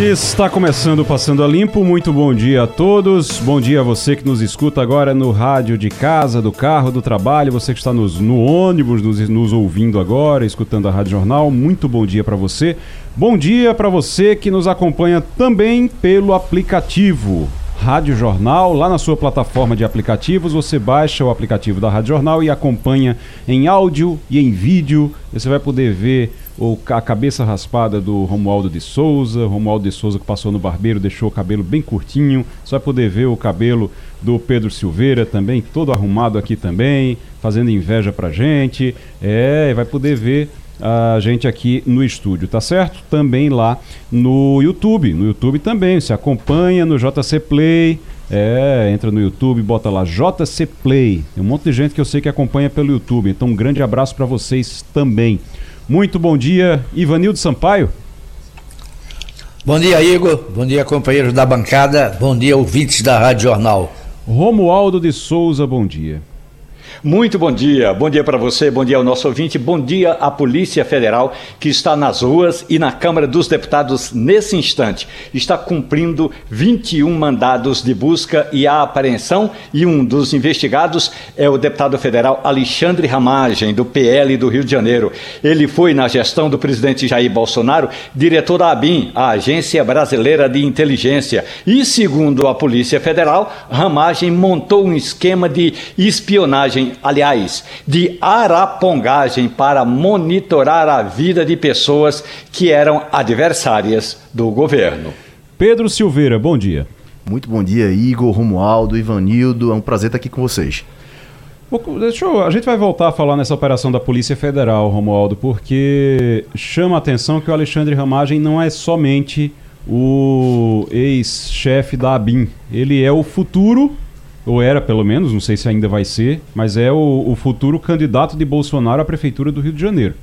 Está 0.00 0.48
começando 0.48 1.04
Passando 1.04 1.42
a 1.42 1.48
Limpo. 1.48 1.82
Muito 1.82 2.12
bom 2.12 2.32
dia 2.32 2.62
a 2.62 2.66
todos. 2.68 3.40
Bom 3.40 3.60
dia 3.60 3.80
a 3.80 3.82
você 3.82 4.14
que 4.14 4.24
nos 4.24 4.40
escuta 4.40 4.80
agora 4.80 5.12
no 5.12 5.32
rádio 5.32 5.76
de 5.76 5.88
casa, 5.88 6.40
do 6.40 6.52
carro, 6.52 6.92
do 6.92 7.02
trabalho. 7.02 7.50
Você 7.50 7.72
que 7.72 7.80
está 7.80 7.92
nos, 7.92 8.20
no 8.20 8.38
ônibus, 8.38 9.02
nos, 9.02 9.28
nos 9.28 9.52
ouvindo 9.52 9.98
agora, 9.98 10.46
escutando 10.46 10.86
a 10.86 10.92
Rádio 10.92 11.10
Jornal. 11.10 11.50
Muito 11.50 11.88
bom 11.88 12.06
dia 12.06 12.22
para 12.22 12.36
você. 12.36 12.76
Bom 13.16 13.36
dia 13.36 13.74
para 13.74 13.88
você 13.88 14.36
que 14.36 14.52
nos 14.52 14.68
acompanha 14.68 15.20
também 15.20 15.88
pelo 15.88 16.32
aplicativo. 16.32 17.48
Rádio 17.80 18.16
Jornal, 18.16 18.74
lá 18.74 18.88
na 18.88 18.98
sua 18.98 19.16
plataforma 19.16 19.74
de 19.74 19.84
aplicativos, 19.84 20.52
você 20.52 20.78
baixa 20.78 21.24
o 21.24 21.30
aplicativo 21.30 21.80
da 21.80 21.90
Rádio 21.90 22.08
Jornal 22.08 22.42
e 22.42 22.50
acompanha 22.50 23.16
em 23.48 23.66
áudio 23.66 24.18
e 24.30 24.38
em 24.38 24.52
vídeo. 24.52 25.12
Você 25.32 25.48
vai 25.48 25.58
poder 25.58 25.92
ver 25.92 26.32
ou 26.58 26.78
a 26.86 27.00
cabeça 27.00 27.44
raspada 27.44 28.00
do 28.00 28.24
Romualdo 28.24 28.68
de 28.68 28.80
Souza, 28.80 29.46
Romualdo 29.46 29.84
de 29.84 29.92
Souza 29.92 30.18
que 30.18 30.24
passou 30.24 30.50
no 30.50 30.58
barbeiro, 30.58 30.98
deixou 30.98 31.28
o 31.28 31.32
cabelo 31.32 31.62
bem 31.62 31.80
curtinho. 31.80 32.44
Você 32.64 32.72
vai 32.72 32.80
poder 32.80 33.08
ver 33.08 33.26
o 33.26 33.36
cabelo 33.36 33.90
do 34.20 34.38
Pedro 34.38 34.70
Silveira 34.70 35.24
também, 35.24 35.62
todo 35.62 35.92
arrumado 35.92 36.36
aqui 36.36 36.56
também, 36.56 37.16
fazendo 37.40 37.70
inveja 37.70 38.12
pra 38.12 38.30
gente. 38.30 38.94
É, 39.22 39.72
vai 39.72 39.84
poder 39.84 40.16
ver 40.16 40.50
a 40.80 41.18
gente 41.20 41.46
aqui 41.46 41.82
no 41.86 42.04
estúdio, 42.04 42.48
tá 42.48 42.60
certo? 42.60 43.02
Também 43.10 43.48
lá 43.48 43.78
no 44.10 44.60
YouTube. 44.62 45.12
No 45.12 45.26
YouTube 45.26 45.58
também, 45.58 46.00
se 46.00 46.12
acompanha 46.12 46.84
no 46.84 46.98
JC 46.98 47.40
Play. 47.40 47.98
É, 48.30 48.90
entra 48.92 49.10
no 49.10 49.20
YouTube, 49.20 49.62
bota 49.62 49.88
lá 49.88 50.04
JC 50.04 50.66
Play. 50.66 51.24
Tem 51.34 51.42
um 51.42 51.46
monte 51.46 51.64
de 51.64 51.72
gente 51.72 51.94
que 51.94 52.00
eu 52.00 52.04
sei 52.04 52.20
que 52.20 52.28
acompanha 52.28 52.68
pelo 52.68 52.92
YouTube. 52.92 53.30
Então, 53.30 53.48
um 53.48 53.56
grande 53.56 53.82
abraço 53.82 54.14
para 54.14 54.26
vocês 54.26 54.84
também. 54.92 55.40
Muito 55.88 56.18
bom 56.18 56.36
dia, 56.36 56.84
Ivanildo 56.92 57.38
Sampaio. 57.38 57.88
Bom 59.64 59.80
dia, 59.80 60.02
Igor. 60.02 60.36
Bom 60.54 60.66
dia, 60.66 60.84
companheiros 60.84 61.32
da 61.32 61.46
bancada. 61.46 62.14
Bom 62.20 62.36
dia, 62.36 62.54
ouvintes 62.54 63.00
da 63.00 63.18
Rádio 63.18 63.44
Jornal. 63.44 63.90
Romualdo 64.26 65.00
de 65.00 65.10
Souza, 65.10 65.66
bom 65.66 65.86
dia. 65.86 66.20
Muito 67.04 67.38
bom 67.38 67.52
dia, 67.52 67.94
bom 67.94 68.10
dia 68.10 68.24
para 68.24 68.36
você, 68.36 68.72
bom 68.72 68.84
dia 68.84 68.96
ao 68.96 69.04
nosso 69.04 69.28
ouvinte, 69.28 69.56
bom 69.56 69.78
dia 69.78 70.14
à 70.14 70.32
Polícia 70.32 70.84
Federal 70.84 71.32
que 71.60 71.68
está 71.68 71.94
nas 71.94 72.22
ruas 72.22 72.66
e 72.68 72.76
na 72.76 72.90
Câmara 72.90 73.24
dos 73.24 73.46
Deputados 73.46 74.10
nesse 74.12 74.56
instante. 74.56 75.06
Está 75.32 75.56
cumprindo 75.56 76.28
21 76.50 77.08
mandados 77.16 77.84
de 77.84 77.94
busca 77.94 78.48
e 78.52 78.66
apreensão 78.66 79.52
e 79.72 79.86
um 79.86 80.04
dos 80.04 80.34
investigados 80.34 81.12
é 81.36 81.48
o 81.48 81.56
deputado 81.56 81.96
federal 82.00 82.40
Alexandre 82.42 83.06
Ramagem, 83.06 83.72
do 83.72 83.84
PL 83.84 84.36
do 84.36 84.48
Rio 84.48 84.64
de 84.64 84.72
Janeiro. 84.72 85.12
Ele 85.44 85.68
foi, 85.68 85.94
na 85.94 86.08
gestão 86.08 86.50
do 86.50 86.58
presidente 86.58 87.06
Jair 87.06 87.30
Bolsonaro, 87.30 87.88
diretor 88.12 88.58
da 88.58 88.72
ABIN, 88.72 89.12
a 89.14 89.28
Agência 89.28 89.84
Brasileira 89.84 90.48
de 90.48 90.64
Inteligência. 90.64 91.44
E, 91.64 91.84
segundo 91.84 92.48
a 92.48 92.56
Polícia 92.56 92.98
Federal, 92.98 93.54
Ramagem 93.70 94.32
montou 94.32 94.84
um 94.84 94.94
esquema 94.94 95.48
de 95.48 95.72
espionagem 95.96 96.87
aliás, 97.02 97.64
de 97.86 98.16
arapongagem 98.20 99.48
para 99.48 99.84
monitorar 99.84 100.88
a 100.88 101.02
vida 101.02 101.44
de 101.44 101.56
pessoas 101.56 102.22
que 102.52 102.70
eram 102.70 103.02
adversárias 103.12 104.20
do 104.32 104.50
governo. 104.50 105.12
Pedro 105.56 105.88
Silveira, 105.88 106.38
bom 106.38 106.56
dia. 106.56 106.86
Muito 107.28 107.48
bom 107.48 107.62
dia, 107.62 107.90
Igor, 107.90 108.30
Romualdo, 108.30 108.96
Ivanildo. 108.96 109.70
É 109.70 109.74
um 109.74 109.80
prazer 109.80 110.08
estar 110.08 110.16
aqui 110.16 110.28
com 110.28 110.40
vocês. 110.40 110.84
Deixa 112.00 112.24
eu, 112.24 112.42
a 112.42 112.50
gente 112.50 112.64
vai 112.64 112.78
voltar 112.78 113.08
a 113.08 113.12
falar 113.12 113.36
nessa 113.36 113.52
operação 113.52 113.92
da 113.92 114.00
Polícia 114.00 114.34
Federal, 114.34 114.88
Romualdo, 114.88 115.36
porque 115.36 116.46
chama 116.54 116.94
a 116.94 116.98
atenção 116.98 117.42
que 117.42 117.50
o 117.50 117.52
Alexandre 117.52 117.94
Ramagem 117.94 118.40
não 118.40 118.60
é 118.60 118.70
somente 118.70 119.52
o 119.86 120.86
ex-chefe 120.90 121.94
da 121.94 122.14
ABIN. 122.14 122.48
Ele 122.72 123.02
é 123.02 123.12
o 123.12 123.22
futuro 123.22 123.92
ou 124.48 124.62
era 124.62 124.80
pelo 124.80 125.04
menos, 125.04 125.32
não 125.32 125.40
sei 125.40 125.56
se 125.56 125.68
ainda 125.68 125.86
vai 125.86 126.04
ser, 126.04 126.40
mas 126.54 126.76
é 126.76 126.90
o, 126.90 127.24
o 127.26 127.36
futuro 127.36 127.78
candidato 127.78 128.36
de 128.36 128.44
Bolsonaro 128.44 129.02
à 129.02 129.04
Prefeitura 129.04 129.52
do 129.52 129.60
Rio 129.60 129.72
de 129.72 129.80
Janeiro. 129.80 130.14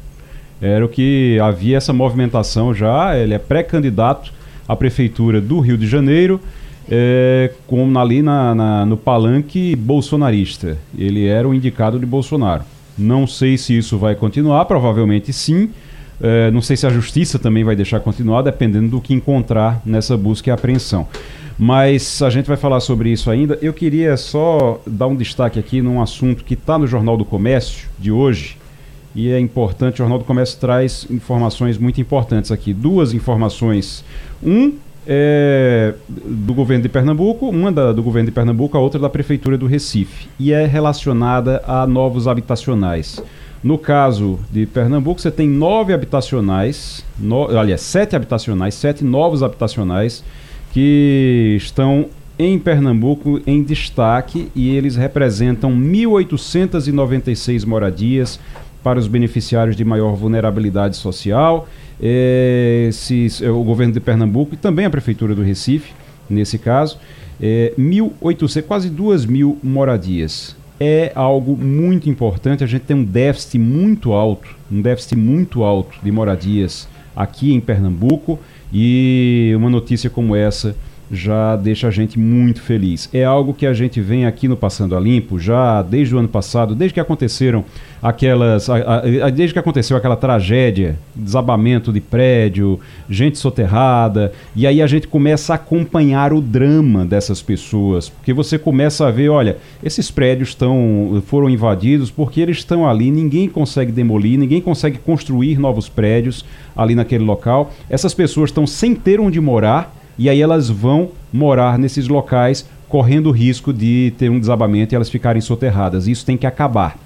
Era 0.60 0.84
o 0.84 0.90
que 0.90 1.38
havia 1.40 1.78
essa 1.78 1.94
movimentação 1.94 2.74
já, 2.74 3.16
ele 3.18 3.36
é 3.36 3.38
pré-candidato 3.38 4.34
à 4.68 4.76
Prefeitura 4.76 5.40
do 5.40 5.60
Rio 5.60 5.78
de 5.78 5.86
Janeiro, 5.86 6.40
é, 6.90 7.52
ali 8.00 8.22
na, 8.24 8.56
na, 8.56 8.86
no 8.86 8.98
palanque 8.98 9.76
bolsonarista. 9.76 10.78
Ele 10.98 11.28
era 11.28 11.48
o 11.48 11.54
indicado 11.54 12.00
de 12.00 12.06
Bolsonaro. 12.06 12.64
Não 12.98 13.28
sei 13.28 13.58
se 13.58 13.78
isso 13.78 13.98
vai 13.98 14.16
continuar, 14.16 14.66
provavelmente 14.66 15.32
sim. 15.32 15.70
É, 16.22 16.50
não 16.50 16.62
sei 16.62 16.78
se 16.78 16.88
a 16.88 16.90
justiça 16.90 17.38
também 17.38 17.64
vai 17.64 17.76
deixar 17.76 18.00
continuar, 18.00 18.42
dependendo 18.42 18.88
do 18.88 19.02
que 19.02 19.14
encontrar 19.14 19.82
nessa 19.86 20.18
busca 20.18 20.50
e 20.50 20.54
apreensão. 20.54 21.08
Mas 21.58 22.22
a 22.22 22.30
gente 22.30 22.48
vai 22.48 22.58
falar 22.58 22.80
sobre 22.82 23.10
isso 23.10 23.32
ainda. 23.32 23.58
Eu 23.62 23.74
queria 23.74 24.18
só 24.18 24.82
dar 24.86 25.08
um 25.08 25.16
destaque 25.16 25.58
aqui 25.58 25.82
num 25.82 26.02
assunto 26.02 26.44
que 26.44 26.54
está 26.54 26.78
no 26.78 26.86
Jornal 26.86 27.16
do 27.16 27.24
Comércio 27.24 27.88
de 27.98 28.12
hoje. 28.12 28.58
E 29.16 29.32
é 29.32 29.40
importante, 29.40 29.96
o 29.96 29.98
Jornal 30.00 30.20
do 30.20 30.26
Comércio 30.26 30.60
traz 30.60 31.08
informações 31.10 31.78
muito 31.78 32.02
importantes 32.02 32.52
aqui. 32.52 32.74
Duas 32.74 33.14
informações. 33.14 34.04
Um 34.44 34.74
é 35.08 35.94
do 36.10 36.54
governo 36.54 36.82
de 36.84 36.90
Pernambuco, 36.90 37.48
uma 37.48 37.72
da, 37.72 37.92
do 37.94 38.02
governo 38.02 38.28
de 38.28 38.34
Pernambuco, 38.34 38.76
a 38.76 38.82
outra 38.82 39.00
da 39.00 39.10
Prefeitura 39.10 39.58
do 39.58 39.68
Recife. 39.68 40.28
E 40.40 40.52
é 40.52 40.66
relacionada 40.66 41.64
a 41.66 41.86
novos 41.86 42.28
habitacionais. 42.28 43.22
No 43.64 43.78
caso 43.78 44.40
de 44.52 44.66
Pernambuco, 44.66 45.22
você 45.22 45.32
tem 45.32 45.48
nove 45.48 45.94
habitacionais, 45.94 47.06
no, 47.18 47.58
aliás, 47.58 47.82
sete 47.82 48.16
habitacionais, 48.16 48.76
sete 48.76 49.04
novos 49.04 49.42
habitacionais 49.42 50.24
que 50.76 51.56
estão 51.56 52.08
em 52.38 52.60
Pernambuco 52.60 53.40
em 53.48 53.64
destaque 53.64 54.50
e 54.54 54.76
eles 54.76 54.98
representam 54.98 55.72
1.896 55.72 57.66
moradias 57.66 58.38
para 58.84 59.00
os 59.00 59.08
beneficiários 59.08 59.78
de 59.78 59.86
maior 59.86 60.18
vulnerabilidade 60.18 60.98
social. 60.98 61.66
É, 62.02 62.90
é, 63.42 63.50
o 63.50 63.64
governo 63.64 63.94
de 63.94 64.02
Pernambuco 64.02 64.56
e 64.56 64.58
também 64.58 64.86
a 64.86 64.90
Prefeitura 64.90 65.34
do 65.34 65.42
Recife, 65.42 65.94
nesse 66.30 66.60
caso, 66.60 67.00
é, 67.42 67.72
1.800, 67.80 68.62
quase 68.64 68.90
2 68.90 69.26
mil 69.26 69.58
moradias. 69.64 70.58
É 70.78 71.14
algo 71.16 71.56
muito 71.56 72.10
importante. 72.10 72.66
A 72.66 72.68
gente 72.68 72.82
tem 72.82 72.98
um 72.98 73.04
déficit 73.06 73.58
muito 73.60 74.12
alto, 74.12 74.50
um 74.70 74.82
déficit 74.82 75.16
muito 75.16 75.64
alto 75.64 75.98
de 76.04 76.12
moradias 76.12 76.86
aqui 77.16 77.54
em 77.54 77.62
Pernambuco. 77.62 78.38
E 78.78 79.54
uma 79.56 79.70
notícia 79.70 80.10
como 80.10 80.36
essa 80.36 80.76
já 81.12 81.56
deixa 81.56 81.88
a 81.88 81.92
gente 81.92 82.18
muito 82.18 82.62
feliz. 82.62 83.10
É 83.14 83.24
algo 83.24 83.54
que 83.54 83.66
a 83.66 83.74
gente 83.74 84.02
vem 84.02 84.26
aqui 84.26 84.48
no 84.48 84.58
Passando 84.58 84.96
a 84.96 85.00
Limpo 85.00 85.40
já 85.40 85.82
desde 85.82 86.16
o 86.16 86.20
ano 86.20 86.28
passado, 86.28 86.76
desde 86.76 86.94
que 86.94 87.00
aconteceram 87.00 87.64
aquelas. 88.02 88.70
A, 88.70 88.76
a, 89.24 89.30
desde 89.30 89.54
que 89.54 89.60
aconteceu 89.60 89.96
aquela 89.98 90.16
tragédia, 90.16 90.98
desabamento 91.16 91.92
de 91.92 92.02
prédio, 92.02 92.80
gente 93.10 93.38
soterrada, 93.38 94.32
e 94.56 94.66
aí 94.68 94.82
a 94.82 94.88
gente 94.88 95.08
começa 95.08 95.54
a 95.54 95.56
acompanhar 95.56 96.34
o 96.34 96.42
drama 96.42 97.06
dessas 97.06 97.42
pessoas, 97.42 98.10
porque 98.10 98.34
você 98.34 98.58
começa 98.58 99.08
a 99.08 99.12
ver, 99.12 99.30
olha, 99.30 99.58
esses 99.84 100.12
prédios 100.12 100.50
estão 100.50 101.24
foram 101.28 101.50
invadidos 101.50 102.12
porque 102.12 102.42
eles 102.42 102.58
estão 102.58 102.88
ali, 102.88 103.12
ninguém 103.12 103.48
consegue 103.48 103.92
demolir, 103.92 104.38
ninguém 104.38 104.62
consegue 104.62 104.98
construir 104.98 105.58
novos 105.60 105.88
prédios 105.88 106.46
ali 106.76 106.96
naquele 106.96 107.24
local. 107.24 107.72
Essas 107.90 108.14
pessoas 108.14 108.50
estão 108.50 108.68
sem 108.68 108.94
ter 108.94 109.20
onde 109.20 109.40
morar 109.40 109.95
e 110.18 110.30
aí 110.30 110.42
elas 110.42 110.70
vão 110.70 111.10
morar 111.32 111.78
nesses 111.78 112.08
locais 112.08 112.68
correndo 112.88 113.28
o 113.28 113.32
risco 113.32 113.74
de 113.74 114.14
ter 114.18 114.30
um 114.30 114.40
desabamento 114.40 114.94
e 114.94 114.96
elas 114.96 115.10
ficarem 115.10 115.42
soterradas. 115.42 116.08
Isso 116.08 116.26
tem 116.26 116.38
que 116.38 116.48
acabar. 116.48 116.98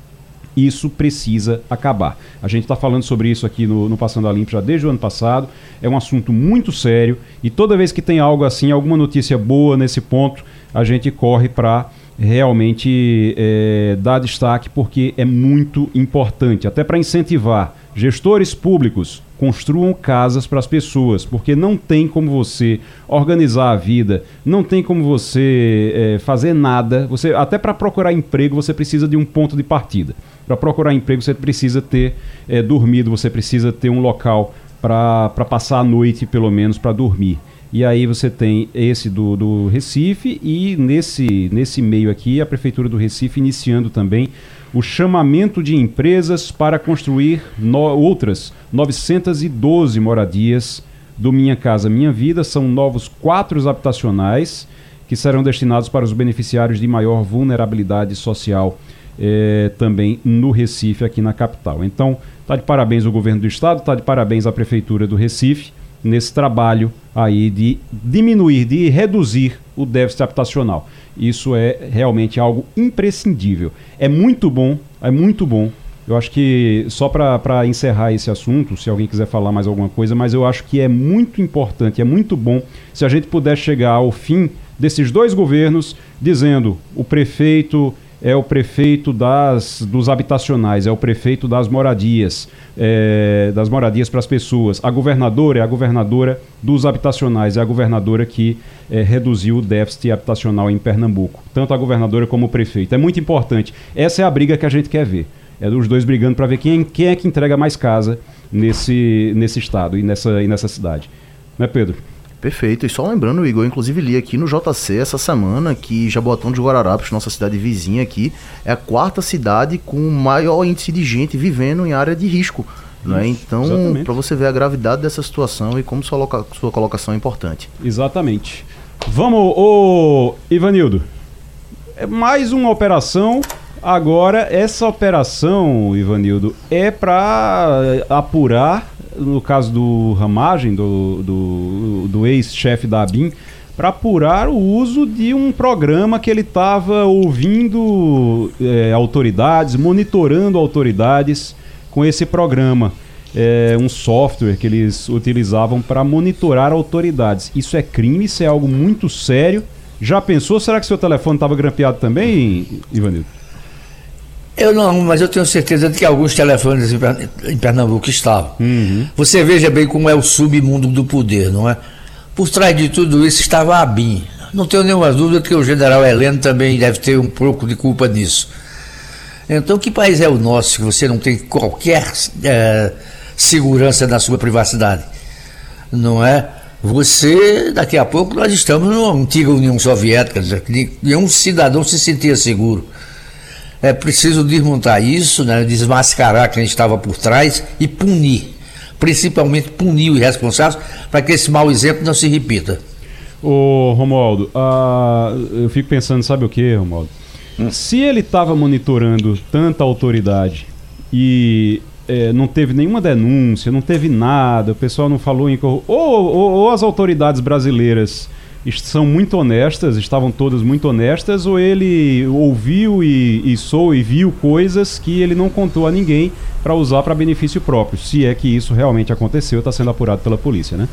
Isso 0.55 0.89
precisa 0.89 1.61
acabar. 1.69 2.17
A 2.41 2.47
gente 2.47 2.63
está 2.63 2.75
falando 2.75 3.03
sobre 3.03 3.29
isso 3.29 3.45
aqui 3.45 3.65
no, 3.65 3.87
no, 3.87 3.97
Passando 3.97 4.27
a 4.27 4.33
Limpo 4.33 4.51
já 4.51 4.61
desde 4.61 4.85
o 4.85 4.89
ano 4.89 4.99
passado. 4.99 5.47
É 5.81 5.87
um 5.87 5.95
assunto 5.95 6.33
muito 6.33 6.71
sério 6.71 7.17
e 7.41 7.49
toda 7.49 7.77
vez 7.77 7.91
que 7.91 8.01
tem 8.01 8.19
algo 8.19 8.43
assim, 8.43 8.71
alguma 8.71 8.97
notícia 8.97 9.37
boa 9.37 9.77
nesse 9.77 10.01
ponto, 10.01 10.43
a 10.73 10.83
gente 10.83 11.09
corre 11.11 11.47
para 11.47 11.89
realmente 12.19 13.33
é, 13.37 13.97
dar 13.99 14.19
destaque 14.19 14.69
porque 14.69 15.13
é 15.17 15.23
muito 15.23 15.89
importante, 15.95 16.67
até 16.67 16.83
para 16.83 16.97
incentivar 16.97 17.73
Gestores 17.99 18.53
públicos, 18.53 19.21
construam 19.37 19.93
casas 19.93 20.47
para 20.47 20.59
as 20.59 20.67
pessoas, 20.67 21.25
porque 21.25 21.53
não 21.53 21.75
tem 21.75 22.07
como 22.07 22.31
você 22.31 22.79
organizar 23.07 23.71
a 23.71 23.75
vida, 23.75 24.23
não 24.45 24.63
tem 24.63 24.83
como 24.83 25.03
você 25.03 25.91
é, 25.93 26.19
fazer 26.19 26.53
nada. 26.53 27.07
Você 27.07 27.33
até 27.33 27.57
para 27.57 27.73
procurar 27.73 28.13
emprego 28.13 28.55
você 28.55 28.73
precisa 28.73 29.05
de 29.05 29.17
um 29.17 29.25
ponto 29.25 29.57
de 29.57 29.63
partida. 29.63 30.15
Para 30.47 30.55
procurar 30.55 30.93
emprego 30.93 31.21
você 31.21 31.33
precisa 31.33 31.81
ter 31.81 32.15
é, 32.47 32.61
dormido, 32.61 33.09
você 33.09 33.29
precisa 33.29 33.71
ter 33.73 33.89
um 33.89 33.99
local 33.99 34.53
para 34.81 35.29
passar 35.49 35.79
a 35.79 35.83
noite 35.83 36.25
pelo 36.25 36.49
menos 36.49 36.77
para 36.77 36.93
dormir. 36.93 37.37
E 37.71 37.85
aí 37.85 38.07
você 38.07 38.31
tem 38.31 38.67
esse 38.73 39.09
do, 39.11 39.37
do 39.37 39.67
Recife 39.67 40.39
e 40.41 40.75
nesse, 40.75 41.49
nesse 41.53 41.83
meio 41.83 42.09
aqui 42.09 42.41
a 42.41 42.45
Prefeitura 42.45 42.89
do 42.89 42.97
Recife 42.97 43.39
iniciando 43.39 43.91
também 43.91 44.29
o 44.73 44.81
chamamento 44.81 45.61
de 45.61 45.75
empresas 45.75 46.51
para 46.51 46.79
construir 46.79 47.43
no, 47.59 47.79
outras 47.79 48.51
912 48.73 49.99
moradias 49.99 50.83
do 51.15 51.31
Minha 51.31 51.55
Casa 51.55 51.89
Minha 51.89 52.11
Vida. 52.11 52.43
São 52.43 52.67
novos 52.67 53.07
quatro 53.07 53.69
habitacionais 53.69 54.67
que 55.07 55.15
serão 55.15 55.43
destinados 55.43 55.89
para 55.89 56.05
os 56.05 56.13
beneficiários 56.13 56.79
de 56.79 56.87
maior 56.87 57.21
vulnerabilidade 57.21 58.15
social 58.15 58.79
eh, 59.19 59.71
também 59.77 60.19
no 60.23 60.49
Recife, 60.49 61.03
aqui 61.03 61.21
na 61.21 61.33
capital. 61.33 61.83
Então, 61.83 62.17
está 62.41 62.55
de 62.55 62.63
parabéns 62.63 63.05
o 63.05 63.11
governo 63.11 63.41
do 63.41 63.47
estado, 63.47 63.79
está 63.79 63.93
de 63.93 64.01
parabéns 64.01 64.47
a 64.47 64.51
Prefeitura 64.51 65.05
do 65.05 65.15
Recife 65.15 65.71
nesse 66.03 66.33
trabalho 66.33 66.91
aí 67.13 67.49
de 67.49 67.77
diminuir, 67.91 68.65
de 68.65 68.89
reduzir 68.89 69.59
o 69.75 69.85
déficit 69.85 70.23
habitacional. 70.23 70.89
Isso 71.17 71.55
é 71.55 71.77
realmente 71.91 72.39
algo 72.39 72.65
imprescindível. 72.77 73.71
É 73.97 74.07
muito 74.07 74.49
bom, 74.49 74.77
é 75.01 75.11
muito 75.11 75.45
bom. 75.45 75.71
Eu 76.07 76.17
acho 76.17 76.31
que, 76.31 76.85
só 76.89 77.07
para 77.07 77.67
encerrar 77.67 78.11
esse 78.11 78.31
assunto, 78.31 78.75
se 78.75 78.89
alguém 78.89 79.05
quiser 79.05 79.27
falar 79.27 79.51
mais 79.51 79.67
alguma 79.67 79.89
coisa, 79.89 80.15
mas 80.15 80.33
eu 80.33 80.45
acho 80.45 80.63
que 80.63 80.79
é 80.79 80.87
muito 80.87 81.39
importante, 81.39 82.01
é 82.01 82.03
muito 82.03 82.35
bom 82.35 82.63
se 82.93 83.05
a 83.05 83.09
gente 83.09 83.27
puder 83.27 83.55
chegar 83.55 83.91
ao 83.91 84.11
fim 84.11 84.49
desses 84.77 85.11
dois 85.11 85.33
governos 85.33 85.95
dizendo 86.19 86.77
o 86.95 87.03
prefeito 87.03 87.93
é 88.21 88.35
o 88.35 88.43
prefeito 88.43 89.13
das, 89.13 89.81
dos 89.81 90.09
habitacionais, 90.09 90.85
é 90.85 90.91
o 90.91 90.97
prefeito 90.97 91.47
das 91.47 91.67
moradias, 91.67 92.49
é, 92.77 93.51
das 93.53 93.69
moradias 93.69 94.09
para 94.09 94.19
as 94.19 94.27
pessoas. 94.27 94.79
A 94.83 94.91
governadora 94.91 95.59
é 95.59 95.61
a 95.61 95.67
governadora 95.67 96.39
dos 96.61 96.85
habitacionais, 96.85 97.55
é 97.55 97.61
a 97.61 97.65
governadora 97.65 98.25
que 98.25 98.57
é, 98.91 99.01
reduziu 99.01 99.57
o 99.57 99.61
déficit 99.61 100.11
habitacional 100.11 100.69
em 100.69 100.77
Pernambuco. 100.77 101.41
Tanto 101.53 101.73
a 101.73 101.77
governadora 101.77 102.27
como 102.27 102.47
o 102.47 102.49
prefeito. 102.49 102.93
É 102.93 102.97
muito 102.97 103.19
importante. 103.19 103.73
Essa 103.95 104.21
é 104.21 104.25
a 104.25 104.31
briga 104.31 104.57
que 104.57 104.65
a 104.65 104.69
gente 104.69 104.89
quer 104.89 105.05
ver. 105.05 105.25
É 105.61 105.69
dos 105.69 105.87
dois 105.87 106.05
brigando 106.05 106.35
para 106.35 106.47
ver 106.47 106.57
quem, 106.57 106.83
quem 106.83 107.07
é 107.07 107.15
que 107.15 107.27
entrega 107.27 107.57
mais 107.57 107.75
casa 107.75 108.19
nesse, 108.51 109.33
nesse 109.35 109.59
estado 109.59 109.97
e 109.97 110.03
nessa, 110.03 110.41
e 110.41 110.47
nessa 110.47 110.67
cidade. 110.67 111.09
Né, 111.57 111.67
Pedro? 111.67 111.95
Perfeito. 112.41 112.85
E 112.85 112.89
só 112.89 113.05
lembrando, 113.05 113.45
Igor, 113.45 113.65
inclusive 113.65 113.99
li 113.99 114.15
aqui 114.15 114.37
no 114.37 114.45
JC 114.45 114.97
essa 114.97 115.17
semana 115.17 115.75
que 115.75 116.09
Jaboatão 116.09 116.51
de 116.51 116.61
Guararapes, 116.61 117.11
nossa 117.11 117.29
cidade 117.29 117.57
vizinha 117.57 118.01
aqui, 118.01 118.31
é 118.63 118.71
a 118.71 118.77
quarta 118.77 119.21
cidade 119.21 119.77
com 119.77 119.97
maior 120.09 120.63
índice 120.63 120.91
de 120.91 121.03
gente 121.03 121.37
vivendo 121.37 121.85
em 121.85 121.93
área 121.93 122.15
de 122.15 122.27
risco. 122.27 122.65
Né? 123.03 123.27
Então, 123.27 123.63
para 124.03 124.13
você 124.13 124.35
ver 124.35 124.47
a 124.47 124.51
gravidade 124.51 125.01
dessa 125.01 125.21
situação 125.23 125.79
e 125.79 125.83
como 125.83 126.03
sua, 126.03 126.45
sua 126.59 126.71
colocação 126.71 127.13
é 127.13 127.17
importante. 127.17 127.69
Exatamente. 127.83 128.65
Vamos, 129.07 129.53
ô 129.55 130.35
Ivanildo. 130.49 131.01
É 131.95 132.05
mais 132.05 132.53
uma 132.53 132.69
operação. 132.69 133.41
Agora, 133.81 134.47
essa 134.51 134.85
operação, 134.87 135.95
Ivanildo, 135.95 136.53
é 136.69 136.91
para 136.91 138.03
apurar 138.09 138.89
no 139.19 139.41
caso 139.41 139.71
do 139.71 140.13
Ramagem, 140.13 140.73
do, 140.73 141.21
do, 141.23 142.07
do 142.07 142.27
ex-chefe 142.27 142.87
da 142.87 143.01
ABIN, 143.01 143.31
para 143.75 143.89
apurar 143.89 144.49
o 144.49 144.57
uso 144.57 145.05
de 145.05 145.33
um 145.33 145.51
programa 145.51 146.19
que 146.19 146.29
ele 146.29 146.41
estava 146.41 147.05
ouvindo 147.05 148.51
é, 148.59 148.91
autoridades, 148.91 149.75
monitorando 149.75 150.57
autoridades 150.57 151.55
com 151.89 152.03
esse 152.03 152.25
programa. 152.25 152.91
É, 153.33 153.77
um 153.79 153.87
software 153.87 154.57
que 154.57 154.65
eles 154.65 155.07
utilizavam 155.07 155.81
para 155.81 156.03
monitorar 156.03 156.71
autoridades. 156.71 157.51
Isso 157.55 157.77
é 157.77 157.81
crime, 157.81 158.25
isso 158.25 158.43
é 158.43 158.47
algo 158.47 158.67
muito 158.67 159.07
sério. 159.07 159.63
Já 160.01 160.19
pensou? 160.19 160.59
Será 160.59 160.79
que 160.79 160.85
seu 160.85 160.97
telefone 160.97 161.35
estava 161.37 161.55
grampeado 161.55 161.99
também, 161.99 162.81
Ivanildo? 162.91 163.38
Eu 164.59 164.73
não, 164.73 164.99
mas 165.01 165.21
eu 165.21 165.29
tenho 165.29 165.45
certeza 165.45 165.89
de 165.89 165.97
que 165.97 166.03
alguns 166.03 166.35
telefones 166.35 166.91
em 166.91 167.57
Pernambuco 167.57 168.09
estavam. 168.09 168.51
Uhum. 168.59 169.07
Você 169.15 169.41
veja 169.41 169.69
bem 169.69 169.87
como 169.87 170.09
é 170.09 170.13
o 170.13 170.21
submundo 170.21 170.89
do 170.89 171.05
poder, 171.05 171.49
não 171.49 171.69
é? 171.69 171.77
Por 172.35 172.49
trás 172.49 172.75
de 172.75 172.89
tudo 172.89 173.25
isso 173.25 173.41
estava 173.41 173.77
a 173.77 173.81
ABIN. 173.81 174.23
Não 174.53 174.65
tenho 174.65 174.83
nenhuma 174.83 175.13
dúvida 175.13 175.41
que 175.41 175.55
o 175.55 175.63
general 175.63 176.05
Heleno 176.05 176.39
também 176.39 176.77
deve 176.77 176.99
ter 176.99 177.17
um 177.17 177.27
pouco 177.27 177.65
de 177.65 177.75
culpa 177.75 178.07
nisso. 178.07 178.49
Então, 179.49 179.79
que 179.79 179.89
país 179.89 180.19
é 180.19 180.27
o 180.27 180.37
nosso 180.37 180.77
que 180.77 180.83
você 180.83 181.07
não 181.07 181.17
tem 181.17 181.37
qualquer 181.37 182.11
é, 182.43 182.91
segurança 183.37 184.05
na 184.07 184.19
sua 184.19 184.37
privacidade? 184.37 185.03
Não 185.91 186.23
é? 186.23 186.47
Você, 186.83 187.71
daqui 187.71 187.97
a 187.97 188.05
pouco, 188.05 188.35
nós 188.35 188.51
estamos 188.51 188.93
numa 188.93 189.13
antiga 189.13 189.51
União 189.51 189.77
Soviética, 189.79 190.41
nenhum 191.01 191.27
cidadão 191.27 191.83
se 191.83 191.97
sentia 191.97 192.35
seguro. 192.35 192.87
É 193.81 193.93
preciso 193.93 194.43
desmontar 194.43 195.01
isso, 195.03 195.45
né, 195.45 195.63
desmascarar 195.63 196.51
quem 196.51 196.63
estava 196.63 196.97
por 196.97 197.17
trás 197.17 197.63
e 197.79 197.87
punir. 197.87 198.55
Principalmente 198.99 199.69
punir 199.69 200.09
os 200.09 200.19
responsáveis 200.19 200.83
para 201.09 201.21
que 201.21 201.31
esse 201.31 201.49
mau 201.49 201.71
exemplo 201.71 202.03
não 202.03 202.13
se 202.13 202.27
repita. 202.27 202.79
Ô 203.41 203.93
Romualdo, 203.93 204.51
uh, 204.53 205.61
eu 205.63 205.69
fico 205.69 205.87
pensando, 205.87 206.21
sabe 206.23 206.43
o 206.43 206.49
que, 206.49 206.75
Romualdo? 206.75 207.09
Hum. 207.57 207.71
Se 207.71 207.99
ele 207.99 208.19
estava 208.19 208.53
monitorando 208.53 209.37
tanta 209.49 209.83
autoridade 209.83 210.67
e 211.11 211.81
é, 212.09 212.33
não 212.33 212.47
teve 212.47 212.73
nenhuma 212.73 212.99
denúncia, 212.99 213.71
não 213.71 213.81
teve 213.81 214.09
nada, 214.09 214.73
o 214.73 214.75
pessoal 214.75 215.07
não 215.07 215.19
falou 215.19 215.49
em. 215.49 215.57
Ou, 215.61 215.83
ou, 215.87 216.51
ou 216.51 216.71
as 216.71 216.83
autoridades 216.83 217.39
brasileiras 217.39 218.29
são 218.81 219.05
muito 219.05 219.37
honestas, 219.37 219.95
estavam 219.95 220.31
todas 220.31 220.61
muito 220.61 220.89
honestas, 220.89 221.45
ou 221.45 221.59
ele 221.59 222.27
ouviu 222.27 223.03
e, 223.03 223.41
e 223.53 223.57
sou 223.57 223.95
e 223.95 224.03
viu 224.03 224.33
coisas 224.41 224.99
que 224.99 225.21
ele 225.21 225.33
não 225.33 225.49
contou 225.49 225.87
a 225.87 225.91
ninguém 225.91 226.31
para 226.61 226.73
usar 226.73 227.01
para 227.03 227.15
benefício 227.15 227.61
próprio. 227.61 227.97
Se 227.97 228.25
é 228.25 228.35
que 228.35 228.53
isso 228.53 228.73
realmente 228.73 229.13
aconteceu, 229.13 229.59
está 229.59 229.71
sendo 229.71 229.89
apurado 229.89 230.21
pela 230.21 230.37
polícia, 230.37 230.77
né? 230.77 230.87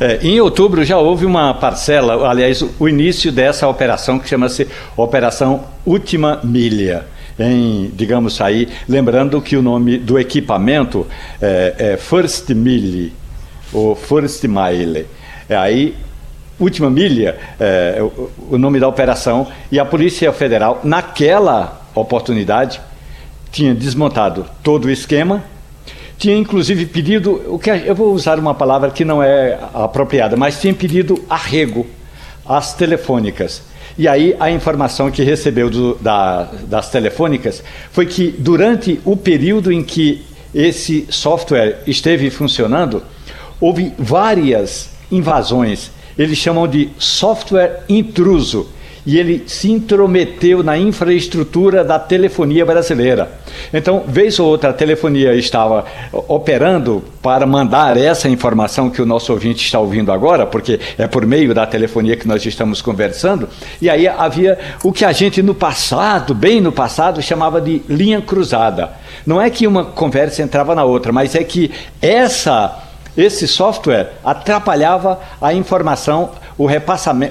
É, 0.00 0.20
em 0.22 0.40
outubro 0.40 0.84
já 0.84 0.96
houve 0.96 1.26
uma 1.26 1.52
parcela, 1.52 2.30
aliás, 2.30 2.64
o 2.78 2.88
início 2.88 3.32
dessa 3.32 3.66
operação 3.66 4.16
que 4.18 4.28
chama-se 4.28 4.68
Operação 4.96 5.64
Última 5.84 6.40
Milha. 6.44 7.04
Em, 7.36 7.90
digamos 7.94 8.40
aí, 8.40 8.68
lembrando 8.88 9.40
que 9.42 9.56
o 9.56 9.62
nome 9.62 9.98
do 9.98 10.18
equipamento 10.18 11.04
é, 11.42 11.74
é 11.78 11.96
First 11.96 12.48
Mile, 12.50 13.12
ou 13.72 13.96
First 13.96 14.44
Mile. 14.44 15.06
É, 15.48 15.56
aí 15.56 15.96
Última 16.58 16.90
Milha, 16.90 17.38
é, 17.58 17.98
o, 18.00 18.30
o 18.50 18.58
nome 18.58 18.80
da 18.80 18.88
operação, 18.88 19.46
e 19.70 19.78
a 19.78 19.84
Polícia 19.84 20.32
Federal, 20.32 20.80
naquela 20.82 21.82
oportunidade, 21.94 22.80
tinha 23.50 23.74
desmontado 23.74 24.46
todo 24.62 24.86
o 24.86 24.90
esquema, 24.90 25.44
tinha 26.18 26.36
inclusive 26.36 26.86
pedido, 26.86 27.40
o 27.46 27.58
que 27.58 27.70
eu 27.70 27.94
vou 27.94 28.12
usar 28.12 28.38
uma 28.38 28.54
palavra 28.54 28.90
que 28.90 29.04
não 29.04 29.22
é 29.22 29.58
apropriada, 29.72 30.36
mas 30.36 30.60
tinha 30.60 30.74
pedido 30.74 31.24
arrego 31.30 31.86
às 32.44 32.74
telefônicas. 32.74 33.62
E 33.96 34.06
aí 34.06 34.34
a 34.38 34.50
informação 34.50 35.10
que 35.10 35.22
recebeu 35.22 35.70
do, 35.70 35.94
da, 35.96 36.48
das 36.64 36.90
telefônicas 36.90 37.62
foi 37.90 38.06
que 38.06 38.34
durante 38.36 39.00
o 39.04 39.16
período 39.16 39.72
em 39.72 39.82
que 39.82 40.24
esse 40.54 41.06
software 41.10 41.82
esteve 41.86 42.30
funcionando, 42.30 43.02
houve 43.60 43.92
várias 43.98 44.90
invasões 45.10 45.90
eles 46.18 46.36
chamam 46.36 46.66
de 46.66 46.90
software 46.98 47.84
intruso. 47.88 48.68
E 49.06 49.16
ele 49.16 49.44
se 49.46 49.70
intrometeu 49.70 50.62
na 50.62 50.76
infraestrutura 50.76 51.82
da 51.82 51.98
telefonia 51.98 52.66
brasileira. 52.66 53.40
Então, 53.72 54.04
vez 54.06 54.38
ou 54.38 54.46
outra, 54.46 54.68
a 54.68 54.72
telefonia 54.74 55.34
estava 55.34 55.86
operando 56.12 57.02
para 57.22 57.46
mandar 57.46 57.96
essa 57.96 58.28
informação 58.28 58.90
que 58.90 59.00
o 59.00 59.06
nosso 59.06 59.32
ouvinte 59.32 59.64
está 59.64 59.78
ouvindo 59.78 60.12
agora, 60.12 60.44
porque 60.44 60.78
é 60.98 61.06
por 61.06 61.24
meio 61.24 61.54
da 61.54 61.66
telefonia 61.66 62.16
que 62.16 62.28
nós 62.28 62.44
estamos 62.44 62.82
conversando. 62.82 63.48
E 63.80 63.88
aí 63.88 64.06
havia 64.06 64.58
o 64.84 64.92
que 64.92 65.06
a 65.06 65.12
gente 65.12 65.42
no 65.42 65.54
passado, 65.54 66.34
bem 66.34 66.60
no 66.60 66.72
passado, 66.72 67.22
chamava 67.22 67.62
de 67.62 67.80
linha 67.88 68.20
cruzada. 68.20 68.90
Não 69.24 69.40
é 69.40 69.48
que 69.48 69.66
uma 69.66 69.86
conversa 69.86 70.42
entrava 70.42 70.74
na 70.74 70.84
outra, 70.84 71.12
mas 71.12 71.34
é 71.34 71.42
que 71.42 71.70
essa 72.02 72.87
esse 73.18 73.48
software 73.48 74.12
atrapalhava 74.24 75.18
a 75.42 75.52
informação, 75.52 76.30
o, 76.56 76.66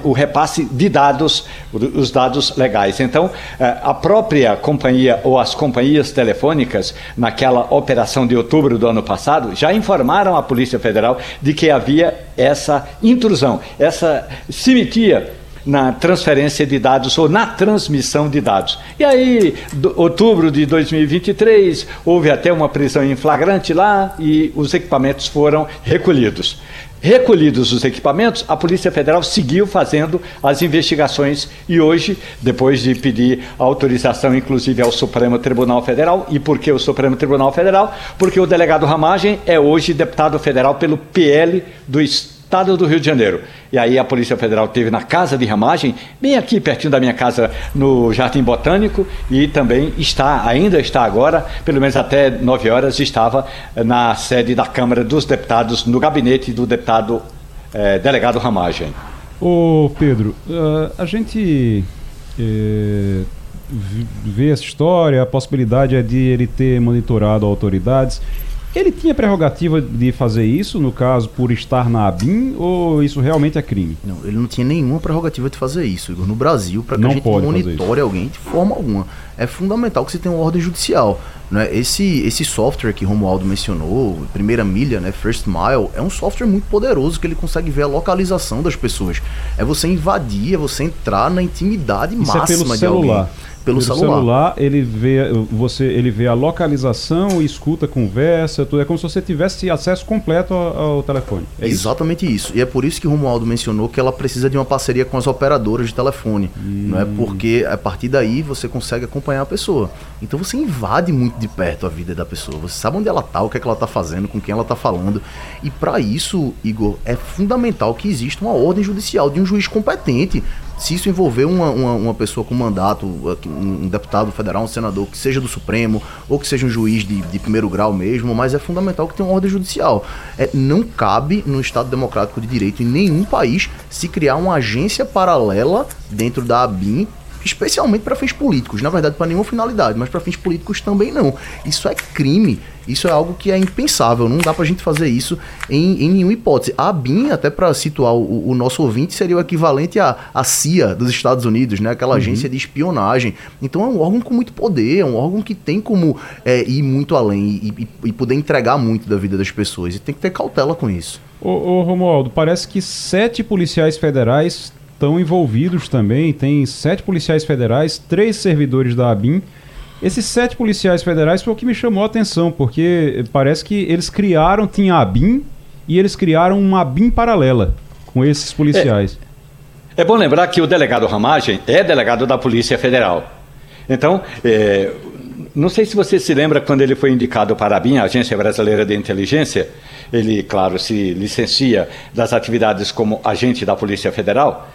o 0.04 0.12
repasse 0.12 0.64
de 0.64 0.88
dados, 0.90 1.46
os 1.72 2.10
dados 2.10 2.54
legais. 2.58 3.00
Então, 3.00 3.30
eh, 3.58 3.76
a 3.82 3.94
própria 3.94 4.54
companhia 4.54 5.18
ou 5.24 5.38
as 5.38 5.54
companhias 5.54 6.12
telefônicas, 6.12 6.94
naquela 7.16 7.66
operação 7.70 8.26
de 8.26 8.36
outubro 8.36 8.76
do 8.76 8.86
ano 8.86 9.02
passado, 9.02 9.56
já 9.56 9.72
informaram 9.72 10.36
a 10.36 10.42
Polícia 10.42 10.78
Federal 10.78 11.16
de 11.40 11.54
que 11.54 11.70
havia 11.70 12.14
essa 12.36 12.86
intrusão, 13.02 13.58
essa 13.78 14.28
simetria 14.50 15.32
na 15.68 15.92
transferência 15.92 16.66
de 16.66 16.78
dados 16.78 17.18
ou 17.18 17.28
na 17.28 17.46
transmissão 17.46 18.26
de 18.26 18.40
dados. 18.40 18.78
E 18.98 19.04
aí, 19.04 19.54
do, 19.74 19.92
outubro 20.00 20.50
de 20.50 20.64
2023, 20.64 21.86
houve 22.06 22.30
até 22.30 22.50
uma 22.50 22.70
prisão 22.70 23.04
em 23.04 23.14
flagrante 23.14 23.74
lá 23.74 24.14
e 24.18 24.50
os 24.56 24.72
equipamentos 24.72 25.26
foram 25.26 25.66
recolhidos. 25.82 26.58
Recolhidos 27.02 27.72
os 27.72 27.84
equipamentos, 27.84 28.44
a 28.48 28.56
Polícia 28.56 28.90
Federal 28.90 29.22
seguiu 29.22 29.66
fazendo 29.66 30.20
as 30.42 30.62
investigações 30.62 31.48
e 31.68 31.78
hoje, 31.78 32.16
depois 32.40 32.80
de 32.80 32.94
pedir 32.94 33.44
autorização, 33.58 34.34
inclusive 34.34 34.80
ao 34.82 34.90
Supremo 34.90 35.38
Tribunal 35.38 35.84
Federal, 35.84 36.26
e 36.30 36.40
por 36.40 36.58
que 36.58 36.72
o 36.72 36.78
Supremo 36.78 37.14
Tribunal 37.14 37.52
Federal? 37.52 37.94
Porque 38.18 38.40
o 38.40 38.46
delegado 38.46 38.86
Ramagem 38.86 39.38
é 39.46 39.60
hoje 39.60 39.92
deputado 39.92 40.38
federal 40.38 40.76
pelo 40.76 40.96
PL 40.96 41.62
do 41.86 42.00
Estado 42.00 42.37
Estado 42.48 42.78
do 42.78 42.86
Rio 42.86 42.98
de 42.98 43.04
Janeiro. 43.04 43.42
E 43.70 43.76
aí 43.76 43.98
a 43.98 44.04
Polícia 44.04 44.34
Federal 44.34 44.68
teve 44.68 44.90
na 44.90 45.02
casa 45.02 45.36
de 45.36 45.44
ramagem, 45.44 45.94
bem 46.18 46.34
aqui 46.34 46.58
pertinho 46.58 46.90
da 46.90 46.98
minha 46.98 47.12
casa, 47.12 47.50
no 47.74 48.10
Jardim 48.10 48.42
Botânico, 48.42 49.06
e 49.30 49.46
também 49.46 49.92
está, 49.98 50.48
ainda 50.48 50.80
está 50.80 51.04
agora, 51.04 51.44
pelo 51.62 51.78
menos 51.78 51.94
até 51.94 52.30
9 52.30 52.70
horas, 52.70 52.98
estava 53.00 53.46
na 53.76 54.14
sede 54.14 54.54
da 54.54 54.64
Câmara 54.64 55.04
dos 55.04 55.26
Deputados, 55.26 55.84
no 55.84 56.00
gabinete 56.00 56.50
do 56.50 56.64
deputado 56.64 57.20
eh, 57.74 57.98
delegado 57.98 58.38
Ramagem. 58.38 58.94
Ô 59.38 59.90
Pedro, 59.98 60.34
uh, 60.48 60.90
a 60.96 61.04
gente 61.04 61.84
eh, 62.40 63.24
vê 64.24 64.50
essa 64.52 64.62
história, 64.62 65.20
a 65.20 65.26
possibilidade 65.26 65.94
é 65.94 66.00
de 66.00 66.16
ele 66.16 66.46
ter 66.46 66.80
monitorado 66.80 67.44
autoridades. 67.44 68.22
Ele 68.74 68.92
tinha 68.92 69.14
prerrogativa 69.14 69.80
de 69.80 70.12
fazer 70.12 70.44
isso, 70.44 70.78
no 70.78 70.92
caso, 70.92 71.28
por 71.30 71.50
estar 71.50 71.88
na 71.88 72.06
ABIN, 72.06 72.54
ou 72.58 73.02
isso 73.02 73.20
realmente 73.20 73.56
é 73.56 73.62
crime? 73.62 73.96
Não, 74.04 74.18
ele 74.24 74.36
não 74.36 74.46
tinha 74.46 74.64
nenhuma 74.66 75.00
prerrogativa 75.00 75.48
de 75.48 75.56
fazer 75.56 75.86
isso, 75.86 76.12
Igor. 76.12 76.26
No 76.26 76.34
Brasil, 76.34 76.84
para 76.84 76.96
que 76.96 77.02
não 77.02 77.10
a 77.10 77.14
gente 77.14 77.24
monitore 77.24 78.00
alguém 78.00 78.28
de 78.28 78.38
forma 78.38 78.74
alguma, 78.74 79.06
é 79.38 79.46
fundamental 79.46 80.04
que 80.04 80.12
você 80.12 80.18
tenha 80.18 80.34
uma 80.34 80.44
ordem 80.44 80.60
judicial. 80.60 81.20
Né? 81.50 81.74
Esse, 81.74 82.20
esse 82.26 82.44
software 82.44 82.92
que 82.92 83.06
Romualdo 83.06 83.44
mencionou, 83.46 84.18
primeira 84.34 84.64
milha, 84.64 85.00
né, 85.00 85.12
First 85.12 85.46
Mile, 85.46 85.88
é 85.94 86.02
um 86.02 86.10
software 86.10 86.46
muito 86.46 86.68
poderoso 86.68 87.18
que 87.18 87.26
ele 87.26 87.34
consegue 87.34 87.70
ver 87.70 87.82
a 87.82 87.86
localização 87.86 88.62
das 88.62 88.76
pessoas. 88.76 89.22
É 89.56 89.64
você 89.64 89.88
invadir, 89.88 90.54
é 90.54 90.56
você 90.58 90.84
entrar 90.84 91.30
na 91.30 91.42
intimidade 91.42 92.14
isso 92.14 92.26
máxima 92.26 92.44
é 92.44 92.46
pelo 92.46 92.72
de 92.74 92.78
celular. 92.78 93.18
alguém 93.20 93.47
pelo, 93.68 93.80
pelo 93.80 93.82
celular. 93.82 94.16
celular. 94.16 94.54
ele 94.56 94.82
vê 94.82 95.32
você 95.50 95.84
ele 95.84 96.10
vê 96.10 96.26
a 96.26 96.34
localização 96.34 97.42
escuta 97.42 97.86
conversa 97.86 98.64
tudo 98.64 98.80
é 98.80 98.84
como 98.84 98.98
se 98.98 99.02
você 99.02 99.20
tivesse 99.20 99.68
acesso 99.70 100.04
completo 100.04 100.54
ao, 100.54 100.78
ao 100.78 101.02
telefone 101.02 101.44
é 101.60 101.68
exatamente 101.68 102.24
isso? 102.26 102.48
isso? 102.48 102.56
e 102.56 102.60
é 102.60 102.66
por 102.66 102.84
isso 102.84 103.00
que 103.00 103.06
o 103.06 103.10
Romualdo 103.10 103.46
mencionou 103.46 103.88
que 103.88 104.00
ela 104.00 104.12
precisa 104.12 104.48
de 104.48 104.56
uma 104.56 104.64
parceria 104.64 105.04
com 105.04 105.16
as 105.16 105.26
operadoras 105.26 105.88
de 105.88 105.94
telefone 105.94 106.50
hum. 106.56 106.88
não 106.88 107.00
é 107.00 107.04
porque 107.04 107.66
a 107.68 107.76
partir 107.76 108.08
daí 108.08 108.42
você 108.42 108.68
consegue 108.68 109.04
acompanhar 109.04 109.42
a 109.42 109.46
pessoa 109.46 109.90
então 110.22 110.38
você 110.38 110.56
invade 110.56 111.12
muito 111.12 111.38
de 111.38 111.48
perto 111.48 111.86
a 111.86 111.88
vida 111.88 112.14
da 112.14 112.24
pessoa 112.24 112.58
você 112.58 112.78
sabe 112.78 112.96
onde 112.96 113.08
ela 113.08 113.22
tá 113.22 113.42
o 113.42 113.50
que 113.50 113.56
é 113.56 113.60
que 113.60 113.66
ela 113.66 113.76
tá 113.76 113.86
fazendo 113.86 114.28
com 114.28 114.40
quem 114.40 114.52
ela 114.52 114.64
tá 114.64 114.76
falando 114.76 115.20
e 115.62 115.70
para 115.70 116.00
isso 116.00 116.54
Igor 116.64 116.96
é 117.04 117.14
fundamental 117.14 117.94
que 117.94 118.08
exista 118.08 118.44
uma 118.44 118.54
ordem 118.54 118.82
judicial 118.82 119.30
de 119.30 119.40
um 119.40 119.46
juiz 119.46 119.66
competente 119.66 120.42
se 120.78 120.94
isso 120.94 121.08
envolver 121.08 121.44
uma, 121.44 121.70
uma, 121.70 121.92
uma, 121.92 122.14
pessoa 122.14 122.44
com 122.44 122.54
mandato, 122.54 123.04
um 123.04 123.88
deputado 123.88 124.30
federal, 124.30 124.62
um 124.62 124.68
senador, 124.68 125.06
que 125.06 125.18
seja 125.18 125.40
do 125.40 125.48
Supremo, 125.48 126.02
ou 126.28 126.38
que 126.38 126.46
seja 126.46 126.66
um 126.66 126.70
juiz 126.70 127.04
de, 127.04 127.20
de 127.20 127.38
primeiro 127.38 127.68
grau 127.68 127.92
mesmo, 127.92 128.34
mas 128.34 128.54
é 128.54 128.58
fundamental 128.58 129.08
que 129.08 129.14
tenha 129.14 129.28
uma 129.28 129.34
ordem 129.34 129.50
judicial. 129.50 130.04
É, 130.38 130.48
não 130.54 130.82
cabe 130.82 131.42
no 131.46 131.60
Estado 131.60 131.90
Democrático 131.90 132.40
de 132.40 132.46
Direito 132.46 132.82
em 132.82 132.86
nenhum 132.86 133.24
país 133.24 133.68
se 133.90 134.08
criar 134.08 134.36
uma 134.36 134.54
agência 134.54 135.04
paralela 135.04 135.86
dentro 136.10 136.42
da 136.42 136.62
ABIN 136.62 137.08
especialmente 137.44 138.02
para 138.02 138.16
fins 138.16 138.32
políticos. 138.32 138.82
Na 138.82 138.90
verdade, 138.90 139.16
para 139.16 139.26
nenhuma 139.26 139.44
finalidade, 139.44 139.98
mas 139.98 140.08
para 140.08 140.20
fins 140.20 140.36
políticos 140.36 140.80
também 140.80 141.12
não. 141.12 141.34
Isso 141.64 141.88
é 141.88 141.94
crime. 141.94 142.58
Isso 142.88 143.06
é 143.06 143.10
algo 143.10 143.34
que 143.34 143.50
é 143.50 143.58
impensável. 143.58 144.28
Não 144.28 144.38
dá 144.38 144.54
para 144.54 144.62
a 144.64 144.66
gente 144.66 144.82
fazer 144.82 145.08
isso 145.08 145.38
em, 145.68 146.02
em 146.04 146.10
nenhuma 146.10 146.32
hipótese. 146.32 146.72
A 146.76 146.90
BIM, 146.90 147.30
até 147.30 147.50
para 147.50 147.72
situar 147.74 148.14
o, 148.14 148.48
o, 148.48 148.54
nosso 148.54 148.82
ouvinte, 148.82 149.12
seria 149.12 149.36
o 149.36 149.40
equivalente 149.40 150.00
à, 150.00 150.16
à 150.32 150.42
CIA 150.42 150.94
dos 150.94 151.10
Estados 151.10 151.44
Unidos, 151.44 151.80
né? 151.80 151.90
aquela 151.90 152.12
uhum. 152.12 152.16
agência 152.16 152.48
de 152.48 152.56
espionagem. 152.56 153.34
Então 153.60 153.82
é 153.82 153.86
um 153.86 154.00
órgão 154.00 154.22
com 154.22 154.32
muito 154.32 154.54
poder, 154.54 155.00
é 155.00 155.04
um 155.04 155.16
órgão 155.16 155.42
que 155.42 155.54
tem 155.54 155.82
como 155.82 156.16
é, 156.44 156.66
ir 156.66 156.82
muito 156.82 157.14
além 157.14 157.60
e, 157.62 157.74
e, 157.82 158.08
e 158.08 158.12
poder 158.12 158.34
entregar 158.34 158.78
muito 158.78 159.06
da 159.06 159.16
vida 159.16 159.36
das 159.36 159.50
pessoas. 159.50 159.94
E 159.94 159.98
tem 159.98 160.14
que 160.14 160.20
ter 160.22 160.30
cautela 160.30 160.74
com 160.74 160.88
isso. 160.88 161.20
Ô, 161.40 161.50
ô 161.50 161.82
Romualdo, 161.82 162.30
parece 162.30 162.66
que 162.66 162.80
sete 162.80 163.44
policiais 163.44 163.98
federais 163.98 164.72
estão 164.98 165.18
envolvidos 165.18 165.88
também. 165.88 166.32
Tem 166.32 166.66
sete 166.66 167.04
policiais 167.04 167.44
federais, 167.44 167.96
três 167.96 168.36
servidores 168.36 168.96
da 168.96 169.10
ABIN. 169.10 169.40
Esses 170.02 170.24
sete 170.24 170.56
policiais 170.56 171.02
federais 171.02 171.40
foi 171.40 171.52
o 171.52 171.56
que 171.56 171.64
me 171.64 171.74
chamou 171.74 172.02
a 172.02 172.06
atenção, 172.06 172.50
porque 172.50 173.24
parece 173.32 173.64
que 173.64 173.74
eles 173.88 174.10
criaram, 174.10 174.66
tinha 174.66 174.94
a 174.94 175.00
ABIN 175.00 175.44
e 175.86 175.98
eles 175.98 176.16
criaram 176.16 176.60
uma 176.60 176.80
ABIN 176.80 177.10
paralela 177.10 177.74
com 178.06 178.24
esses 178.24 178.52
policiais. 178.52 179.18
É, 179.96 180.02
é 180.02 180.04
bom 180.04 180.16
lembrar 180.16 180.46
que 180.48 180.60
o 180.60 180.66
delegado 180.66 181.06
Ramagem 181.06 181.60
é 181.66 181.82
delegado 181.82 182.26
da 182.26 182.36
Polícia 182.36 182.76
Federal. 182.76 183.32
Então, 183.88 184.20
é, 184.44 184.92
não 185.54 185.68
sei 185.68 185.84
se 185.84 185.96
você 185.96 186.18
se 186.18 186.34
lembra 186.34 186.60
quando 186.60 186.82
ele 186.82 186.94
foi 186.94 187.10
indicado 187.10 187.56
para 187.56 187.76
a 187.76 187.80
BIM, 187.80 187.98
a 187.98 188.04
Agência 188.04 188.36
Brasileira 188.36 188.84
de 188.84 188.94
Inteligência, 188.94 189.68
ele, 190.12 190.42
claro, 190.42 190.78
se 190.78 191.14
licencia 191.14 191.88
das 192.14 192.32
atividades 192.32 192.92
como 192.92 193.20
agente 193.24 193.64
da 193.64 193.74
Polícia 193.74 194.12
Federal. 194.12 194.68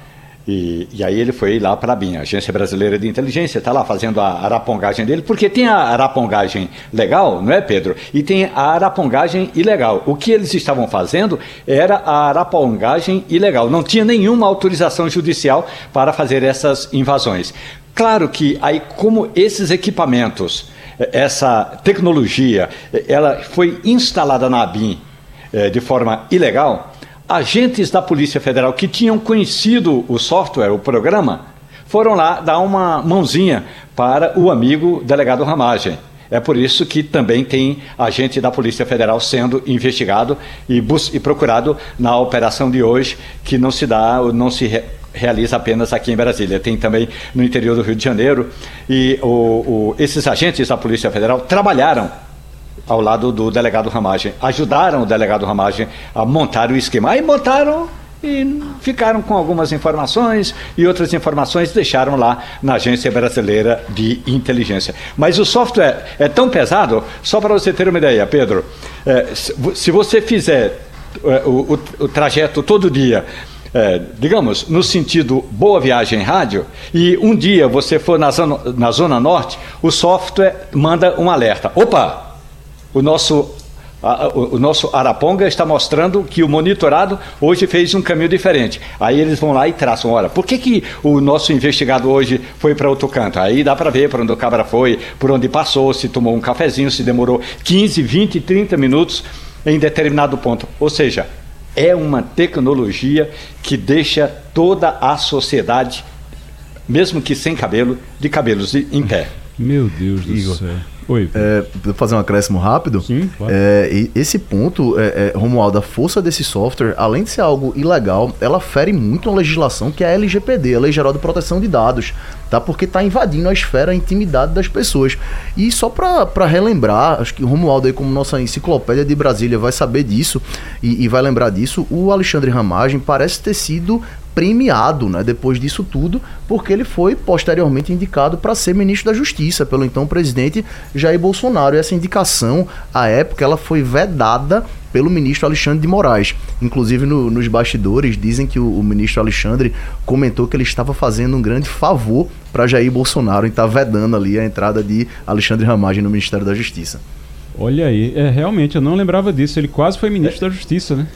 E, 0.46 0.90
e, 0.92 1.04
aí 1.04 1.18
ele 1.18 1.32
foi 1.32 1.58
lá 1.58 1.78
para 1.78 1.94
a 1.94 1.96
BIM, 1.96 2.18
Agência 2.18 2.52
Brasileira 2.52 3.00
de 3.00 3.08
Inteligência, 3.08 3.60
está 3.60 3.72
lá 3.72 3.86
fazendo 3.86 4.20
a 4.20 4.42
arapongagem 4.42 5.06
dele, 5.06 5.22
porque 5.22 5.50
tem 5.50 5.68
a 5.68 5.78
arapongagem 5.78 6.70
legal, 6.94 7.42
não 7.42 7.54
é, 7.54 7.62
Pedro? 7.62 7.96
E 8.14 8.22
tem 8.22 8.46
a 8.54 8.62
arapongagem 8.62 9.50
ilegal. 9.56 10.04
O 10.06 10.16
que 10.16 10.32
eles 10.32 10.54
estavam 10.54 10.86
fazendo 10.88 11.40
era 11.66 11.96
a 11.96 12.28
arapongagem 12.28 13.24
ilegal. 13.30 13.70
Não 13.70 13.82
tinha 13.82 14.04
nenhuma 14.04 14.46
autorização 14.46 15.10
judicial 15.10 15.66
para 15.94 16.12
fazer 16.12 16.44
essas 16.44 16.90
invasões. 16.92 17.54
Claro 17.96 18.28
que 18.28 18.58
aí, 18.62 18.82
como 18.98 19.30
esses 19.36 19.72
equipamentos, 19.72 20.70
essa 21.12 21.80
tecnologia, 21.84 22.68
ela 23.08 23.38
foi 23.38 23.80
instalada 23.86 24.50
na 24.50 24.66
BIM 24.66 25.00
eh, 25.54 25.70
de 25.70 25.80
forma 25.80 26.26
ilegal, 26.32 26.93
agentes 27.34 27.90
da 27.90 28.02
Polícia 28.02 28.40
Federal 28.40 28.74
que 28.74 28.88
tinham 28.88 29.18
conhecido 29.18 30.06
o 30.08 30.20
software, 30.20 30.72
o 30.72 30.78
programa, 30.78 31.48
foram 31.88 32.14
lá 32.14 32.40
dar 32.40 32.60
uma 32.60 33.02
mãozinha 33.02 33.66
para 33.96 34.38
o 34.38 34.52
amigo 34.52 35.02
delegado 35.04 35.44
Ramagem. 35.44 35.98
É 36.30 36.40
por 36.40 36.58
isso 36.58 36.86
que 36.86 37.04
também 37.04 37.44
tem 37.44 37.80
agente 37.98 38.42
da 38.42 38.50
Polícia 38.50 38.86
Federal 38.86 39.20
sendo 39.20 39.62
investigado 39.68 40.38
e, 40.68 40.84
e 41.14 41.20
procurado 41.20 41.78
na 42.00 42.18
operação 42.18 42.72
de 42.72 42.82
hoje, 42.82 43.18
que 43.44 43.58
não 43.58 43.70
se 43.70 43.86
dá, 43.86 44.20
não 44.34 44.50
se 44.50 44.66
re 44.66 44.84
realiza 45.16 45.58
apenas 45.58 45.94
aqui 45.94 46.12
em 46.12 46.16
Brasília. 46.16 46.60
Tem 46.60 46.76
também 46.76 47.08
no 47.36 47.44
interior 47.44 47.76
do 47.76 47.84
Rio 47.84 47.96
de 47.96 48.04
Janeiro. 48.04 48.50
E 48.90 49.20
o, 49.22 49.28
o, 49.28 49.96
esses 50.00 50.26
agentes 50.26 50.68
da 50.68 50.76
Polícia 50.76 51.12
Federal 51.12 51.42
trabalharam 51.42 52.10
ao 52.88 53.02
lado 53.02 53.32
do 53.32 53.50
delegado 53.50 53.90
Ramagem. 53.90 54.34
Ajudaram 54.42 55.04
o 55.04 55.06
delegado 55.06 55.46
Ramagem 55.46 55.88
a 56.14 56.26
montar 56.26 56.72
o 56.72 56.76
esquema. 56.76 57.12
Aí 57.12 57.22
montaram 57.22 57.88
e 58.24 58.62
ficaram 58.80 59.22
com 59.22 59.36
algumas 59.36 59.72
informações 59.72 60.56
e 60.78 60.88
outras 60.88 61.14
informações 61.14 61.72
deixaram 61.72 62.16
lá 62.16 62.42
na 62.62 62.76
Agência 62.76 63.12
Brasileira 63.12 63.84
de 63.90 64.22
Inteligência. 64.26 64.96
Mas 65.18 65.38
o 65.38 65.46
software 65.46 66.06
é 66.18 66.30
tão 66.30 66.50
pesado, 66.50 67.04
só 67.22 67.42
para 67.42 67.54
você 67.54 67.74
ter 67.74 67.88
uma 67.90 67.98
ideia, 67.98 68.26
Pedro, 68.26 68.64
é, 69.06 69.28
se 69.36 69.92
você 69.92 70.22
fizer 70.22 70.80
é, 71.24 71.44
o, 71.46 71.74
o, 71.74 72.04
o 72.06 72.08
trajeto 72.08 72.64
todo 72.64 72.90
dia 72.90 73.26
é, 73.74 74.00
digamos, 74.20 74.68
no 74.68 74.84
sentido 74.84 75.44
boa 75.50 75.80
viagem 75.80 76.22
rádio, 76.22 76.66
e 76.94 77.18
um 77.18 77.36
dia 77.36 77.68
você 77.68 77.98
for 77.98 78.20
na 78.20 78.30
zona, 78.30 78.60
na 78.78 78.92
zona 78.92 79.20
norte, 79.20 79.58
o 79.82 79.90
software 79.90 80.68
manda 80.72 81.20
um 81.20 81.30
alerta. 81.30 81.72
Opa! 81.74 82.33
O 82.94 83.02
nosso 83.02 83.56
o 84.36 84.60
nosso 84.60 84.90
Araponga 84.94 85.48
está 85.48 85.66
mostrando 85.66 86.24
que 86.24 86.44
o 86.44 86.50
monitorado 86.50 87.18
hoje 87.40 87.66
fez 87.66 87.96
um 87.96 88.02
caminho 88.02 88.28
diferente. 88.28 88.82
Aí 89.00 89.20
eles 89.20 89.40
vão 89.40 89.54
lá 89.54 89.66
e 89.68 89.72
traçam, 89.72 90.12
olha, 90.12 90.28
por 90.28 90.46
que, 90.46 90.58
que 90.58 90.84
o 91.02 91.22
nosso 91.22 91.54
investigado 91.54 92.10
hoje 92.12 92.42
foi 92.60 92.76
para 92.76 92.90
outro 92.90 93.08
canto? 93.08 93.40
Aí 93.40 93.64
dá 93.64 93.76
para 93.76 93.90
ver 93.90 94.10
para 94.10 94.22
onde 94.22 94.32
o 94.34 94.36
cabra 94.36 94.66
foi, 94.66 95.00
por 95.18 95.32
onde 95.32 95.48
passou, 95.48 95.94
se 95.94 96.10
tomou 96.10 96.36
um 96.36 96.42
cafezinho, 96.42 96.92
se 96.92 97.02
demorou 97.02 97.40
15, 97.64 98.02
20, 98.02 98.42
30 98.42 98.76
minutos 98.76 99.24
em 99.66 99.80
determinado 99.80 100.38
ponto. 100.38 100.68
Ou 100.82 100.90
seja, 100.90 101.26
é 101.74 101.96
uma 101.96 102.22
tecnologia 102.22 103.32
que 103.62 103.78
deixa 103.78 104.28
toda 104.54 104.98
a 105.00 105.16
sociedade, 105.16 106.04
mesmo 106.88 107.22
que 107.22 107.36
sem 107.36 107.56
cabelo, 107.56 107.98
de 108.20 108.28
cabelos 108.28 108.76
em 108.76 109.02
pé. 109.02 109.30
Meu 109.58 109.88
Deus 109.88 110.26
do 110.26 110.36
Igor. 110.36 110.58
céu. 110.58 110.93
Oi. 111.08 111.30
É, 111.34 111.64
vou 111.84 111.94
fazer 111.94 112.16
um 112.16 112.20
acréscimo 112.20 112.60
rápido. 112.60 113.02
Sim, 113.02 113.30
claro. 113.38 113.54
É, 113.56 114.08
esse 114.16 114.40
ponto, 114.40 115.00
é, 115.00 115.32
é, 115.34 115.34
Romualdo, 115.36 115.78
a 115.78 115.82
força 115.82 116.22
desse 116.22 116.44
software, 116.44 116.94
além 116.98 117.24
de 117.24 117.30
ser 117.30 117.42
algo 117.42 117.74
ilegal, 117.76 118.36
ela 118.40 118.60
fere 118.60 118.94
muito 118.94 119.30
a 119.30 119.34
legislação 119.34 119.92
que 119.92 120.04
é 120.04 120.08
a 120.08 120.12
LGPD, 120.12 120.76
a 120.76 120.80
Lei 120.80 120.92
Geral 120.92 121.14
de 121.14 121.20
Proteção 121.20 121.60
de 121.60 121.68
Dados, 121.68 122.14
tá? 122.50 122.60
Porque 122.60 122.86
está 122.86 123.04
invadindo 123.04 123.50
a 123.50 123.54
esfera, 123.54 123.92
a 123.92 123.96
intimidade 123.96 124.54
das 124.54 124.68
pessoas. 124.68 125.18
E 125.58 125.72
só 125.72 125.90
para 125.90 126.46
relembrar, 126.46 127.22
acho 127.22 127.34
que 127.34 127.44
o 127.44 127.48
Romualdo 127.48 127.88
aí 127.88 127.94
como 127.94 128.10
nossa 128.10 128.42
enciclopédia 128.42 129.06
de 129.06 129.16
Brasília 129.16 129.58
vai 129.58 129.72
saber 129.72 130.04
disso 130.04 130.42
e, 130.82 131.04
e 131.04 131.08
vai 131.08 131.22
lembrar 131.22 131.50
disso, 131.50 131.86
o 131.90 132.12
Alexandre 132.12 132.50
Ramagem 132.50 133.00
parece 133.00 133.40
ter 133.42 133.54
sido 133.54 134.02
premiado, 134.34 135.08
né, 135.08 135.24
depois 135.24 135.60
disso 135.60 135.84
tudo, 135.84 136.22
porque 136.48 136.74
ele 136.74 136.84
foi 136.84 137.16
posteriormente 137.16 137.94
indicado 137.94 138.38
para 138.38 138.56
ser 138.56 138.74
ministro 138.74 139.12
da 139.12 139.18
Justiça 139.18 139.66
pelo 139.66 139.86
então 139.86 140.08
presidente 140.08 140.66
Jair 140.94 141.20
Bolsonaro. 141.20 141.76
E 141.76 141.80
essa 141.80 141.96
indicação, 141.96 142.68
à 142.94 143.08
época, 143.08 143.44
ela 143.44 143.58
foi 143.58 143.84
vedada 143.84 144.66
pelo 144.92 145.10
ministro 145.10 145.48
Alexandre 145.48 145.80
de 145.80 145.88
Moraes. 145.88 146.36
Inclusive, 146.62 147.06
no, 147.06 147.32
nos 147.32 147.48
bastidores, 147.48 148.16
dizem 148.16 148.46
que 148.46 148.60
o, 148.60 148.80
o, 148.80 148.84
ministro 148.84 149.22
Alexandre 149.22 149.74
comentou 150.06 150.48
que 150.48 150.56
ele 150.56 150.64
estava 150.64 150.94
fazendo 150.94 151.36
um 151.36 151.42
grande 151.42 151.68
favor 151.68 152.28
para 152.52 152.68
Jair 152.68 152.92
Bolsonaro 152.92 153.48
e 153.48 153.50
está 153.50 153.66
vedando 153.66 154.16
ali 154.16 154.38
a 154.38 154.46
entrada 154.46 154.84
de 154.84 155.08
Alexandre 155.26 155.66
Ramagem 155.66 156.04
no 156.04 156.10
Ministério 156.10 156.46
da 156.46 156.54
Justiça. 156.54 157.02
Olha 157.58 157.88
aí, 157.88 158.14
é 158.16 158.30
realmente, 158.30 158.76
eu 158.76 158.82
não 158.82 158.96
lembrava 158.96 159.34
disso. 159.34 159.60
Ele 159.60 159.68
quase 159.68 159.98
foi 159.98 160.10
ministro 160.10 160.46
é. 160.46 160.50
da 160.50 160.56
Justiça, 160.56 160.96
né? 160.96 161.08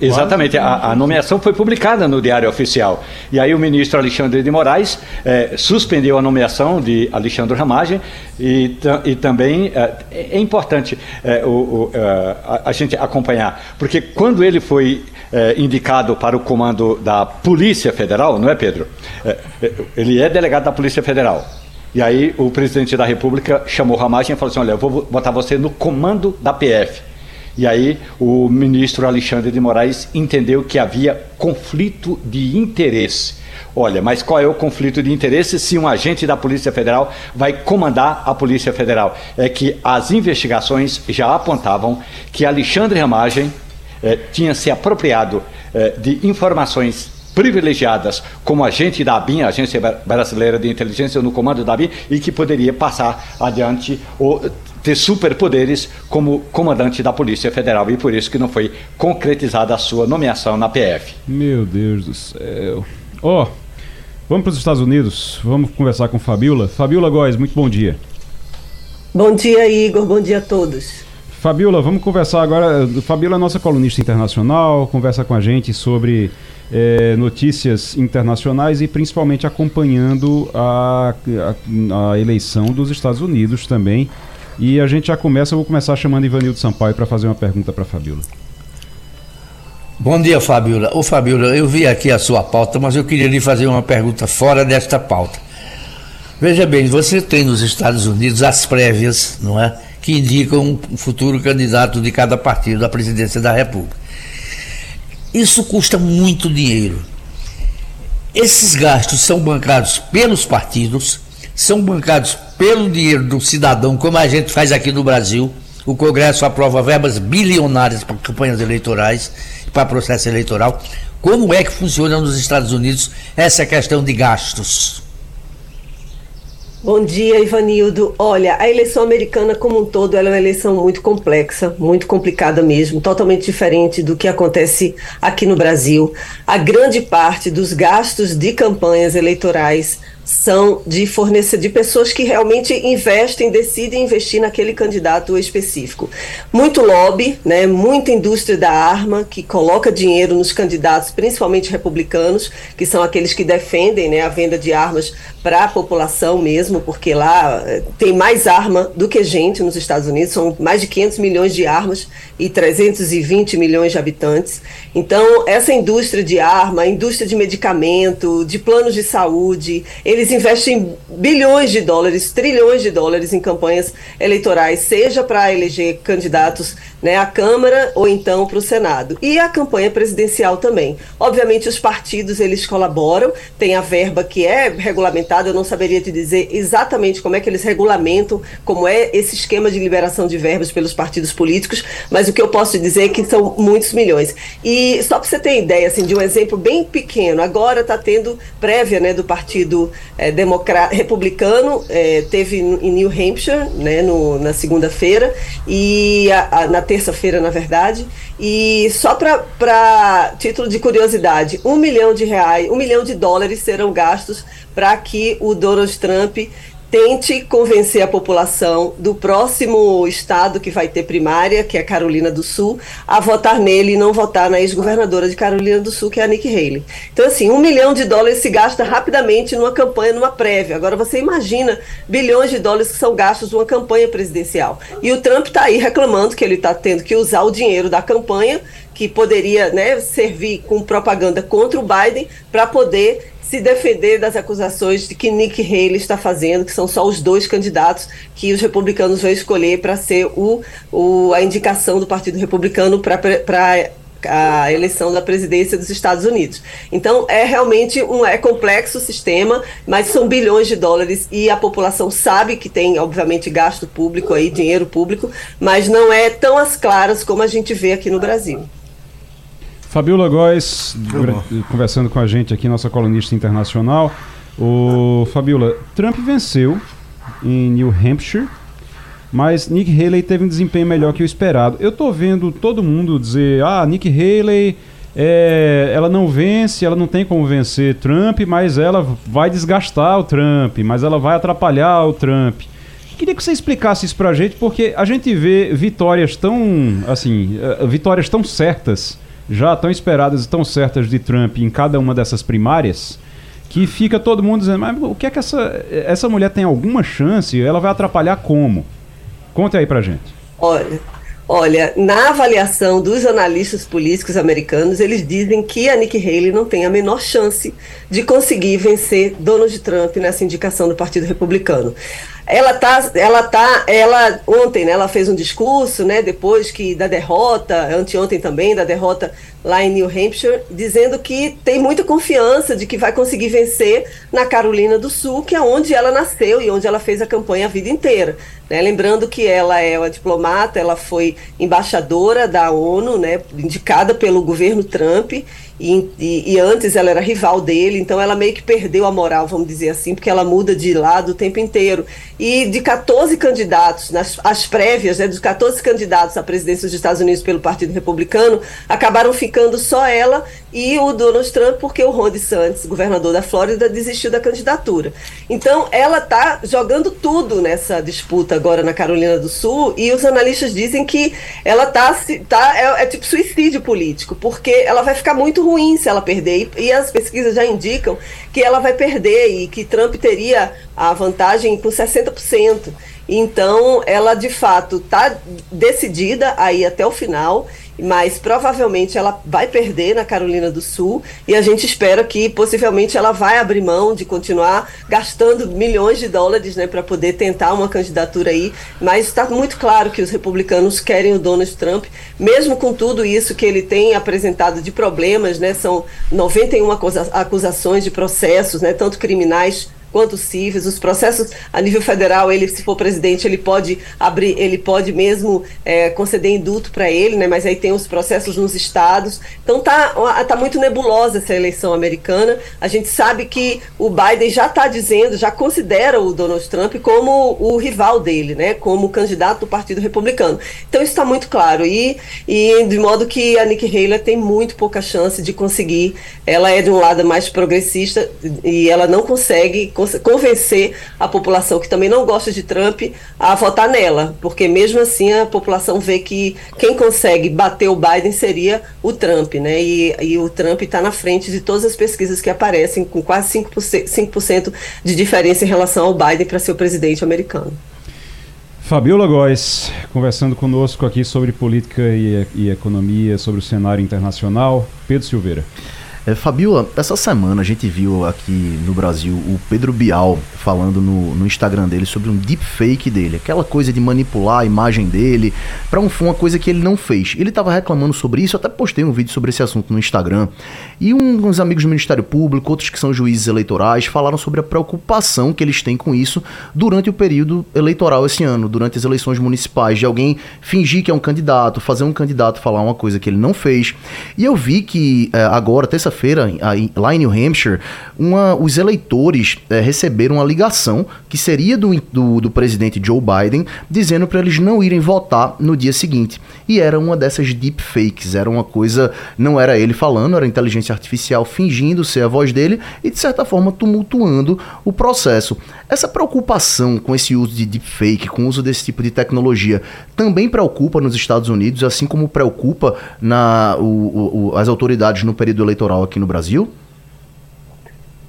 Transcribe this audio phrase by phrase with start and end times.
[0.00, 3.04] Exatamente, a, a, nomeação foi publicada no Diário Oficial.
[3.32, 8.00] E aí o ministro Alexandre de Moraes é, suspendeu a nomeação de Alexandre Ramagem
[8.38, 11.92] e, e também é, é importante é, o, o,
[12.44, 15.04] a, a, gente acompanhar, porque quando ele foi
[15.56, 18.86] indicado para o comando da Polícia Federal, não é Pedro?
[19.96, 21.44] ele é delegado da Polícia Federal.
[21.96, 25.30] E aí o presidente da República chamou Ramagem e falou assim, olha, eu vou botar
[25.30, 27.02] você no comando da PF.
[27.56, 33.34] E aí o ministro Alexandre de Moraes entendeu que havia conflito de interesse.
[33.74, 37.52] Olha, mas qual é o conflito de interesse se um agente da Polícia Federal vai
[37.52, 39.16] comandar a Polícia Federal?
[39.36, 43.52] É que as investigações já apontavam que Alexandre Ramagem
[44.02, 45.42] eh, tinha se apropriado
[45.74, 51.74] eh, de informações privilegiadas como agente da ABIN, Agência Brasileira de Inteligência, no comando da
[51.74, 54.42] ABIN, e que poderia passar adiante ou
[54.86, 59.78] ter superpoderes como comandante da Polícia Federal e por isso que não foi concretizada a
[59.78, 61.12] sua nomeação na PF.
[61.26, 62.86] Meu Deus do céu.
[63.20, 63.48] Ó, oh,
[64.28, 66.68] vamos para os Estados Unidos, vamos conversar com Fabiola.
[66.68, 67.96] Fabiola Góes, muito bom dia.
[69.12, 71.04] Bom dia, Igor, bom dia a todos.
[71.40, 72.86] Fabiola, vamos conversar agora.
[73.02, 76.30] Fabiola é nossa colunista internacional, conversa com a gente sobre
[76.70, 81.12] é, notícias internacionais e principalmente acompanhando a,
[81.90, 84.08] a, a eleição dos Estados Unidos também.
[84.58, 87.72] E a gente já começa, eu vou começar chamando Ivanildo Sampaio para fazer uma pergunta
[87.72, 88.22] para Fabiola.
[89.98, 90.90] Bom dia, Fabiola.
[90.94, 94.26] Ô, Fabiola, eu vi aqui a sua pauta, mas eu queria lhe fazer uma pergunta
[94.26, 95.38] fora desta pauta.
[96.40, 99.78] Veja bem, você tem nos Estados Unidos as prévias, não é?
[100.00, 103.96] Que indicam um futuro candidato de cada partido à presidência da República.
[105.32, 107.02] Isso custa muito dinheiro.
[108.34, 111.20] Esses gastos são bancados pelos partidos,
[111.54, 115.52] são bancados pelo dinheiro do cidadão, como a gente faz aqui no Brasil.
[115.84, 119.30] O Congresso aprova verbas bilionárias para campanhas eleitorais,
[119.72, 120.82] para processo eleitoral.
[121.20, 125.06] Como é que funciona nos Estados Unidos essa questão de gastos?
[126.82, 128.14] Bom dia, Ivanildo.
[128.18, 133.00] Olha, a eleição americana como um todo é uma eleição muito complexa, muito complicada mesmo,
[133.00, 136.14] totalmente diferente do que acontece aqui no Brasil.
[136.46, 142.74] A grande parte dos gastos de campanhas eleitorais são de fornecer de pessoas que realmente
[142.74, 146.10] investem, decidem investir naquele candidato específico.
[146.52, 152.84] Muito lobby, né, muita indústria da arma que coloca dinheiro nos candidatos, principalmente republicanos, que
[152.84, 157.62] são aqueles que defendem né, a venda de armas para a população mesmo, porque lá
[157.64, 161.54] eh, tem mais arma do que gente nos Estados Unidos, são mais de 500 milhões
[161.54, 164.60] de armas e 320 milhões de habitantes.
[164.92, 169.84] Então, essa indústria de arma, indústria de medicamento, de planos de saúde,
[170.16, 176.74] eles investem bilhões de dólares, trilhões de dólares em campanhas eleitorais, seja para eleger candidatos
[177.02, 179.18] né, à Câmara ou então para o Senado.
[179.20, 180.96] E a campanha presidencial também.
[181.18, 186.10] Obviamente, os partidos eles colaboram, tem a verba que é regulamentada, eu não saberia te
[186.10, 190.72] dizer exatamente como é que eles regulamentam, como é esse esquema de liberação de verbas
[190.72, 194.34] pelos partidos políticos, mas o que eu posso dizer é que são muitos milhões.
[194.64, 198.38] E só para você ter ideia assim, de um exemplo bem pequeno, agora está tendo
[198.60, 200.32] prévia né, do Partido é,
[200.90, 205.34] Republicano, é, teve em New Hampshire, né, no, na segunda-feira,
[205.66, 208.06] e a, a, na terça-feira, na verdade.
[208.38, 213.92] E só para título de curiosidade, um milhão de reais, um milhão de dólares serão
[213.92, 214.44] gastos
[214.74, 216.38] para que o Donald Trump
[216.90, 222.42] tente convencer a população do próximo estado que vai ter primária, que é Carolina do
[222.42, 226.24] Sul, a votar nele e não votar na ex-governadora de Carolina do Sul, que é
[226.24, 226.84] a Nikki Haley.
[227.12, 230.76] Então, assim, um milhão de dólares se gasta rapidamente numa campanha, numa prévia.
[230.76, 234.78] Agora, você imagina bilhões de dólares que são gastos numa campanha presidencial.
[235.02, 238.00] E o Trump está aí reclamando que ele está tendo que usar o dinheiro da
[238.00, 238.60] campanha
[238.94, 245.08] que poderia né, servir com propaganda contra o Biden para poder se defender das acusações
[245.08, 249.22] de que Nick Haley está fazendo, que são só os dois candidatos que os republicanos
[249.22, 253.20] vão escolher para ser o, o, a indicação do Partido Republicano para
[254.28, 256.60] a eleição da presidência dos Estados Unidos.
[256.90, 261.56] Então é realmente um é complexo o sistema, mas são bilhões de dólares e a
[261.56, 265.30] população sabe que tem obviamente gasto público aí, dinheiro público,
[265.60, 268.68] mas não é tão as claras como a gente vê aqui no Brasil.
[269.96, 270.94] Fabiola Góes,
[271.70, 274.12] conversando com a gente aqui, nossa colunista internacional.
[274.58, 276.78] O Fabiola, Trump venceu
[277.42, 278.46] em New Hampshire,
[279.32, 281.78] mas Nick Haley teve um desempenho melhor que o esperado.
[281.80, 284.76] Eu tô vendo todo mundo dizer: ah, Nick Haley,
[285.16, 290.24] é, ela não vence, ela não tem como vencer Trump, mas ela vai desgastar o
[290.24, 292.60] Trump, mas ela vai atrapalhar o Trump.
[293.16, 297.86] Queria que você explicasse isso pra gente, porque a gente vê vitórias tão, assim, eh,
[297.86, 302.42] vitórias tão certas já tão esperadas e tão certas de Trump em cada uma dessas
[302.42, 303.18] primárias,
[303.68, 307.02] que fica todo mundo dizendo, mas o que é que essa, essa mulher tem alguma
[307.02, 307.60] chance?
[307.60, 308.84] Ela vai atrapalhar como?
[309.52, 310.34] Conte aí pra gente.
[310.58, 311.00] Olha,
[311.48, 316.84] Olha, na avaliação dos analistas políticos americanos, eles dizem que a Nikki Haley não tem
[316.84, 317.72] a menor chance
[318.10, 321.94] de conseguir vencer Donald Trump nessa indicação do Partido Republicano.
[322.46, 327.08] Ela tá, ela tá, ela ontem, né, ela fez um discurso, né, depois que da
[327.08, 329.32] derrota, anteontem também da derrota
[329.64, 334.46] lá em New Hampshire, dizendo que tem muita confiança de que vai conseguir vencer na
[334.46, 337.68] Carolina do Sul, que é onde ela nasceu e onde ela fez a campanha a
[337.68, 338.36] vida inteira.
[338.70, 338.80] Né?
[338.80, 344.84] Lembrando que ela é uma diplomata, ela foi embaixadora da ONU, né, indicada pelo governo
[344.84, 345.32] Trump
[345.78, 349.46] e, e, e, antes ela era rival dele, então ela meio que perdeu a moral,
[349.46, 352.06] vamos dizer assim, porque ela muda de lado o tempo inteiro.
[352.38, 357.20] E de 14 candidatos, nas as prévias, né, dos 14 candidatos à presidência dos Estados
[357.20, 362.30] Unidos pelo Partido Republicano, acabaram ficando só ela e o Donald Trump, porque o Ron
[362.30, 365.12] DeSantis, governador da Flórida, desistiu da candidatura.
[365.48, 370.72] Então ela está jogando tudo nessa disputa agora na Carolina do Sul e os analistas
[370.72, 371.34] dizem que
[371.64, 372.14] ela está
[372.48, 376.70] tá, é, é tipo suicídio político, porque ela vai ficar muito ruim se ela perder.
[376.76, 378.16] E, e as pesquisas já indicam
[378.52, 382.92] que ela vai perder e que Trump teria a vantagem com 60%.
[383.28, 385.36] Então, ela de fato está
[385.70, 387.66] decidida a ir até o final
[387.98, 393.16] mas provavelmente ela vai perder na Carolina do Sul e a gente espera que possivelmente
[393.16, 397.88] ela vai abrir mão de continuar gastando milhões de dólares né, para poder tentar uma
[397.88, 398.72] candidatura aí.
[399.00, 402.04] Mas está muito claro que os republicanos querem o Donald Trump,
[402.38, 408.04] mesmo com tudo isso que ele tem apresentado de problemas, né, são 91 acusa acusações
[408.04, 410.86] de processos, né, tanto criminais quanto cíveis.
[410.86, 415.62] Os processos a nível federal, ele, se for presidente, ele pode abrir, ele pode mesmo
[415.84, 417.46] é, conceder indulto para ele, né?
[417.46, 419.42] Mas aí tem os processos nos estados.
[419.62, 420.14] Então tá,
[420.48, 422.58] tá muito nebulosa essa eleição americana.
[422.80, 427.54] A gente sabe que o Biden já está dizendo, já considera o Donald Trump como
[427.60, 428.72] o rival dele, né?
[428.72, 430.58] Como candidato do Partido Republicano.
[430.88, 432.16] Então isso está muito claro e,
[432.48, 436.14] e de modo que a Nikki Haley tem muito pouca chance de conseguir.
[436.46, 438.30] Ela é de um lado mais progressista
[438.64, 439.88] e ela não consegue
[440.22, 443.02] convencer a população que também não gosta de Trump
[443.38, 448.32] a votar nela, porque mesmo assim a população vê que quem consegue bater o Biden
[448.32, 449.82] seria o Trump, né?
[449.82, 453.58] E, e o Trump está na frente de todas as pesquisas que aparecem, com quase
[453.58, 454.72] 5%, 5
[455.04, 457.72] de diferença em relação ao Biden para ser o presidente americano.
[458.86, 464.88] Fabiola Góes, conversando conosco aqui sobre política e, e economia, sobre o cenário internacional.
[465.08, 465.64] Pedro Silveira.
[466.26, 471.32] É, Fabiola, essa semana a gente viu aqui no Brasil o Pedro Bial falando no,
[471.36, 475.54] no Instagram dele sobre um deepfake dele, aquela coisa de manipular a imagem dele
[475.88, 477.36] para um, uma coisa que ele não fez.
[477.38, 480.48] Ele estava reclamando sobre isso, até postei um vídeo sobre esse assunto no Instagram.
[481.00, 484.64] E um, uns amigos do Ministério Público, outros que são juízes eleitorais, falaram sobre a
[484.64, 486.42] preocupação que eles têm com isso
[486.74, 491.14] durante o período eleitoral esse ano, durante as eleições municipais, de alguém fingir que é
[491.14, 493.94] um candidato, fazer um candidato falar uma coisa que ele não fez.
[494.36, 496.50] E eu vi que é, agora, terça feira
[496.96, 497.78] lá em New Hampshire,
[498.18, 503.66] uma, os eleitores é, receberam uma ligação que seria do, do, do presidente Joe Biden,
[503.88, 506.40] dizendo para eles não irem votar no dia seguinte.
[506.68, 511.44] E era uma dessas deepfakes, era uma coisa, não era ele falando, era inteligência artificial
[511.44, 515.56] fingindo ser a voz dele e de certa forma tumultuando o processo.
[515.88, 519.80] Essa preocupação com esse uso de deepfake, com o uso desse tipo de tecnologia,
[520.16, 525.62] também preocupa nos Estados Unidos, assim como preocupa na, o, o, as autoridades no período
[525.62, 526.68] eleitoral aqui no Brasil?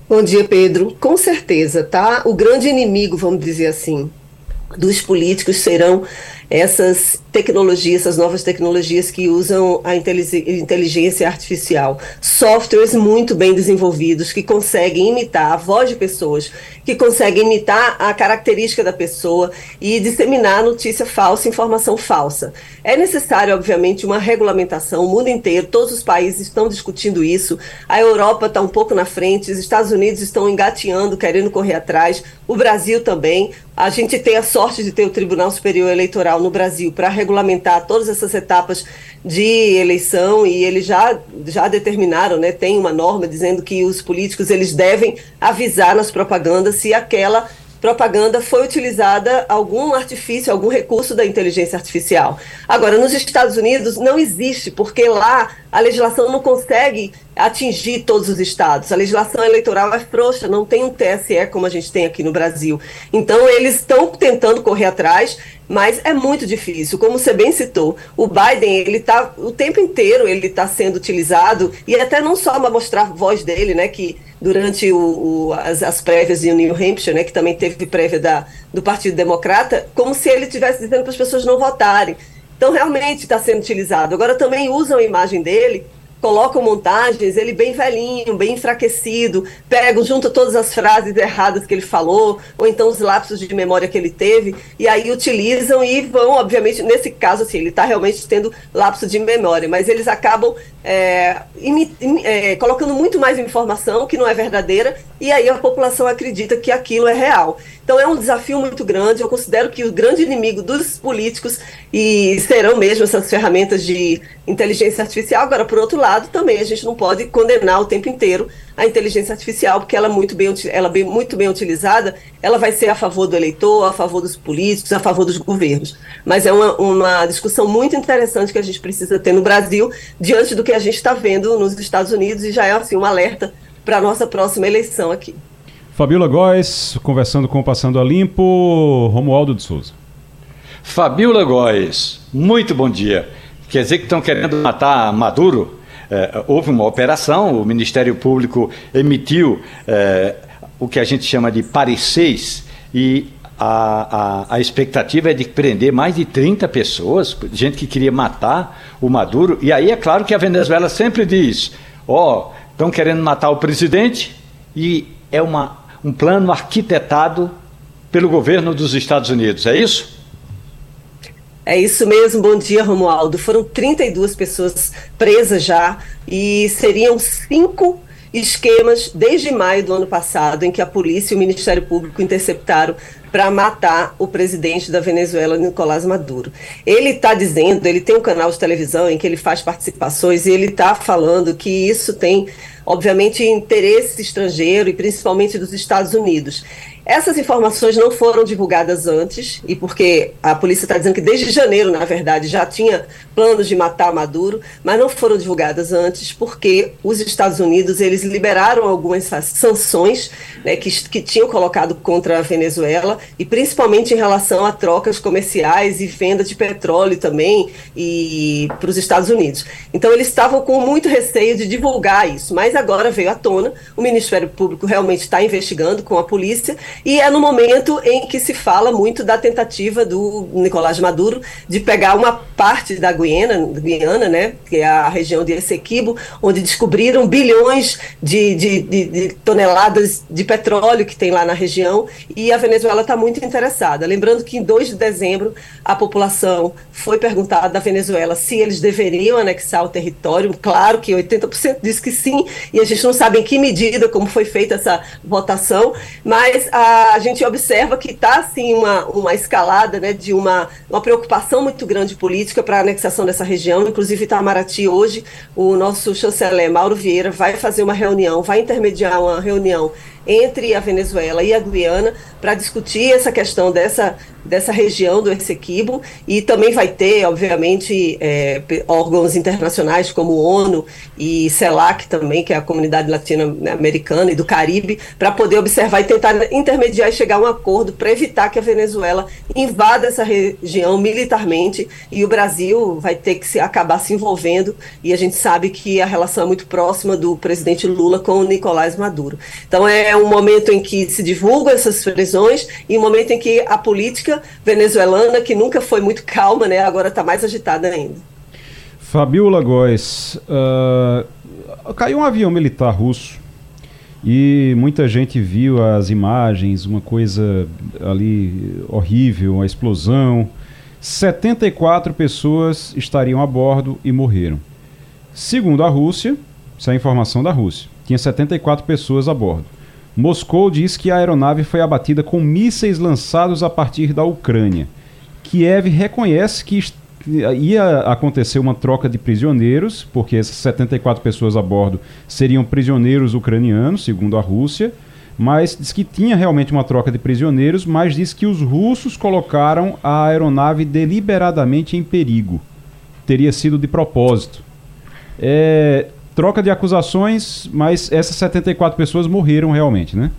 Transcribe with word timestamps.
Bom 0.07 0.23
dia, 0.23 0.43
Pedro. 0.43 0.95
Com 0.99 1.17
certeza, 1.17 1.83
tá? 1.83 2.21
O 2.25 2.33
grande 2.33 2.67
inimigo, 2.69 3.17
vamos 3.17 3.43
dizer 3.43 3.67
assim, 3.67 4.09
dos 4.77 5.01
políticos 5.01 5.57
serão 5.57 6.03
essas 6.49 7.21
tecnologias, 7.31 8.01
essas 8.01 8.17
novas 8.17 8.41
tecnologias 8.41 9.11
que 9.11 9.27
usam 9.27 9.81
a 9.83 9.95
inteligência 9.95 11.27
artificial. 11.27 11.99
Softwares 12.21 12.93
muito 12.93 13.35
bem 13.35 13.53
desenvolvidos 13.53 14.31
que 14.31 14.41
conseguem 14.41 15.09
imitar 15.09 15.51
a 15.51 15.57
voz 15.57 15.89
de 15.89 15.95
pessoas, 15.95 16.51
que 16.85 16.95
conseguem 16.95 17.43
imitar 17.43 17.95
a 17.99 18.13
característica 18.13 18.83
da 18.83 18.93
pessoa 18.93 19.51
e 19.79 19.99
disseminar 19.99 20.63
notícia 20.63 21.05
falsa, 21.05 21.49
informação 21.49 21.97
falsa. 21.97 22.53
É 22.83 22.95
necessário, 22.95 23.53
obviamente, 23.53 24.05
uma 24.05 24.17
regulamentação, 24.17 25.05
o 25.05 25.09
mundo 25.09 25.27
inteiro, 25.27 25.67
todos 25.67 25.91
os 25.91 26.01
países 26.01 26.41
estão 26.41 26.69
discutindo 26.69 27.23
isso. 27.23 27.59
A 27.89 27.99
Europa 27.99 28.45
está 28.45 28.61
um 28.61 28.67
pouco 28.69 28.95
na 28.95 29.05
frente, 29.05 29.51
os 29.51 29.59
Estados 29.59 29.91
Unidos 29.91 30.21
estão 30.21 30.49
engateando, 30.49 31.17
querendo 31.17 31.51
correr 31.51 31.73
atrás, 31.73 32.23
o 32.47 32.55
Brasil 32.55 33.03
também. 33.03 33.51
A 33.75 33.89
gente 33.91 34.17
tem 34.17 34.37
a 34.37 34.43
sorte 34.43 34.83
de 34.83 34.91
ter 34.91 35.05
o 35.05 35.09
Tribunal 35.09 35.51
Superior 35.51 35.91
Eleitoral 35.91 36.36
no 36.39 36.49
Brasil 36.49 36.91
para 36.91 37.09
regulamentar 37.09 37.85
todas 37.85 38.09
essas 38.09 38.33
etapas 38.33 38.85
de 39.23 39.75
eleição 39.75 40.45
e 40.45 40.63
eles 40.63 40.85
já, 40.85 41.19
já 41.45 41.67
determinaram, 41.67 42.37
né, 42.37 42.51
tem 42.51 42.77
uma 42.77 42.93
norma 42.93 43.27
dizendo 43.27 43.61
que 43.61 43.83
os 43.83 44.01
políticos 44.01 44.49
eles 44.49 44.73
devem 44.73 45.17
avisar 45.39 45.95
nas 45.95 46.11
propagandas 46.11 46.75
se 46.75 46.93
aquela 46.93 47.49
propaganda 47.79 48.41
foi 48.41 48.63
utilizada 48.63 49.45
algum 49.47 49.93
artifício, 49.93 50.51
algum 50.51 50.67
recurso 50.67 51.15
da 51.15 51.25
inteligência 51.25 51.77
artificial. 51.77 52.39
Agora, 52.67 52.97
nos 52.97 53.13
Estados 53.13 53.57
Unidos 53.57 53.97
não 53.97 54.17
existe, 54.17 54.71
porque 54.71 55.07
lá 55.07 55.51
a 55.71 55.79
legislação 55.79 56.31
não 56.31 56.39
consegue 56.39 57.11
atingir 57.35 58.03
todos 58.03 58.29
os 58.29 58.39
estados. 58.39 58.91
A 58.91 58.95
legislação 58.95 59.43
eleitoral 59.43 59.93
é 59.93 59.99
frouxa, 59.99 60.47
não 60.47 60.65
tem 60.65 60.83
um 60.83 60.89
TSE 60.89 61.47
como 61.51 61.65
a 61.65 61.69
gente 61.69 61.91
tem 61.91 62.05
aqui 62.05 62.23
no 62.23 62.31
Brasil. 62.31 62.79
Então, 63.13 63.47
eles 63.47 63.75
estão 63.75 64.07
tentando 64.07 64.63
correr 64.63 64.85
atrás, 64.85 65.37
mas 65.67 66.01
é 66.03 66.13
muito 66.13 66.47
difícil. 66.47 66.97
Como 66.97 67.19
você 67.19 67.33
bem 67.33 67.51
citou, 67.51 67.95
o 68.15 68.27
Biden, 68.27 68.77
ele 68.77 68.97
está 68.97 69.33
o 69.37 69.51
tempo 69.51 69.79
inteiro 69.79 70.27
ele 70.27 70.47
está 70.47 70.67
sendo 70.67 70.95
utilizado, 70.95 71.71
e 71.85 71.95
até 71.95 72.21
não 72.21 72.35
só 72.35 72.59
para 72.59 72.69
mostrar 72.69 73.01
a 73.01 73.05
voz 73.05 73.43
dele, 73.43 73.75
né, 73.75 73.87
que 73.87 74.17
durante 74.41 74.91
o, 74.91 74.97
o, 74.97 75.53
as, 75.53 75.81
as, 75.81 76.01
prévias 76.01 76.43
em 76.43 76.53
New 76.53 76.73
Hampshire, 76.73 77.15
né, 77.15 77.23
que 77.23 77.33
também 77.33 77.55
teve 77.55 77.85
prévia 77.85 78.19
da, 78.19 78.45
do 78.73 78.81
Partido 78.81 79.15
Democrata, 79.15 79.87
como 79.95 80.13
se 80.13 80.29
ele 80.29 80.45
estivesse 80.45 80.79
dizendo 80.79 81.01
para 81.01 81.11
as 81.11 81.17
pessoas 81.17 81.43
não 81.43 81.57
votarem. 81.57 82.15
Então, 82.55 82.71
realmente 82.71 83.23
está 83.23 83.39
sendo 83.39 83.59
utilizado. 83.59 84.15
Agora, 84.15 84.35
também 84.35 84.69
usam 84.69 84.97
a 84.97 85.03
imagem 85.03 85.41
dele 85.41 85.85
colocam 86.21 86.61
montagens, 86.61 87.37
ele 87.37 87.53
bem 87.53 87.73
velhinho, 87.73 88.35
bem 88.35 88.53
enfraquecido, 88.53 89.45
pegam, 89.69 90.03
junto 90.03 90.29
todas 90.29 90.55
as 90.55 90.73
frases 90.73 91.15
erradas 91.15 91.65
que 91.65 91.73
ele 91.73 91.81
falou, 91.81 92.39
ou 92.57 92.67
então 92.67 92.87
os 92.87 92.99
lapsos 92.99 93.39
de 93.39 93.53
memória 93.53 93.87
que 93.87 93.97
ele 93.97 94.09
teve, 94.09 94.55
e 94.79 94.87
aí 94.87 95.11
utilizam 95.11 95.83
e 95.83 96.01
vão, 96.01 96.31
obviamente, 96.31 96.81
nesse 96.83 97.11
caso, 97.11 97.43
assim, 97.43 97.59
ele 97.59 97.69
está 97.69 97.85
realmente 97.85 98.27
tendo 98.27 98.53
lapso 98.73 99.07
de 99.07 99.19
memória, 99.19 99.67
mas 99.67 99.87
eles 99.87 100.07
acabam 100.07 100.55
é, 100.83 101.41
é, 102.23 102.55
colocando 102.55 102.93
muito 102.93 103.19
mais 103.19 103.37
informação 103.37 104.07
que 104.07 104.17
não 104.17 104.27
é 104.27 104.33
verdadeira, 104.33 104.97
e 105.19 105.31
aí 105.31 105.49
a 105.49 105.55
população 105.55 106.07
acredita 106.07 106.57
que 106.57 106.71
aquilo 106.71 107.07
é 107.07 107.13
real. 107.13 107.57
Então 107.83 107.99
é 107.99 108.05
um 108.05 108.15
desafio 108.15 108.59
muito 108.59 108.83
grande. 108.83 109.21
Eu 109.21 109.29
considero 109.29 109.69
que 109.69 109.83
o 109.83 109.91
grande 109.91 110.21
inimigo 110.21 110.61
dos 110.61 110.97
políticos 110.97 111.59
e 111.91 112.39
serão 112.41 112.77
mesmo 112.77 113.03
essas 113.03 113.29
ferramentas 113.29 113.83
de 113.83 114.21
inteligência 114.45 115.01
artificial. 115.01 115.43
Agora, 115.43 115.65
por 115.65 115.77
outro 115.79 115.97
lado, 115.97 116.27
também 116.29 116.59
a 116.59 116.63
gente 116.63 116.85
não 116.85 116.95
pode 116.95 117.25
condenar 117.25 117.81
o 117.81 117.85
tempo 117.85 118.09
inteiro 118.09 118.47
a 118.75 118.85
inteligência 118.85 119.33
artificial, 119.33 119.79
porque 119.79 119.95
ela 119.95 120.07
é 120.07 120.11
muito 120.11 120.35
bem, 120.35 120.53
ela 120.67 120.87
bem, 120.87 121.03
muito 121.03 121.35
bem 121.35 121.49
utilizada, 121.49 122.15
ela 122.41 122.59
vai 122.59 122.71
ser 122.71 122.89
a 122.89 122.95
favor 122.95 123.25
do 123.25 123.35
eleitor, 123.35 123.85
a 123.85 123.93
favor 123.93 124.21
dos 124.21 124.37
políticos, 124.37 124.93
a 124.93 124.99
favor 124.99 125.25
dos 125.25 125.37
governos. 125.37 125.97
Mas 126.23 126.45
é 126.45 126.51
uma, 126.51 126.75
uma 126.75 127.25
discussão 127.25 127.67
muito 127.67 127.95
interessante 127.95 128.53
que 128.53 128.59
a 128.59 128.63
gente 128.63 128.79
precisa 128.79 129.17
ter 129.17 129.31
no 129.31 129.41
Brasil, 129.41 129.91
diante 130.19 130.53
do 130.53 130.63
que 130.63 130.73
a 130.73 130.79
gente 130.79 130.95
está 130.95 131.13
vendo 131.13 131.57
nos 131.57 131.77
Estados 131.79 132.11
Unidos, 132.11 132.43
e 132.43 132.51
já 132.51 132.65
é 132.65 132.71
assim 132.71 132.95
um 132.95 133.03
alerta 133.03 133.51
para 133.87 133.99
a 133.99 134.01
nossa 134.01 134.27
próxima 134.27 134.67
eleição 134.67 135.13
aqui. 135.13 135.33
Fabiola 135.93 136.27
Góes, 136.27 136.99
conversando 137.01 137.47
com 137.47 137.61
o 137.61 137.63
Passando 137.63 137.97
a 138.01 138.03
Limpo, 138.03 139.07
Romualdo 139.13 139.55
de 139.55 139.63
Souza. 139.63 139.93
Fabiola 140.83 141.41
Góes, 141.45 142.19
muito 142.33 142.75
bom 142.75 142.89
dia. 142.89 143.29
Quer 143.69 143.83
dizer 143.83 143.99
que 143.99 144.03
estão 144.03 144.19
querendo 144.19 144.57
matar 144.57 145.13
Maduro? 145.13 145.79
É, 146.11 146.43
houve 146.49 146.69
uma 146.69 146.85
operação, 146.85 147.61
o 147.61 147.65
Ministério 147.65 148.13
Público 148.15 148.69
emitiu 148.93 149.61
é, 149.87 150.35
o 150.77 150.89
que 150.89 150.99
a 150.99 151.05
gente 151.05 151.23
chama 151.23 151.49
de 151.49 151.63
pareceres 151.63 152.65
e 152.93 153.27
a, 153.57 154.47
a, 154.49 154.55
a, 154.55 154.59
expectativa 154.59 155.31
é 155.31 155.33
de 155.33 155.45
prender 155.45 155.93
mais 155.93 156.13
de 156.13 156.25
30 156.25 156.67
pessoas, 156.67 157.37
gente 157.53 157.77
que 157.77 157.87
queria 157.87 158.11
matar 158.11 158.97
o 158.99 159.09
Maduro. 159.09 159.57
E 159.61 159.71
aí 159.71 159.91
é 159.91 159.95
claro 159.95 160.25
que 160.25 160.35
a 160.35 160.37
Venezuela 160.37 160.89
sempre 160.89 161.25
diz: 161.25 161.71
ó, 162.05 162.51
oh, 162.51 162.56
estão 162.77 162.91
querendo 162.91 163.23
matar 163.23 163.49
o 163.49 163.57
presidente 163.57 164.35
e 164.75 165.07
é 165.31 165.41
uma 165.41 165.87
um 166.05 166.13
plano 166.13 166.51
arquitetado 166.51 167.49
pelo 168.11 168.29
governo 168.29 168.73
dos 168.73 168.93
Estados 168.93 169.31
Unidos, 169.31 169.65
é 169.65 169.75
isso? 169.75 170.15
É 171.65 171.75
isso 171.75 172.05
mesmo, 172.05 172.39
bom 172.39 172.55
dia, 172.55 172.83
Romualdo. 172.83 173.37
Foram 173.39 173.63
32 173.63 174.35
pessoas 174.35 174.93
presas 175.17 175.63
já 175.63 175.97
e 176.27 176.69
seriam 176.69 177.17
cinco 177.17 177.99
esquemas 178.33 179.11
desde 179.13 179.51
maio 179.51 179.83
do 179.83 179.93
ano 179.93 180.07
passado 180.07 180.63
em 180.63 180.71
que 180.71 180.81
a 180.81 180.85
polícia 180.85 181.33
e 181.33 181.37
o 181.37 181.39
Ministério 181.39 181.83
Público 181.83 182.21
interceptaram 182.21 182.95
para 183.31 183.51
matar 183.51 184.15
o 184.17 184.27
presidente 184.27 184.91
da 184.91 184.99
Venezuela, 184.99 185.57
Nicolás 185.57 186.05
Maduro. 186.05 186.51
Ele 186.85 187.09
está 187.09 187.33
dizendo, 187.33 187.85
ele 187.85 188.01
tem 188.01 188.15
um 188.15 188.21
canal 188.21 188.49
de 188.49 188.57
televisão 188.57 189.09
em 189.09 189.17
que 189.17 189.27
ele 189.27 189.37
faz 189.37 189.61
participações 189.61 190.45
e 190.45 190.51
ele 190.51 190.67
está 190.67 190.95
falando 190.95 191.55
que 191.55 191.69
isso 191.69 192.13
tem 192.13 192.47
obviamente, 192.87 193.43
interesse 193.43 194.21
estrangeiro 194.21 194.87
e 194.87 194.93
principalmente 194.93 195.59
dos 195.59 195.73
Estados 195.73 196.13
Unidos. 196.13 196.63
Essas 197.07 197.37
informações 197.37 197.95
não 197.95 198.11
foram 198.11 198.43
divulgadas 198.43 199.07
antes, 199.07 199.61
e 199.65 199.77
porque 199.77 200.33
a 200.43 200.53
polícia 200.53 200.83
está 200.83 200.97
dizendo 200.97 201.13
que 201.13 201.21
desde 201.21 201.49
janeiro, 201.51 201.89
na 201.89 202.03
verdade, 202.03 202.49
já 202.49 202.65
tinha 202.65 203.05
planos 203.33 203.65
de 203.65 203.77
matar 203.77 204.13
Maduro, 204.13 204.59
mas 204.83 204.99
não 204.99 205.07
foram 205.07 205.37
divulgadas 205.37 205.93
antes, 205.93 206.33
porque 206.33 206.91
os 207.01 207.21
Estados 207.21 207.61
Unidos 207.61 208.01
eles 208.01 208.23
liberaram 208.23 208.85
algumas 208.85 209.23
sanções 209.23 210.31
né, 210.65 210.75
que, 210.75 210.91
que 211.07 211.21
tinham 211.21 211.47
colocado 211.47 211.95
contra 211.95 212.39
a 212.39 212.41
Venezuela, 212.41 213.17
e 213.39 213.45
principalmente 213.45 214.13
em 214.13 214.17
relação 214.17 214.65
a 214.65 214.73
trocas 214.73 215.17
comerciais 215.17 216.01
e 216.01 216.07
venda 216.07 216.43
de 216.43 216.55
petróleo 216.55 217.15
também 217.15 217.69
e 217.95 218.67
para 218.81 218.89
os 218.89 218.97
Estados 218.97 219.29
Unidos. 219.29 219.65
Então 219.93 220.11
eles 220.11 220.27
estavam 220.27 220.59
com 220.59 220.81
muito 220.81 221.07
receio 221.07 221.55
de 221.55 221.65
divulgar 221.67 222.29
isso, 222.29 222.53
mas 222.53 222.75
agora 222.75 223.11
veio 223.11 223.29
à 223.29 223.35
tona, 223.35 223.71
o 223.95 224.01
Ministério 224.01 224.49
Público 224.49 224.85
realmente 224.85 225.21
está 225.21 225.41
investigando 225.41 226.03
com 226.03 226.17
a 226.17 226.23
polícia 226.25 226.75
e 227.05 227.19
é 227.19 227.29
no 227.29 227.39
momento 227.39 227.99
em 228.03 228.27
que 228.27 228.39
se 228.39 228.53
fala 228.53 228.91
muito 228.91 229.23
da 229.23 229.37
tentativa 229.37 230.05
do 230.05 230.47
Nicolás 230.53 230.99
Maduro 230.99 231.41
de 231.67 231.79
pegar 231.79 232.15
uma 232.15 232.33
parte 232.33 232.95
da 232.95 233.11
Guiana, 233.11 233.65
Guiana 233.79 234.27
né, 234.27 234.53
que 234.69 234.77
é 234.77 234.87
a 234.87 235.09
região 235.09 235.43
de 235.43 235.53
Essequibo, 235.53 236.17
onde 236.41 236.61
descobriram 236.61 237.27
bilhões 237.27 237.99
de, 238.21 238.55
de, 238.55 238.81
de, 238.81 239.03
de 239.05 239.29
toneladas 239.45 240.23
de 240.29 240.43
petróleo 240.43 241.05
que 241.05 241.15
tem 241.15 241.31
lá 241.31 241.45
na 241.45 241.53
região, 241.53 242.07
e 242.35 242.51
a 242.51 242.57
Venezuela 242.57 243.01
está 243.01 243.15
muito 243.15 243.43
interessada. 243.43 244.05
Lembrando 244.05 244.43
que 244.43 244.57
em 244.57 244.63
2 244.63 244.89
de 244.89 244.95
dezembro 244.95 245.53
a 245.83 245.95
população 245.95 246.73
foi 246.91 247.17
perguntada 247.17 247.69
da 247.69 247.79
Venezuela 247.79 248.35
se 248.35 248.57
eles 248.57 248.79
deveriam 248.79 249.37
anexar 249.37 249.83
o 249.83 249.89
território. 249.89 250.53
Claro 250.61 250.99
que 250.99 251.13
80% 251.13 251.77
disse 251.81 252.01
que 252.01 252.11
sim, 252.11 252.45
e 252.73 252.79
a 252.79 252.85
gente 252.85 253.03
não 253.03 253.13
sabe 253.13 253.39
em 253.39 253.43
que 253.43 253.57
medida, 253.59 254.09
como 254.09 254.27
foi 254.27 254.45
feita 254.45 254.75
essa 254.75 255.01
votação, 255.23 255.93
mas 256.23 256.67
a 256.71 256.86
a 257.13 257.19
gente 257.19 257.43
observa 257.45 257.97
que 257.97 258.11
está 258.11 258.39
assim 258.39 258.73
uma, 258.73 259.05
uma 259.05 259.33
escalada 259.33 259.99
né, 259.99 260.13
de 260.13 260.33
uma, 260.33 260.69
uma 260.89 261.01
preocupação 261.01 261.61
muito 261.61 261.85
grande 261.85 262.15
política 262.15 262.63
para 262.63 262.77
a 262.77 262.79
anexação 262.81 263.25
dessa 263.25 263.43
região. 263.43 263.87
Inclusive, 263.87 264.23
Itamaraty, 264.23 264.87
hoje, 264.87 265.23
o 265.55 265.75
nosso 265.75 266.13
chanceler 266.13 266.71
Mauro 266.71 266.95
Vieira 266.95 267.31
vai 267.31 267.55
fazer 267.55 267.83
uma 267.83 267.93
reunião, 267.93 268.41
vai 268.41 268.61
intermediar 268.61 269.21
uma 269.21 269.39
reunião 269.39 269.91
entre 270.27 270.75
a 270.75 270.79
Venezuela 270.79 271.41
e 271.43 271.53
a 271.53 271.59
Guiana 271.59 272.13
para 272.41 272.53
discutir 272.53 273.11
essa 273.11 273.31
questão 273.31 273.71
dessa, 273.71 274.15
dessa 274.43 274.71
região 274.71 275.21
do 275.21 275.31
Essequibo. 275.31 276.01
E 276.27 276.41
também 276.41 276.73
vai 276.73 276.87
ter, 276.87 277.25
obviamente, 277.25 278.17
é, 278.19 278.61
órgãos 278.87 279.35
internacionais 279.35 280.11
como 280.11 280.33
ONU 280.33 280.85
e 281.17 281.49
CELAC 281.49 282.07
também, 282.07 282.43
que 282.43 282.53
é 282.53 282.57
a 282.57 282.61
comunidade 282.61 283.09
latino-americana 283.09 284.31
e 284.31 284.35
do 284.35 284.45
Caribe, 284.45 284.99
para 285.17 285.31
poder 285.31 285.57
observar 285.57 286.01
e 286.01 286.03
tentar 286.03 286.51
intermediar 286.51 287.09
e 287.09 287.11
chegar 287.11 287.37
a 287.37 287.39
um 287.39 287.45
acordo 287.45 287.93
para 287.93 288.11
evitar 288.11 288.49
que 288.49 288.59
a 288.59 288.61
Venezuela 288.61 289.25
invada 289.55 290.07
essa 290.07 290.23
região 290.23 290.97
militarmente. 290.97 291.87
E 292.11 292.23
o 292.23 292.27
Brasil 292.27 292.99
vai 292.99 293.15
ter 293.15 293.35
que 293.35 293.47
se, 293.47 293.59
acabar 293.59 293.99
se 293.99 294.13
envolvendo. 294.13 294.75
E 295.03 295.13
a 295.13 295.17
gente 295.17 295.35
sabe 295.35 295.69
que 295.69 296.01
a 296.01 296.05
relação 296.05 296.43
é 296.43 296.47
muito 296.47 296.67
próxima 296.67 297.15
do 297.15 297.35
presidente 297.35 297.87
Lula 297.87 298.19
com 298.19 298.33
o 298.33 298.43
Nicolás 298.43 298.95
Maduro. 298.95 299.39
Então 299.67 299.87
é 299.87 300.15
um 300.17 300.27
momento 300.27 300.71
em 300.71 300.81
que 300.81 301.09
se 301.09 301.23
divulgam 301.23 301.73
essas 301.73 302.03
prisões 302.03 302.67
e 302.87 302.97
um 302.97 303.01
momento 303.01 303.31
em 303.31 303.39
que 303.39 303.61
a 303.67 303.77
política 303.77 304.41
venezuelana, 304.63 305.41
que 305.41 305.55
nunca 305.55 305.81
foi 305.81 306.01
muito 306.01 306.23
calma, 306.23 306.67
né, 306.67 306.79
agora 306.79 307.07
está 307.07 307.23
mais 307.23 307.43
agitada 307.43 307.87
ainda. 307.87 308.15
Fabiola 308.99 309.61
Góes, 309.61 310.37
uh, 310.49 311.93
caiu 311.93 312.17
um 312.19 312.23
avião 312.23 312.51
militar 312.51 312.91
russo 312.91 313.39
e 314.23 314.73
muita 314.77 315.07
gente 315.07 315.39
viu 315.39 315.81
as 315.81 316.09
imagens, 316.09 316.85
uma 316.85 316.99
coisa 316.99 317.67
ali 318.01 318.83
horrível, 318.89 319.55
uma 319.55 319.65
explosão. 319.65 320.49
74 320.99 322.13
pessoas 322.13 322.93
estariam 322.97 323.41
a 323.41 323.47
bordo 323.47 323.97
e 324.03 324.11
morreram. 324.11 324.59
Segundo 325.33 325.83
a 325.83 325.87
Rússia, 325.87 326.35
essa 326.77 326.91
é 326.91 326.93
a 326.93 326.95
informação 326.95 327.41
da 327.41 327.51
Rússia, 327.51 327.89
tinha 328.05 328.17
74 328.17 328.85
pessoas 328.85 329.29
a 329.29 329.33
bordo. 329.33 329.65
Moscou 330.17 330.71
diz 330.71 330.97
que 330.97 331.11
a 331.11 331.17
aeronave 331.17 331.63
foi 331.63 331.79
abatida 331.79 332.23
com 332.23 332.41
mísseis 332.41 332.97
lançados 332.97 333.61
a 333.61 333.69
partir 333.69 334.13
da 334.13 334.23
Ucrânia. 334.23 334.87
Kiev 335.43 335.87
reconhece 335.87 336.65
que 336.65 336.83
ia 337.27 337.99
acontecer 337.99 338.57
uma 338.57 338.73
troca 338.73 339.07
de 339.07 339.19
prisioneiros, 339.19 340.07
porque 340.11 340.35
essas 340.35 340.55
74 340.55 341.21
pessoas 341.21 341.55
a 341.55 341.61
bordo 341.61 341.99
seriam 342.27 342.63
prisioneiros 342.63 343.35
ucranianos, 343.35 344.03
segundo 344.03 344.37
a 344.37 344.41
Rússia, 344.41 344.91
mas 345.37 345.77
diz 345.79 345.91
que 345.91 346.03
tinha 346.03 346.35
realmente 346.35 346.71
uma 346.71 346.83
troca 346.83 347.11
de 347.11 347.19
prisioneiros, 347.19 347.85
mas 347.85 348.15
diz 348.15 348.33
que 348.33 348.47
os 348.47 348.59
russos 348.59 349.15
colocaram 349.15 349.99
a 350.03 350.25
aeronave 350.25 350.83
deliberadamente 350.83 351.95
em 351.95 352.03
perigo. 352.03 352.59
Teria 353.23 353.51
sido 353.51 353.77
de 353.77 353.87
propósito. 353.87 354.63
É, 355.39 356.07
troca 356.37 356.61
de 356.61 356.69
acusações, 356.69 357.67
mas 357.73 358.11
essas 358.11 358.35
74 358.35 358.95
pessoas 358.95 359.25
morreram 359.25 359.71
realmente, 359.71 360.15
né? 360.15 360.29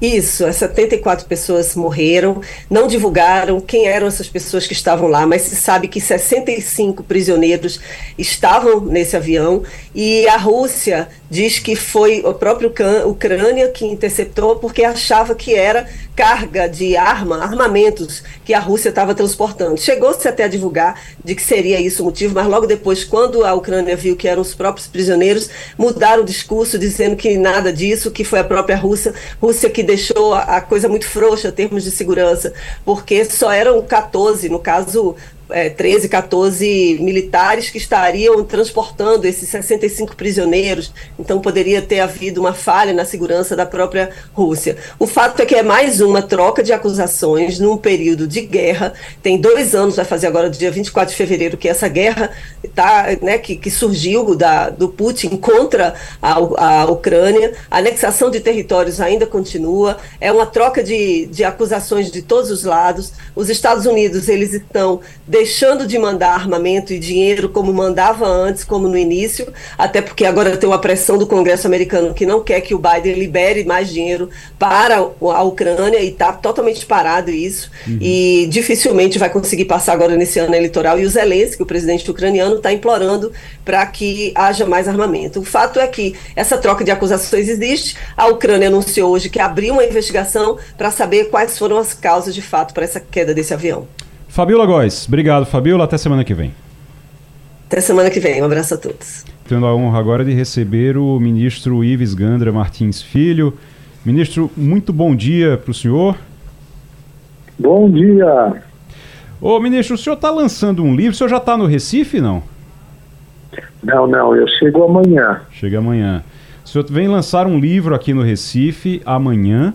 Isso, 0.00 0.44
as 0.44 0.56
74 0.56 1.26
pessoas 1.26 1.74
morreram, 1.76 2.40
não 2.68 2.86
divulgaram 2.86 3.60
quem 3.60 3.86
eram 3.86 4.06
essas 4.06 4.28
pessoas 4.28 4.66
que 4.66 4.72
estavam 4.72 5.08
lá, 5.08 5.26
mas 5.26 5.42
se 5.42 5.56
sabe 5.56 5.88
que 5.88 6.00
65 6.00 7.04
prisioneiros 7.04 7.80
estavam 8.18 8.80
nesse 8.80 9.16
avião 9.16 9.62
e 9.94 10.26
a 10.28 10.36
Rússia 10.36 11.08
diz 11.30 11.58
que 11.58 11.74
foi 11.74 12.22
o 12.24 12.34
próprio 12.34 12.72
Ucrânia 13.06 13.68
que 13.68 13.86
interceptou 13.86 14.56
porque 14.56 14.84
achava 14.84 15.34
que 15.34 15.54
era 15.54 15.88
carga 16.14 16.68
de 16.68 16.96
arma, 16.96 17.42
armamentos 17.42 18.22
que 18.44 18.54
a 18.54 18.60
Rússia 18.60 18.90
estava 18.90 19.14
transportando. 19.14 19.76
Chegou-se 19.76 20.26
até 20.28 20.44
a 20.44 20.48
divulgar 20.48 21.00
de 21.24 21.34
que 21.34 21.42
seria 21.42 21.80
isso 21.80 22.02
o 22.02 22.06
motivo, 22.06 22.34
mas 22.34 22.46
logo 22.46 22.66
depois, 22.66 23.02
quando 23.02 23.44
a 23.44 23.52
Ucrânia 23.54 23.96
viu 23.96 24.14
que 24.14 24.28
eram 24.28 24.42
os 24.42 24.54
próprios 24.54 24.86
prisioneiros, 24.86 25.50
mudaram 25.76 26.22
o 26.22 26.26
discurso 26.26 26.78
dizendo 26.78 27.16
que 27.16 27.36
nada 27.36 27.72
disso, 27.72 28.10
que 28.10 28.22
foi 28.22 28.38
a 28.38 28.44
própria 28.44 28.76
Rússia, 28.76 29.12
Rússia 29.40 29.68
que 29.68 29.82
deixou 29.84 30.34
a 30.34 30.60
coisa 30.60 30.88
muito 30.88 31.06
frouxa 31.06 31.48
em 31.48 31.52
termos 31.52 31.84
de 31.84 31.90
segurança, 31.90 32.52
porque 32.84 33.24
só 33.24 33.52
eram 33.52 33.82
14, 33.82 34.48
no 34.48 34.58
caso 34.58 35.16
é, 35.50 35.68
13, 35.68 36.08
14 36.08 36.98
militares 37.00 37.70
que 37.70 37.78
estariam 37.78 38.42
transportando 38.44 39.26
esses 39.26 39.48
65 39.48 40.16
prisioneiros, 40.16 40.92
então 41.18 41.40
poderia 41.40 41.82
ter 41.82 42.00
havido 42.00 42.40
uma 42.40 42.54
falha 42.54 42.92
na 42.92 43.04
segurança 43.04 43.54
da 43.54 43.66
própria 43.66 44.10
Rússia. 44.32 44.76
O 44.98 45.06
fato 45.06 45.40
é 45.40 45.46
que 45.46 45.54
é 45.54 45.62
mais 45.62 46.00
uma 46.00 46.22
troca 46.22 46.62
de 46.62 46.72
acusações 46.72 47.58
num 47.58 47.76
período 47.76 48.26
de 48.26 48.40
guerra. 48.40 48.94
Tem 49.22 49.38
dois 49.38 49.74
anos, 49.74 49.96
vai 49.96 50.04
fazer 50.04 50.26
agora, 50.26 50.48
dia 50.48 50.70
24 50.70 51.10
de 51.10 51.16
fevereiro, 51.16 51.56
que 51.56 51.68
essa 51.68 51.88
guerra 51.88 52.30
tá, 52.74 53.06
né, 53.20 53.38
que, 53.38 53.56
que 53.56 53.70
surgiu 53.70 54.34
da, 54.34 54.70
do 54.70 54.88
Putin 54.88 55.36
contra 55.36 55.94
a, 56.20 56.32
a 56.32 56.84
Ucrânia. 56.86 57.52
A 57.70 57.78
anexação 57.78 58.30
de 58.30 58.40
territórios 58.40 59.00
ainda 59.00 59.26
continua. 59.26 59.98
É 60.20 60.32
uma 60.32 60.46
troca 60.46 60.82
de, 60.82 61.26
de 61.26 61.44
acusações 61.44 62.10
de 62.10 62.22
todos 62.22 62.50
os 62.50 62.64
lados. 62.64 63.12
Os 63.34 63.50
Estados 63.50 63.86
Unidos, 63.86 64.28
eles 64.28 64.54
estão 64.54 65.00
deixando 65.34 65.84
de 65.84 65.98
mandar 65.98 66.32
armamento 66.32 66.92
e 66.92 66.98
dinheiro 67.00 67.48
como 67.48 67.74
mandava 67.74 68.24
antes, 68.24 68.62
como 68.62 68.86
no 68.86 68.96
início, 68.96 69.52
até 69.76 70.00
porque 70.00 70.24
agora 70.24 70.56
tem 70.56 70.68
uma 70.68 70.80
pressão 70.80 71.18
do 71.18 71.26
Congresso 71.26 71.66
americano 71.66 72.14
que 72.14 72.24
não 72.24 72.40
quer 72.40 72.60
que 72.60 72.72
o 72.72 72.78
Biden 72.78 73.14
libere 73.14 73.64
mais 73.64 73.90
dinheiro 73.90 74.30
para 74.56 74.94
a 74.98 75.42
Ucrânia 75.42 75.98
e 75.98 76.10
está 76.10 76.32
totalmente 76.32 76.86
parado 76.86 77.32
isso 77.32 77.68
uhum. 77.84 77.98
e 78.00 78.46
dificilmente 78.48 79.18
vai 79.18 79.28
conseguir 79.28 79.64
passar 79.64 79.94
agora 79.94 80.14
nesse 80.14 80.38
ano 80.38 80.54
eleitoral 80.54 81.00
e 81.00 81.04
o 81.04 81.10
Zelensky, 81.10 81.64
o 81.64 81.66
presidente 81.66 82.08
ucraniano, 82.08 82.58
está 82.58 82.72
implorando 82.72 83.32
para 83.64 83.84
que 83.86 84.30
haja 84.36 84.64
mais 84.64 84.86
armamento. 84.86 85.40
O 85.40 85.44
fato 85.44 85.80
é 85.80 85.86
que 85.88 86.14
essa 86.36 86.56
troca 86.58 86.84
de 86.84 86.92
acusações 86.92 87.48
existe, 87.48 87.96
a 88.16 88.28
Ucrânia 88.28 88.68
anunciou 88.68 89.10
hoje 89.10 89.28
que 89.28 89.40
abriu 89.40 89.74
uma 89.74 89.84
investigação 89.84 90.58
para 90.78 90.92
saber 90.92 91.24
quais 91.24 91.58
foram 91.58 91.76
as 91.76 91.92
causas 91.92 92.32
de 92.32 92.42
fato 92.42 92.72
para 92.72 92.84
essa 92.84 93.00
queda 93.00 93.34
desse 93.34 93.52
avião. 93.52 93.88
Fabiola 94.34 94.66
Góes, 94.66 95.06
obrigado, 95.06 95.46
Fabiola. 95.46 95.84
Até 95.84 95.96
semana 95.96 96.24
que 96.24 96.34
vem. 96.34 96.52
Até 97.68 97.80
semana 97.80 98.10
que 98.10 98.18
vem. 98.18 98.42
Um 98.42 98.46
abraço 98.46 98.74
a 98.74 98.76
todos. 98.76 99.24
Tendo 99.48 99.64
a 99.64 99.72
honra 99.72 100.00
agora 100.00 100.24
de 100.24 100.32
receber 100.32 100.96
o 100.96 101.20
ministro 101.20 101.84
Ives 101.84 102.14
Gandra 102.14 102.50
Martins 102.50 103.00
Filho. 103.00 103.56
Ministro, 104.04 104.50
muito 104.56 104.92
bom 104.92 105.14
dia 105.14 105.56
para 105.56 105.70
o 105.70 105.74
senhor. 105.74 106.16
Bom 107.56 107.88
dia. 107.88 108.60
Ô, 109.40 109.60
ministro, 109.60 109.94
o 109.94 109.98
senhor 109.98 110.16
está 110.16 110.32
lançando 110.32 110.82
um 110.82 110.96
livro? 110.96 111.12
O 111.12 111.14
senhor 111.14 111.30
já 111.30 111.36
está 111.36 111.56
no 111.56 111.66
Recife, 111.66 112.20
não? 112.20 112.42
Não, 113.84 114.04
não. 114.08 114.34
Eu 114.34 114.48
chego 114.48 114.82
amanhã. 114.82 115.42
Chega 115.52 115.78
amanhã. 115.78 116.24
O 116.64 116.68
senhor 116.68 116.84
vem 116.90 117.06
lançar 117.06 117.46
um 117.46 117.60
livro 117.60 117.94
aqui 117.94 118.12
no 118.12 118.22
Recife 118.22 119.00
amanhã. 119.06 119.72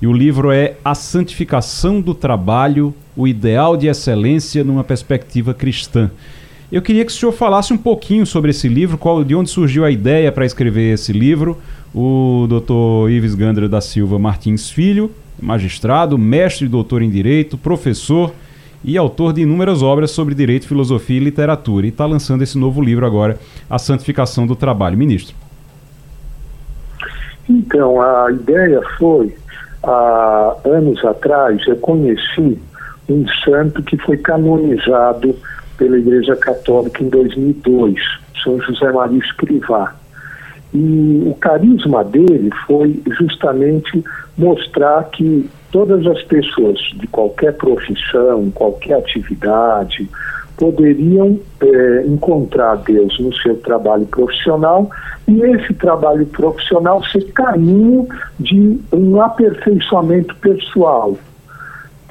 E 0.00 0.08
o 0.08 0.12
livro 0.12 0.50
é 0.50 0.74
A 0.84 0.92
Santificação 0.92 2.00
do 2.00 2.12
Trabalho 2.16 2.92
o 3.16 3.26
ideal 3.26 3.76
de 3.76 3.86
excelência 3.86 4.64
numa 4.64 4.84
perspectiva 4.84 5.52
cristã. 5.52 6.10
Eu 6.70 6.80
queria 6.80 7.04
que 7.04 7.12
o 7.12 7.14
senhor 7.14 7.32
falasse 7.32 7.72
um 7.72 7.76
pouquinho 7.76 8.24
sobre 8.24 8.50
esse 8.50 8.66
livro, 8.66 8.96
qual, 8.96 9.22
de 9.22 9.34
onde 9.34 9.50
surgiu 9.50 9.84
a 9.84 9.90
ideia 9.90 10.32
para 10.32 10.46
escrever 10.46 10.94
esse 10.94 11.12
livro. 11.12 11.58
O 11.94 12.46
Dr. 12.48 13.10
Ives 13.10 13.34
Gandra 13.34 13.68
da 13.68 13.82
Silva 13.82 14.18
Martins 14.18 14.70
Filho, 14.70 15.10
magistrado, 15.38 16.16
mestre 16.16 16.64
e 16.64 16.68
doutor 16.68 17.02
em 17.02 17.10
Direito, 17.10 17.58
professor 17.58 18.32
e 18.82 18.96
autor 18.96 19.34
de 19.34 19.42
inúmeras 19.42 19.82
obras 19.82 20.10
sobre 20.10 20.34
direito, 20.34 20.66
filosofia 20.66 21.18
e 21.18 21.24
literatura. 21.24 21.86
E 21.86 21.90
está 21.90 22.06
lançando 22.06 22.42
esse 22.42 22.56
novo 22.56 22.80
livro 22.80 23.04
agora, 23.04 23.38
A 23.68 23.78
Santificação 23.78 24.46
do 24.46 24.56
Trabalho. 24.56 24.96
Ministro. 24.96 25.36
Então, 27.48 28.00
a 28.00 28.32
ideia 28.32 28.80
foi, 28.98 29.34
há 29.82 30.56
anos 30.64 31.04
atrás, 31.04 31.60
eu 31.66 31.76
conheci 31.76 32.58
um 33.08 33.26
santo 33.44 33.82
que 33.82 33.96
foi 33.98 34.16
canonizado 34.16 35.34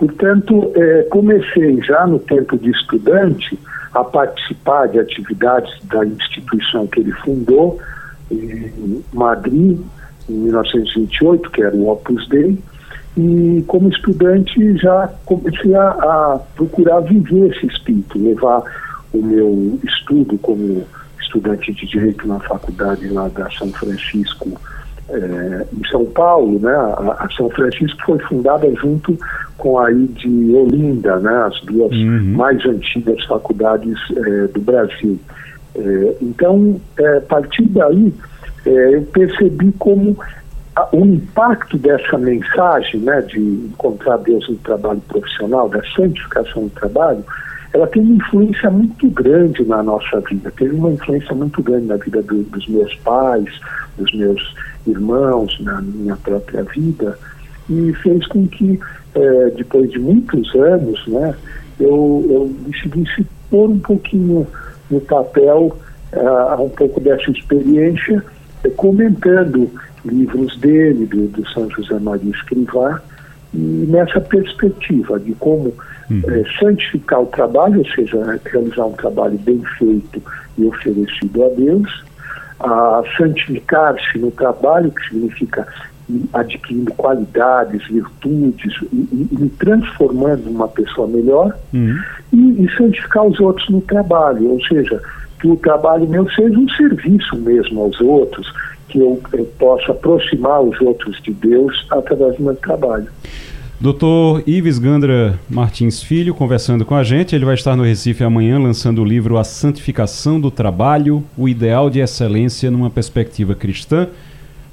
Portanto, 0.02 0.72
é, 0.76 1.04
comecei 1.12 1.80
já 1.84 2.08
no 2.08 2.18
tempo 2.18 2.58
de 2.58 2.72
estudante 2.72 3.60
a 3.94 4.04
participar 4.04 4.88
de 4.88 4.98
atividades 4.98 5.72
da 5.84 6.04
instituição 6.04 6.88
que 6.88 7.02
ele 7.02 7.12
fundou, 7.12 7.80
em 8.32 9.04
Madrid, 9.14 9.80
em 10.28 10.34
1928, 10.34 11.52
que 11.52 11.62
era 11.62 11.76
o 11.76 11.88
Opus 11.88 12.28
Dei, 12.30 12.58
e 13.16 13.64
como 13.68 13.90
estudante 13.90 14.76
já 14.78 15.08
comecei 15.24 15.76
a, 15.76 15.90
a 15.90 16.40
procurar 16.56 17.02
viver 17.02 17.56
esse 17.56 17.68
espírito, 17.68 18.18
levar 18.18 18.64
o 19.14 19.22
meu 19.22 19.80
estudo 19.84 20.36
como 20.40 20.84
estudante 21.22 21.72
de 21.74 21.86
direito 21.86 22.28
na 22.28 22.40
faculdade 22.40 23.08
lá 23.10 23.28
da 23.28 23.52
São 23.52 23.72
Francisco 23.72 24.50
é, 25.12 25.66
em 25.74 25.88
São 25.90 26.06
Paulo, 26.06 26.60
né, 26.60 26.74
a, 26.74 27.26
a, 27.26 27.30
São 27.36 27.50
Francisco 27.50 28.00
foi 28.06 28.20
fundada 28.20 28.72
junto 28.76 29.18
com 29.58 29.78
a 29.80 29.92
de 29.92 30.54
Olinda, 30.56 31.20
né, 31.20 31.44
as 31.48 31.60
duas 31.62 31.92
uhum. 31.92 32.34
mais 32.36 32.66
antigas 32.66 33.24
faculdades 33.26 33.98
é, 34.16 34.48
do 34.48 34.62
Brasil. 34.62 35.20
É, 35.76 36.16
então, 36.22 36.80
é, 36.98 37.18
a 37.18 37.22
partir 37.22 37.66
daí, 37.68 38.14
é, 38.66 38.96
eu 38.96 39.02
percebi 39.04 39.72
como 39.80 40.18
a, 40.76 40.88
o 40.96 41.06
impacto 41.06 41.78
dessa 41.78 42.18
mensagem 42.18 43.00
né, 43.02 43.22
de 43.22 43.40
encontrar 43.40 44.18
Deus 44.18 44.48
no 44.50 44.56
trabalho 44.58 45.02
profissional, 45.08 45.70
da 45.70 45.82
santificação 45.96 46.64
do 46.64 46.70
trabalho, 46.72 47.24
ela 47.74 47.88
tem 47.88 48.02
uma 48.02 48.16
influência 48.16 48.70
muito 48.70 49.10
grande 49.10 49.64
na 49.66 49.82
nossa 49.82 50.20
vida, 50.22 50.52
teve 50.52 50.76
uma 50.76 50.92
influência 50.92 51.34
muito 51.34 51.64
grande 51.64 51.88
na 51.88 51.98
vida 51.98 52.22
do, 52.22 52.44
dos 52.44 52.68
meus 52.68 52.94
pais, 52.98 53.50
dos 53.98 54.14
meus 54.14 54.54
irmãos, 54.86 55.58
na 55.62 55.82
minha 55.82 56.16
própria 56.18 56.64
vida, 56.64 57.18
e 57.70 57.94
fez 57.94 58.28
com 58.28 58.48
que, 58.48 58.80
é, 59.16 59.50
depois 59.52 59.90
de 59.92 60.00
muitos 60.00 60.54
anos, 60.56 61.08
né, 61.08 61.34
eu, 61.80 62.26
eu 62.30 62.56
decidisse 62.68 63.26
pôr 63.50 63.70
um 63.70 63.80
pouquinho 63.80 64.46
no 64.90 65.02
papel 65.02 65.78
uh, 66.14 66.64
um 66.64 66.70
pouco 66.70 67.00
dessa 67.00 67.32
experiência, 67.32 68.24
uh, 68.66 68.72
comentando 68.72 69.70
livros 70.06 70.58
dele, 70.58 71.06
do, 71.06 71.28
do, 71.28 71.48
São 71.50 71.70
José 71.70 71.98
Maria 72.00 72.32
Escrivá, 72.32 73.02
e 73.54 73.58
nessa 73.58 74.22
perspectiva 74.22 75.20
de 75.20 75.34
como 75.34 75.74
uh, 76.20 76.60
santificar 76.60 77.22
o 77.22 77.28
trabalho, 77.28 77.80
ou 77.80 77.86
seja, 77.86 78.40
realizar 78.46 78.86
um 78.86 78.94
trabalho 78.94 79.38
bem 79.40 79.62
feito 79.78 80.22
e 80.58 80.66
oferecido 80.66 81.44
a 81.44 81.50
Deus, 81.50 82.04
a 82.60 83.04
santificar-se 83.18 84.20
no 84.20 84.32
trabalho, 84.32 84.92
que 84.92 85.08
significa 85.10 85.68
adquirindo 86.34 86.94
qualidades, 86.94 87.86
virtudes 87.88 88.74
e, 88.92 89.28
e, 89.42 89.50
transformando 89.60 90.50
uma 90.50 90.68
pessoa 90.68 91.08
melhor 91.08 91.56
uhum. 91.74 92.00
e, 92.34 92.66
e, 92.66 92.78
santificar 92.78 93.26
os 93.26 93.40
outros 93.40 93.70
no 93.70 93.82
trabalho, 93.82 94.52
ou 94.52 94.62
seja, 94.66 95.02
que 95.40 95.48
o 95.48 95.56
trabalho 95.58 96.08
meu 96.08 96.30
seja 96.32 96.58
um 96.58 96.70
serviço 96.70 97.36
mesmo 97.38 97.82
aos 97.82 98.00
outros, 98.02 98.54
que 98.90 99.00
eu, 99.00 99.22
eu 99.34 99.46
possa 99.58 99.92
aproximar 99.92 100.62
os 100.62 100.80
outros 100.82 101.22
de 101.22 101.32
Deus 101.32 101.86
através 101.90 102.36
do 102.36 102.44
meu 102.44 102.56
trabalho. 102.56 103.08
Doutor 103.82 104.44
Ives 104.46 104.78
Gandra 104.78 105.40
Martins 105.50 106.04
Filho 106.04 106.36
conversando 106.36 106.86
com 106.86 106.94
a 106.94 107.04
gente. 107.04 107.36
Ele 107.36 107.46
vai 107.46 107.56
estar 107.56 107.76
no 107.76 107.82
Recife 107.82 108.24
amanhã 108.24 108.60
lançando 108.60 109.02
o 109.02 109.04
livro 109.04 109.40
A 109.40 109.44
Santificação 109.44 110.40
do 110.40 110.52
Trabalho, 110.52 111.24
o 111.36 111.50
Ideal 111.50 111.90
de 111.90 112.00
Excelência 112.00 112.70
numa 112.70 112.92
Perspectiva 112.92 113.56
Cristã. 113.56 114.08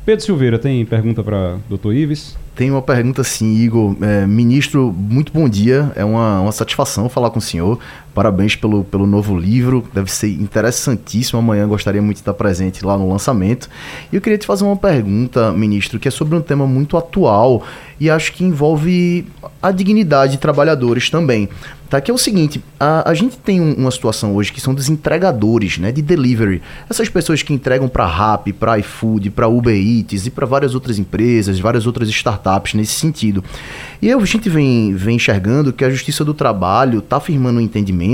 Pedro 0.05 0.25
Silveira, 0.27 0.59
tem 0.59 0.85
pergunta 0.85 1.25
para 1.25 1.57
doutor 1.71 1.95
Ives? 1.95 2.37
Tem 2.55 2.71
uma 2.71 2.83
pergunta 2.83 3.25
sim, 3.25 3.57
Igor. 3.57 3.97
É, 4.03 4.27
ministro, 4.27 4.95
muito 4.95 5.33
bom 5.33 5.49
dia. 5.49 5.91
É 5.97 6.05
uma, 6.05 6.41
uma 6.43 6.53
satisfação 6.53 7.09
falar 7.09 7.31
com 7.31 7.39
o 7.39 7.43
senhor. 7.43 7.79
Parabéns 8.15 8.57
pelo, 8.57 8.85
pelo 8.85 9.07
novo 9.07 9.39
livro. 9.39 9.87
Deve 9.93 10.11
ser 10.11 10.29
interessantíssimo. 10.29 11.39
Amanhã 11.39 11.67
gostaria 11.69 12.03
muito 12.03 12.17
de 12.17 12.23
estar 12.23 12.35
presente 12.35 12.85
lá 12.85 12.97
no 12.97 13.09
lançamento. 13.09 13.69
E 14.13 14.17
eu 14.17 14.21
queria 14.21 14.39
te 14.39 14.47
fazer 14.47 14.65
uma 14.65 14.77
pergunta, 14.77 15.53
ministro, 15.53 15.99
que 15.99 16.09
é 16.09 16.11
sobre 16.11 16.37
um 16.37 16.41
tema 16.41 16.67
muito 16.67 16.97
atual 16.97 17.63
e 18.01 18.09
acho 18.09 18.33
que 18.33 18.45
envolve 18.45 19.27
a 19.61 19.71
dignidade 19.73 20.33
de 20.33 20.39
trabalhadores 20.39 21.11
também. 21.11 21.49
Tá, 21.89 22.03
que 22.03 22.11
é 22.11 22.15
o 22.15 22.19
seguinte, 22.19 22.63
a, 22.79 23.11
a 23.11 23.15
gente 23.15 23.39
tem 23.39 23.63
um, 23.63 23.73
uma 23.73 23.91
situação 23.91 24.37
hoje 24.37 24.53
que 24.53 24.61
são 24.61 24.75
dos 24.75 24.91
entregadores, 24.91 25.79
né, 25.79 25.91
de 25.91 26.03
delivery. 26.03 26.61
Essas 26.89 27.09
pessoas 27.09 27.43
que 27.43 27.55
entregam 27.55 27.89
para 27.89 28.05
Rappi, 28.05 28.53
para 28.53 28.79
iFood, 28.79 29.31
para 29.31 29.49
Uber 29.49 29.75
Eats 29.75 30.27
e 30.27 30.31
para 30.31 30.45
várias 30.45 30.75
outras 30.75 30.99
empresas, 30.99 31.59
várias 31.59 31.87
outras 31.87 32.07
startups 32.11 32.75
nesse 32.75 32.93
sentido. 32.93 33.43
E 34.03 34.13
a 34.13 34.19
gente 34.27 34.51
vem, 34.51 34.95
vem 34.95 35.17
enxergando 35.17 35.73
que 35.73 35.83
a 35.83 35.89
Justiça 35.89 36.23
do 36.27 36.35
Trabalho 36.35 36.99
está 36.99 37.17
afirmando 37.17 37.59
um 37.59 37.63
entendimento 37.63 38.08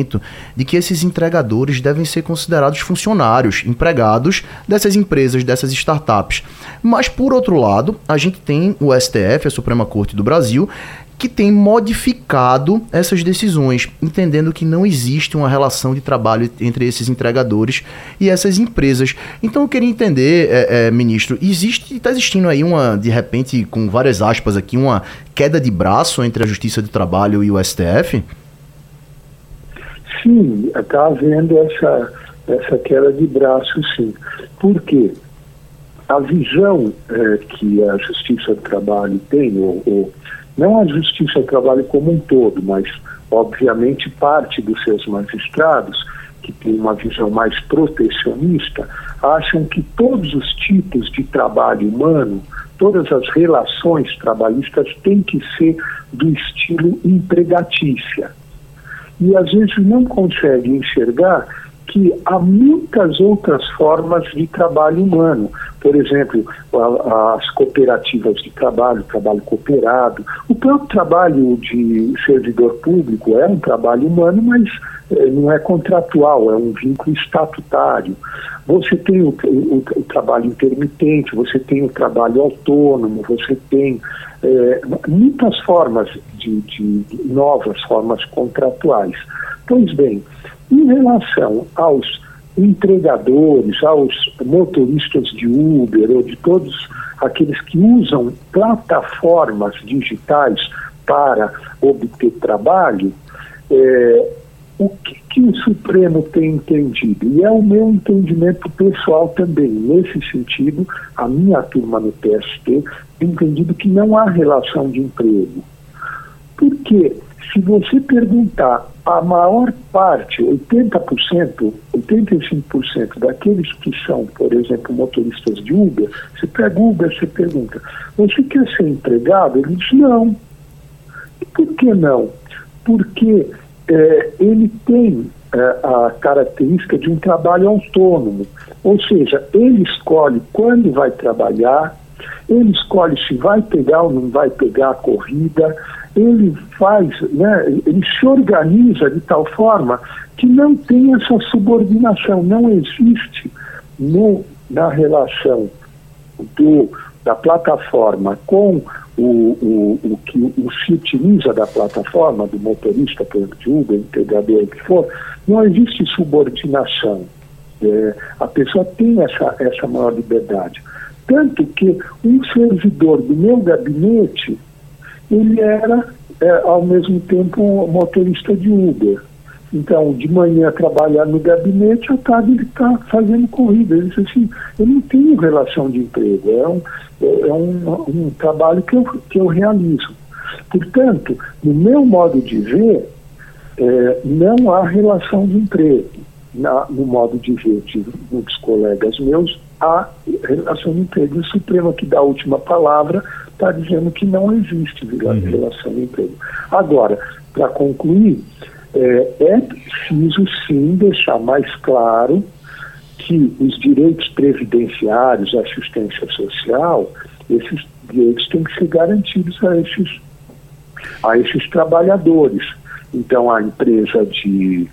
de 0.56 0.64
que 0.64 0.76
esses 0.76 1.04
entregadores 1.04 1.80
devem 1.80 2.04
ser 2.04 2.22
considerados 2.22 2.80
funcionários, 2.80 3.62
empregados 3.66 4.42
dessas 4.66 4.96
empresas, 4.96 5.44
dessas 5.44 5.72
startups. 5.72 6.42
Mas, 6.82 7.08
por 7.08 7.32
outro 7.32 7.56
lado, 7.56 8.00
a 8.08 8.16
gente 8.16 8.40
tem 8.40 8.74
o 8.80 8.92
STF, 8.98 9.46
a 9.46 9.50
Suprema 9.50 9.86
Corte 9.86 10.16
do 10.16 10.24
Brasil, 10.24 10.68
que 11.16 11.28
tem 11.28 11.50
modificado 11.50 12.82
essas 12.92 13.22
decisões, 13.22 13.88
entendendo 14.02 14.52
que 14.52 14.64
não 14.64 14.84
existe 14.84 15.36
uma 15.36 15.48
relação 15.48 15.94
de 15.94 16.00
trabalho 16.00 16.50
entre 16.60 16.86
esses 16.86 17.08
entregadores 17.08 17.82
e 18.20 18.28
essas 18.28 18.58
empresas. 18.58 19.14
Então 19.42 19.62
eu 19.62 19.68
queria 19.68 19.88
entender, 19.88 20.48
é, 20.50 20.86
é, 20.86 20.90
ministro, 20.90 21.38
existe, 21.40 21.96
está 21.96 22.10
existindo 22.10 22.48
aí 22.48 22.64
uma, 22.64 22.96
de 22.96 23.10
repente, 23.10 23.64
com 23.70 23.88
várias 23.88 24.20
aspas 24.20 24.56
aqui, 24.56 24.76
uma 24.76 25.02
queda 25.34 25.60
de 25.60 25.70
braço 25.70 26.22
entre 26.22 26.42
a 26.42 26.46
Justiça 26.46 26.82
do 26.82 26.88
Trabalho 26.88 27.44
e 27.44 27.50
o 27.50 27.62
STF? 27.62 28.22
Sim, 30.24 30.72
está 30.74 31.06
havendo 31.06 31.56
essa, 31.58 32.12
essa 32.48 32.78
queda 32.78 33.12
de 33.12 33.26
braço, 33.26 33.80
sim. 33.94 34.12
Por 34.58 34.80
quê? 34.82 35.12
A 36.08 36.18
visão 36.18 36.92
é, 37.10 37.36
que 37.36 37.84
a 37.84 37.96
Justiça 37.98 38.54
do 38.54 38.60
Trabalho 38.62 39.20
tem, 39.30 39.56
ou, 39.58 39.82
ou 39.86 40.12
não 40.56 40.80
a 40.80 40.86
justiça 40.86 41.40
do 41.40 41.46
trabalho 41.46 41.84
como 41.84 42.12
um 42.12 42.20
todo, 42.20 42.62
mas 42.62 42.84
obviamente 43.30 44.08
parte 44.10 44.62
dos 44.62 44.82
seus 44.84 45.04
magistrados, 45.06 46.04
que 46.42 46.52
tem 46.52 46.78
uma 46.78 46.94
visão 46.94 47.30
mais 47.30 47.58
protecionista, 47.60 48.88
acham 49.22 49.64
que 49.64 49.82
todos 49.96 50.32
os 50.34 50.54
tipos 50.54 51.10
de 51.10 51.24
trabalho 51.24 51.88
humano, 51.88 52.42
todas 52.78 53.10
as 53.10 53.28
relações 53.30 54.16
trabalhistas 54.18 54.86
têm 55.02 55.22
que 55.22 55.40
ser 55.56 55.76
do 56.12 56.28
estilo 56.30 57.00
empregatícia. 57.04 58.30
E 59.20 59.36
às 59.36 59.50
vezes 59.50 59.76
não 59.78 60.04
conseguem 60.04 60.76
enxergar 60.76 61.46
que 61.86 62.12
há 62.24 62.38
muitas 62.38 63.20
outras 63.20 63.64
formas 63.70 64.24
de 64.32 64.46
trabalho 64.48 65.04
humano. 65.04 65.50
Por 65.80 65.94
exemplo, 65.94 66.44
as 66.72 67.48
cooperativas 67.50 68.36
de 68.42 68.50
trabalho, 68.50 69.04
trabalho 69.04 69.40
cooperado. 69.42 70.24
O 70.48 70.54
próprio 70.54 70.88
trabalho 70.88 71.56
de 71.58 72.14
servidor 72.24 72.74
público 72.82 73.38
é 73.38 73.46
um 73.46 73.58
trabalho 73.58 74.06
humano, 74.06 74.42
mas 74.42 74.68
eh, 75.10 75.26
não 75.26 75.52
é 75.52 75.58
contratual, 75.58 76.50
é 76.50 76.56
um 76.56 76.72
vínculo 76.72 77.14
estatutário. 77.14 78.16
Você 78.66 78.96
tem 78.96 79.20
o, 79.20 79.28
o, 79.28 79.84
o 79.94 80.02
trabalho 80.04 80.46
intermitente, 80.46 81.36
você 81.36 81.58
tem 81.58 81.84
o 81.84 81.90
trabalho 81.90 82.40
autônomo, 82.40 83.22
você 83.28 83.54
tem 83.68 84.00
é, 84.42 84.80
muitas 85.06 85.58
formas 85.60 86.08
de, 86.44 86.60
de 86.60 87.24
novas 87.24 87.80
formas 87.82 88.24
contratuais. 88.26 89.16
Pois 89.66 89.92
bem, 89.94 90.22
em 90.70 90.86
relação 90.86 91.66
aos 91.74 92.22
entregadores, 92.56 93.82
aos 93.82 94.14
motoristas 94.44 95.28
de 95.28 95.46
Uber 95.46 96.10
ou 96.10 96.22
de 96.22 96.36
todos 96.36 96.88
aqueles 97.20 97.60
que 97.62 97.78
usam 97.78 98.32
plataformas 98.52 99.74
digitais 99.84 100.60
para 101.06 101.52
obter 101.80 102.30
trabalho, 102.40 103.12
é, 103.70 104.32
o 104.78 104.88
que, 104.88 105.20
que, 105.30 105.40
o 105.40 105.54
Supremo 105.56 106.22
tem 106.22 106.52
entendido? 106.52 107.26
E 107.26 107.44
é 107.44 107.50
o 107.50 107.62
meu 107.62 107.90
entendimento 107.90 108.68
pessoal 108.70 109.28
também. 109.28 109.68
Nesse 109.68 110.20
sentido, 110.30 110.86
a 111.16 111.28
minha 111.28 111.62
turma 111.62 112.00
no 112.00 112.12
TST 112.12 112.64
tem 113.18 113.28
entendido 113.28 113.74
que 113.74 113.88
não 113.88 114.16
há 114.16 114.28
relação 114.28 114.90
de 114.90 115.00
emprego. 115.00 115.62
Por 116.56 116.74
quê? 116.84 117.16
Se 117.52 117.60
você 117.60 118.00
perguntar 118.00 118.86
a 119.06 119.20
maior 119.20 119.72
parte, 119.92 120.42
80%, 120.42 121.72
85% 121.94 123.18
daqueles 123.18 123.72
que 123.74 123.92
são, 124.06 124.26
por 124.26 124.52
exemplo, 124.52 124.94
motoristas 124.94 125.56
de 125.62 125.72
Uber, 125.72 126.08
você 126.34 126.46
pega 126.46 126.80
Uber, 126.80 127.14
você 127.14 127.26
pergunta, 127.26 127.80
você 128.16 128.42
quer 128.42 128.66
ser 128.76 128.88
empregado? 128.88 129.58
Ele 129.58 129.76
diz 129.76 129.92
não. 129.92 130.34
E 131.40 131.44
por 131.44 131.66
que 131.74 131.92
não? 131.94 132.30
Porque 132.84 133.46
é, 133.88 134.30
ele 134.40 134.68
tem 134.86 135.30
é, 135.54 135.58
a 135.84 136.10
característica 136.20 136.98
de 136.98 137.10
um 137.10 137.16
trabalho 137.16 137.68
autônomo, 137.68 138.46
ou 138.82 139.00
seja, 139.02 139.46
ele 139.52 139.82
escolhe 139.82 140.42
quando 140.52 140.90
vai 140.92 141.10
trabalhar, 141.10 141.96
ele 142.48 142.70
escolhe 142.70 143.16
se 143.26 143.34
vai 143.34 143.62
pegar 143.62 144.02
ou 144.02 144.12
não 144.12 144.28
vai 144.30 144.50
pegar 144.50 144.90
a 144.90 144.94
corrida, 144.94 145.76
ele 146.16 146.56
faz, 146.78 147.08
né, 147.32 147.64
ele 147.86 148.02
se 148.18 148.26
organiza 148.26 149.10
de 149.10 149.20
tal 149.22 149.44
forma 149.46 150.00
que 150.36 150.46
não 150.46 150.76
tem 150.76 151.14
essa 151.14 151.38
subordinação, 151.50 152.42
não 152.42 152.70
existe 152.70 153.50
no, 153.98 154.44
na 154.70 154.88
relação 154.88 155.68
do, 156.56 156.90
da 157.24 157.34
plataforma 157.34 158.38
com 158.46 158.80
o, 159.16 159.22
o, 159.22 160.00
o 160.02 160.18
que 160.24 160.38
o, 160.38 160.70
se 160.84 160.94
utiliza 160.94 161.52
da 161.52 161.66
plataforma, 161.66 162.46
do 162.46 162.58
motorista, 162.58 163.24
por 163.24 163.38
exemplo, 163.38 163.58
de 163.58 163.70
Uber, 163.70 163.98
integrador, 163.98 164.62
o 164.62 164.66
que 164.66 164.82
for, 164.82 165.06
não 165.46 165.64
existe 165.64 166.04
subordinação. 166.06 167.24
É, 167.82 168.14
a 168.40 168.46
pessoa 168.46 168.84
tem 168.84 169.20
essa, 169.22 169.54
essa 169.58 169.86
maior 169.86 170.14
liberdade. 170.14 170.82
Tanto 171.26 171.64
que 171.66 171.96
um 172.24 172.42
servidor 172.44 173.20
do 173.22 173.34
meu 173.34 173.58
gabinete 173.58 174.58
ele 175.30 175.60
era, 175.60 176.08
é, 176.40 176.50
ao 176.64 176.84
mesmo 176.84 177.20
tempo, 177.20 177.86
motorista 177.88 178.54
de 178.54 178.70
Uber. 178.70 179.22
Então, 179.72 180.12
de 180.12 180.30
manhã 180.30 180.70
trabalhar 180.70 181.26
no 181.26 181.40
gabinete, 181.40 182.12
à 182.12 182.16
tarde 182.16 182.52
ele 182.52 182.62
está 182.62 182.96
fazendo 183.10 183.48
corrida. 183.48 183.96
Ele 183.96 184.08
disse 184.08 184.20
assim, 184.20 184.50
eu 184.78 184.86
não 184.86 185.00
tenho 185.00 185.36
relação 185.36 185.90
de 185.90 185.98
emprego, 185.98 186.48
é 186.48 186.68
um, 186.68 186.82
é 187.20 187.52
um, 187.52 188.04
um 188.08 188.30
trabalho 188.38 188.82
que 188.82 188.94
eu, 188.94 189.04
que 189.28 189.40
eu 189.40 189.46
realizo. 189.46 190.12
Portanto, 190.70 191.36
no 191.62 191.74
meu 191.74 192.04
modo 192.04 192.40
de 192.40 192.58
ver, 192.58 193.08
é, 193.76 194.20
não 194.24 194.72
há 194.72 194.86
relação 194.86 195.46
de 195.46 195.56
emprego. 195.56 196.08
Na, 196.54 196.86
no 196.88 197.04
modo 197.04 197.36
de 197.36 197.52
ver 197.54 197.80
de 197.80 198.04
muitos 198.30 198.56
colegas 198.58 199.18
meus, 199.18 199.58
há 199.80 200.08
relação 200.44 200.92
de 200.92 201.00
emprego. 201.00 201.40
O 201.40 201.44
Supremo, 201.46 201.92
que 201.92 202.06
dá 202.06 202.18
a 202.18 202.22
última 202.22 202.60
palavra, 202.60 203.24
está 203.64 203.72
dizendo 203.72 204.10
que 204.10 204.26
não 204.26 204.52
existe 204.52 205.04
uhum. 205.06 205.40
relação 205.40 205.94
de 205.94 206.02
emprego. 206.02 206.34
Agora, 206.70 207.18
para 207.52 207.68
concluir, 207.68 208.42
é, 208.94 209.32
é 209.40 209.60
preciso 209.60 210.44
sim 210.66 210.96
deixar 210.96 211.38
mais 211.38 211.74
claro 211.76 212.44
que 213.18 213.56
os 213.58 213.78
direitos 213.80 214.28
previdenciários, 214.28 215.54
assistência 215.54 216.26
social, 216.30 217.10
esses 217.48 217.86
direitos 218.10 218.48
têm 218.48 218.64
que 218.64 218.74
ser 218.74 218.86
garantidos 218.88 219.62
a 219.64 219.76
esses, 219.78 220.20
a 221.22 221.38
esses 221.38 221.68
trabalhadores. 221.70 222.66
Então, 223.12 223.50
a 223.50 223.62
empresa 223.62 224.26
de, 224.26 224.88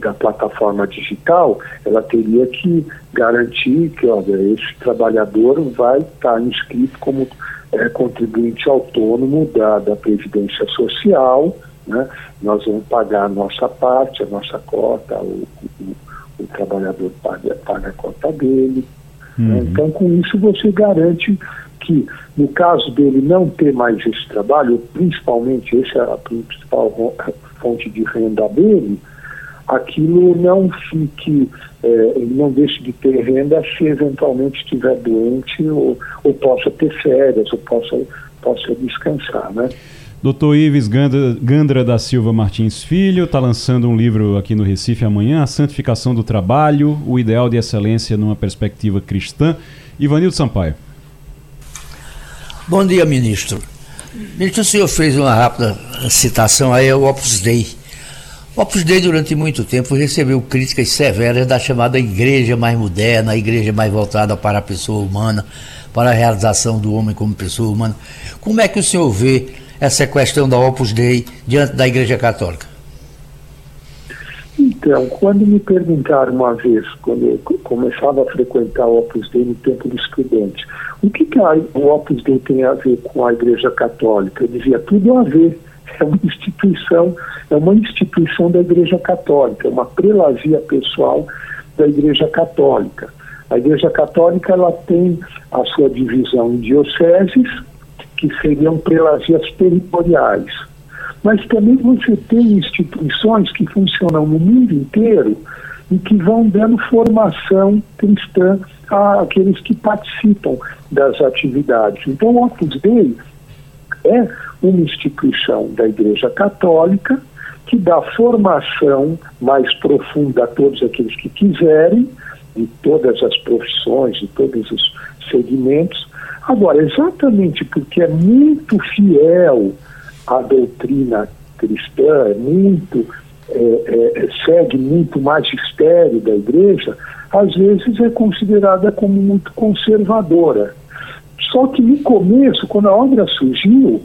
da 0.00 0.12
plataforma 0.14 0.86
digital, 0.86 1.58
ela 1.84 2.02
teria 2.02 2.46
que 2.46 2.86
garantir 3.12 3.90
que 3.90 4.06
olha, 4.06 4.34
esse 4.52 4.74
trabalhador 4.80 5.60
vai 5.70 5.98
estar 5.98 6.40
inscrito 6.40 6.98
como 6.98 7.26
eh, 7.72 7.88
contribuinte 7.90 8.68
autônomo 8.68 9.50
da, 9.54 9.78
da 9.78 9.96
Previdência 9.96 10.64
Social, 10.66 11.56
né? 11.86 12.08
nós 12.42 12.64
vamos 12.64 12.84
pagar 12.86 13.24
a 13.24 13.28
nossa 13.28 13.68
parte, 13.68 14.22
a 14.22 14.26
nossa 14.26 14.58
cota, 14.60 15.16
o, 15.16 15.46
o, 15.80 15.96
o 16.40 16.46
trabalhador 16.48 17.10
paga, 17.22 17.54
paga 17.64 17.88
a 17.88 17.92
cota 17.92 18.32
dele. 18.32 18.86
Né? 19.38 19.44
Uhum. 19.46 19.62
Né? 19.62 19.68
Então, 19.70 19.90
com 19.90 20.12
isso, 20.14 20.38
você 20.38 20.70
garante 20.70 21.38
que, 21.80 22.06
no 22.36 22.48
caso 22.48 22.90
dele 22.92 23.20
não 23.20 23.48
ter 23.48 23.72
mais 23.72 23.98
esse 24.06 24.26
trabalho, 24.28 24.78
principalmente 24.92 25.80
essa 25.80 25.98
é 25.98 26.12
a 26.12 26.16
principal 26.16 27.14
fonte 27.60 27.90
de 27.90 28.02
renda 28.04 28.48
dele, 28.48 28.98
aquilo 29.66 30.36
não 30.40 30.70
fique, 30.90 31.48
é, 31.82 32.12
ele 32.16 32.34
não 32.34 32.50
deixe 32.50 32.82
de 32.82 32.92
ter 32.92 33.22
renda 33.22 33.62
se 33.76 33.84
eventualmente 33.84 34.58
estiver 34.58 34.96
doente 34.96 35.66
ou, 35.68 35.98
ou 36.22 36.34
possa 36.34 36.70
ter 36.70 36.92
férias, 37.02 37.52
ou 37.52 37.58
possa, 37.58 38.00
possa 38.42 38.74
descansar, 38.76 39.52
né? 39.52 39.68
Doutor 40.22 40.56
Ives 40.56 40.88
Gandra, 40.88 41.36
Gandra, 41.38 41.84
da 41.84 41.98
Silva 41.98 42.32
Martins 42.32 42.82
Filho 42.82 43.24
está 43.24 43.38
lançando 43.38 43.86
um 43.90 43.94
livro 43.94 44.38
aqui 44.38 44.54
no 44.54 44.62
Recife 44.62 45.04
amanhã, 45.04 45.42
A 45.42 45.46
Santificação 45.46 46.14
do 46.14 46.24
Trabalho, 46.24 46.98
o 47.06 47.18
Ideal 47.18 47.50
de 47.50 47.58
Excelência 47.58 48.16
numa 48.16 48.34
Perspectiva 48.34 49.02
Cristã. 49.02 49.54
Ivanildo 50.00 50.34
Sampaio. 50.34 50.74
Bom 52.66 52.86
dia, 52.86 53.04
ministro. 53.04 53.62
Ministro, 54.38 54.62
o 54.62 54.64
senhor 54.64 54.88
fez 54.88 55.14
uma 55.18 55.34
rápida 55.34 55.76
citação 56.08 56.72
aí 56.72 56.88
ao 56.88 57.02
Opus 57.02 57.40
Dei. 57.40 57.66
O 58.56 58.60
Opus 58.60 58.84
Dei, 58.84 59.00
durante 59.00 59.34
muito 59.34 59.64
tempo, 59.64 59.96
recebeu 59.96 60.40
críticas 60.40 60.90
severas 60.90 61.44
da 61.44 61.58
chamada 61.58 61.98
igreja 61.98 62.56
mais 62.56 62.78
moderna, 62.78 63.32
a 63.32 63.36
igreja 63.36 63.72
mais 63.72 63.92
voltada 63.92 64.36
para 64.36 64.58
a 64.58 64.62
pessoa 64.62 65.04
humana, 65.04 65.44
para 65.92 66.10
a 66.10 66.12
realização 66.12 66.78
do 66.78 66.94
homem 66.94 67.16
como 67.16 67.34
pessoa 67.34 67.72
humana. 67.72 67.96
Como 68.40 68.60
é 68.60 68.68
que 68.68 68.78
o 68.78 68.82
senhor 68.82 69.10
vê 69.10 69.48
essa 69.80 70.06
questão 70.06 70.48
da 70.48 70.56
Opus 70.56 70.92
Dei 70.92 71.26
diante 71.44 71.74
da 71.74 71.88
Igreja 71.88 72.16
Católica? 72.16 72.68
Então, 74.56 75.06
quando 75.08 75.44
me 75.44 75.58
perguntaram 75.58 76.32
uma 76.32 76.54
vez, 76.54 76.86
quando 77.02 77.26
eu 77.26 77.38
começava 77.64 78.22
a 78.22 78.26
frequentar 78.26 78.86
o 78.86 79.00
Opus 79.00 79.28
Dei 79.30 79.46
no 79.46 79.56
tempo 79.56 79.88
do 79.88 79.96
estudante, 79.96 80.64
o 81.02 81.10
que, 81.10 81.24
que 81.24 81.40
a, 81.40 81.56
o 81.74 81.88
Opus 81.92 82.22
Dei 82.22 82.38
tem 82.38 82.62
a 82.62 82.74
ver 82.74 82.98
com 83.02 83.26
a 83.26 83.32
Igreja 83.32 83.72
Católica? 83.72 84.44
Eu 84.44 84.48
dizia, 84.48 84.78
tudo 84.78 85.18
a 85.18 85.24
ver. 85.24 85.58
É 86.00 86.04
uma 86.04 86.18
instituição, 86.24 87.14
é 87.50 87.56
uma 87.56 87.74
instituição 87.74 88.50
da 88.50 88.60
Igreja 88.60 88.98
Católica, 88.98 89.68
é 89.68 89.70
uma 89.70 89.84
prelazia 89.84 90.58
pessoal 90.60 91.26
da 91.76 91.86
Igreja 91.86 92.28
Católica. 92.28 93.12
A 93.50 93.58
Igreja 93.58 93.90
Católica 93.90 94.52
ela 94.52 94.72
tem 94.72 95.18
a 95.52 95.64
sua 95.64 95.88
divisão 95.90 96.54
em 96.54 96.58
dioceses, 96.58 97.48
que 98.16 98.28
seriam 98.40 98.78
prelazias 98.78 99.50
territoriais. 99.52 100.50
Mas 101.22 101.44
também 101.46 101.76
você 101.76 102.16
tem 102.16 102.58
instituições 102.58 103.50
que 103.52 103.66
funcionam 103.66 104.26
no 104.26 104.38
mundo 104.38 104.74
inteiro 104.74 105.36
e 105.90 105.98
que 105.98 106.16
vão 106.16 106.48
dando 106.48 106.78
formação 106.88 107.82
cristã 107.98 108.58
àqueles 109.20 109.60
que 109.60 109.74
participam 109.74 110.56
das 110.90 111.20
atividades. 111.20 112.06
Então, 112.06 112.28
o 112.28 112.44
Opus 112.44 112.80
Dei 112.80 113.16
é 114.04 114.28
uma 114.68 114.80
instituição 114.80 115.68
da 115.74 115.88
Igreja 115.88 116.30
Católica 116.30 117.20
que 117.66 117.76
dá 117.78 118.00
formação 118.16 119.18
mais 119.40 119.72
profunda 119.76 120.44
a 120.44 120.46
todos 120.46 120.82
aqueles 120.82 121.16
que 121.16 121.28
quiserem, 121.30 122.08
de 122.54 122.66
todas 122.82 123.22
as 123.22 123.36
profissões, 123.38 124.18
de 124.18 124.28
todos 124.28 124.70
os 124.70 124.94
segmentos, 125.30 126.06
Agora, 126.46 126.82
exatamente 126.82 127.64
porque 127.64 128.02
é 128.02 128.08
muito 128.08 128.78
fiel 128.94 129.72
à 130.26 130.42
doutrina 130.42 131.26
cristã, 131.56 132.28
é 132.28 132.34
muito, 132.34 133.06
é, 133.48 134.12
é, 134.16 134.28
segue 134.44 134.76
muito 134.76 135.18
magistério 135.20 136.20
da 136.20 136.34
igreja, 136.34 136.96
às 137.32 137.54
vezes 137.54 137.98
é 137.98 138.10
considerada 138.10 138.92
como 138.92 139.14
muito 139.14 139.52
conservadora. 139.54 140.74
Só 141.50 141.66
que 141.68 141.80
no 141.80 141.98
começo, 142.02 142.66
quando 142.66 142.88
a 142.88 142.94
obra 142.94 143.26
surgiu, 143.26 144.02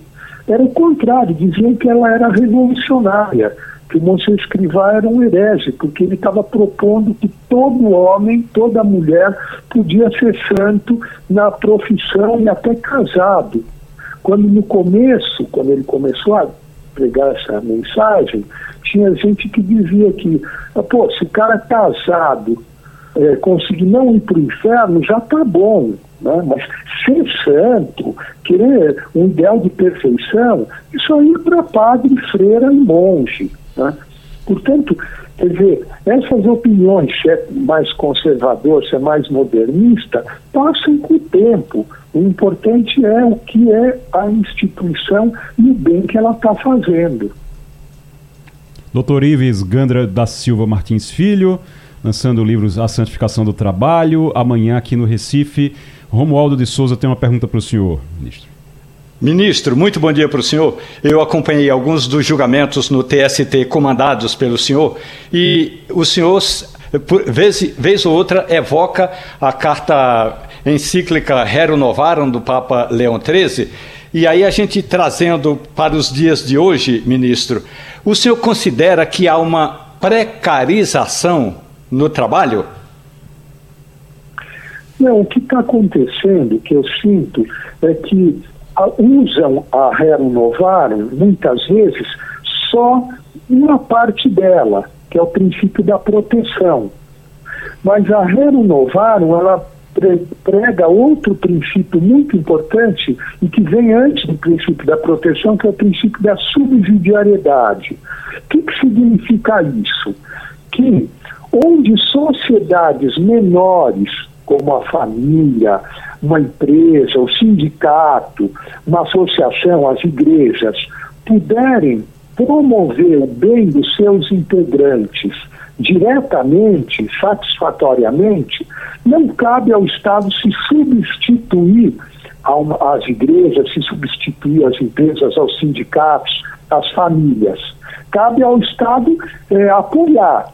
era 0.48 0.62
o 0.62 0.70
contrário, 0.70 1.36
diziam 1.36 1.76
que 1.76 1.90
ela 1.90 2.12
era 2.12 2.30
revolucionária, 2.30 3.56
que 3.90 3.98
o 3.98 4.02
Monsenhor 4.02 4.40
Escrivá 4.40 4.94
era 4.94 5.08
um 5.08 5.24
herege, 5.24 5.72
porque 5.72 6.04
ele 6.04 6.16
estava 6.16 6.44
propondo 6.44 7.14
que 7.16 7.28
todo 7.50 7.92
homem, 7.92 8.44
toda 8.54 8.84
mulher 8.84 9.36
podia 9.70 10.10
ser 10.12 10.38
santo 10.56 11.00
na 11.30 11.52
profissão 11.52 12.40
e 12.40 12.48
até 12.48 12.76
casado. 12.76 13.64
Quando 14.22 14.48
no 14.48 14.62
começo, 14.64 15.46
quando 15.52 15.72
ele 15.72 15.84
começou 15.84 16.36
a 16.36 16.48
pregar 16.94 17.36
essa 17.36 17.60
mensagem, 17.62 18.46
tinha 18.84 19.14
gente 19.16 19.50
que 19.50 19.62
dizia 19.62 20.12
que, 20.14 20.42
ah, 20.76 20.84
pô, 20.84 21.10
se 21.12 21.24
o 21.24 21.30
cara 21.30 21.56
é 21.56 21.68
casado 21.68 22.64
é, 23.16 23.36
conseguir 23.38 23.86
não 23.86 24.16
ir 24.16 24.20
para 24.20 24.38
o 24.38 24.42
inferno, 24.42 25.04
já 25.04 25.18
está 25.18 25.44
bom. 25.44 25.94
Né? 26.22 26.44
Mas 26.46 26.64
ser 27.06 27.26
santo, 27.44 28.16
querer 28.44 29.04
um 29.16 29.26
ideal 29.26 29.60
de 29.60 29.70
perfeição, 29.70 30.68
isso 30.94 31.14
aí 31.14 31.34
é 31.34 31.40
para 31.40 31.64
padre, 31.64 32.16
freira 32.32 32.72
e 32.72 32.76
monge. 32.76 33.52
Né? 33.76 33.94
Portanto, 34.46 34.98
quer 35.38 35.50
dizer, 35.50 35.88
essas 36.06 36.46
opiniões, 36.46 37.12
se 37.22 37.30
é 37.30 37.46
mais 37.52 37.92
conservador, 37.94 38.84
se 38.86 38.96
é 38.96 39.00
mais 39.00 39.30
modernista, 39.30 40.26
passam 40.52 40.98
com 40.98 41.16
o 41.16 41.20
tempo. 41.20 41.86
O 42.14 42.22
importante 42.22 43.06
é 43.06 43.24
o 43.24 43.36
que 43.36 43.72
é 43.72 44.00
a 44.14 44.30
instituição 44.32 45.32
e 45.58 45.70
o 45.70 45.74
bem 45.74 46.02
que 46.02 46.18
ela 46.18 46.32
está 46.32 46.56
fazendo. 46.56 47.32
Doutor 48.92 49.24
Ives 49.24 49.62
Gandra 49.62 50.08
da 50.08 50.26
Silva 50.26 50.66
Martins 50.66 51.12
Filho, 51.12 51.60
lançando 52.04 52.44
livros 52.44 52.80
A 52.80 52.88
Santificação 52.88 53.46
do 53.46 53.54
Trabalho, 53.54 54.32
amanhã 54.34 54.78
aqui 54.78 54.96
no 54.96 55.06
Recife. 55.06 55.76
Romualdo 56.12 56.58
de 56.58 56.66
Souza 56.66 56.98
tem 56.98 57.10
uma 57.10 57.16
pergunta 57.16 57.48
para 57.48 57.58
o 57.58 57.62
senhor, 57.62 58.00
ministro. 58.20 58.50
Ministro, 59.22 59.76
muito 59.76 60.00
bom 60.00 60.14
dia 60.14 60.30
para 60.30 60.40
o 60.40 60.44
senhor. 60.44 60.78
Eu 61.04 61.22
acompanhei 61.22 61.70
alguns 61.70 62.08
dos 62.08 62.26
julgamentos 62.26 62.90
no 62.90 63.04
TST 63.04 63.66
comandados 63.68 64.34
pelo 64.34 64.58
senhor 64.58 64.98
e 65.32 65.82
o 65.90 66.06
senhor, 66.06 66.42
vez, 67.28 67.62
vez 67.78 68.06
ou 68.06 68.14
outra, 68.14 68.46
evoca 68.50 69.12
a 69.40 69.52
carta 69.52 70.38
encíclica 70.66 71.44
Rerum 71.44 71.76
Novarum 71.76 72.30
do 72.30 72.40
Papa 72.40 72.88
Leão 72.90 73.20
XIII. 73.20 73.70
E 74.14 74.26
aí 74.26 74.44
a 74.44 74.50
gente 74.50 74.82
trazendo 74.82 75.60
para 75.76 75.96
os 75.96 76.12
dias 76.12 76.46
de 76.46 76.58
hoje, 76.58 77.04
ministro, 77.06 77.62
o 78.04 78.16
senhor 78.16 78.38
considera 78.38 79.06
que 79.06 79.28
há 79.28 79.38
uma 79.38 79.90
precarização 80.00 81.58
no 81.92 82.10
trabalho? 82.10 82.66
Não, 85.00 85.22
o 85.22 85.26
que 85.26 85.40
está 85.40 85.60
acontecendo, 85.60 86.60
que 86.60 86.76
eu 86.76 86.84
sinto, 87.02 87.46
é 87.82 87.94
que 87.94 88.42
usam 88.98 89.66
a 89.72 89.96
Rerum 89.96 90.30
Novarum, 90.30 91.10
muitas 91.14 91.66
vezes, 91.68 92.08
só 92.70 93.08
uma 93.50 93.80
parte 93.80 94.30
dela, 94.30 94.86
que 95.10 95.18
é 95.18 95.22
o 95.22 95.28
princípio 95.28 95.84
da 95.84 95.98
proteção. 95.98 96.92
Mas 97.84 98.12
a 98.12 98.24
Rerum 98.26 98.64
Novarum, 98.64 99.40
ela 99.40 99.66
prega 100.44 100.88
outro 100.88 101.36
princípio 101.36 102.00
muito 102.00 102.38
importante 102.38 103.18
e 103.42 103.50
que 103.50 103.62
vem 103.62 103.94
antes 103.94 104.26
do 104.26 104.36
princípio 104.36 104.86
da 104.86 104.96
proteção, 104.96 105.58
que 105.58 105.68
é 105.68 105.70
o 105.70 105.74
princípio 105.74 106.22
da 106.22 106.38
subsidiariedade. 106.38 107.98
O 108.38 108.50
que, 108.50 108.62
que 108.62 108.80
significa 108.80 109.62
isso? 109.64 110.16
Que 110.72 111.10
onde 111.52 111.98
sociedades 111.98 113.18
menores, 113.18 114.29
como 114.50 114.78
a 114.78 114.82
família, 114.90 115.80
uma 116.24 116.40
empresa, 116.40 117.20
o 117.20 117.30
sindicato, 117.30 118.52
uma 118.88 119.04
associação, 119.04 119.88
as 119.88 120.04
igrejas, 120.04 120.76
puderem 121.24 122.04
promover 122.36 123.20
o 123.20 123.28
bem 123.28 123.70
dos 123.70 123.96
seus 123.96 124.32
integrantes 124.32 125.32
diretamente, 125.80 127.08
satisfatoriamente, 127.22 128.66
não 129.06 129.28
cabe 129.28 129.72
ao 129.72 129.86
Estado 129.86 130.34
se 130.34 130.52
substituir 130.68 131.94
às 132.44 133.08
igrejas, 133.08 133.72
se 133.72 133.82
substituir 133.84 134.66
às 134.66 134.82
empresas, 134.82 135.38
aos 135.38 135.60
sindicatos, 135.60 136.44
às 136.72 136.90
famílias. 136.92 137.60
Cabe 138.12 138.42
ao 138.42 138.58
Estado 138.58 139.16
é, 139.52 139.70
apoiar. 139.70 140.52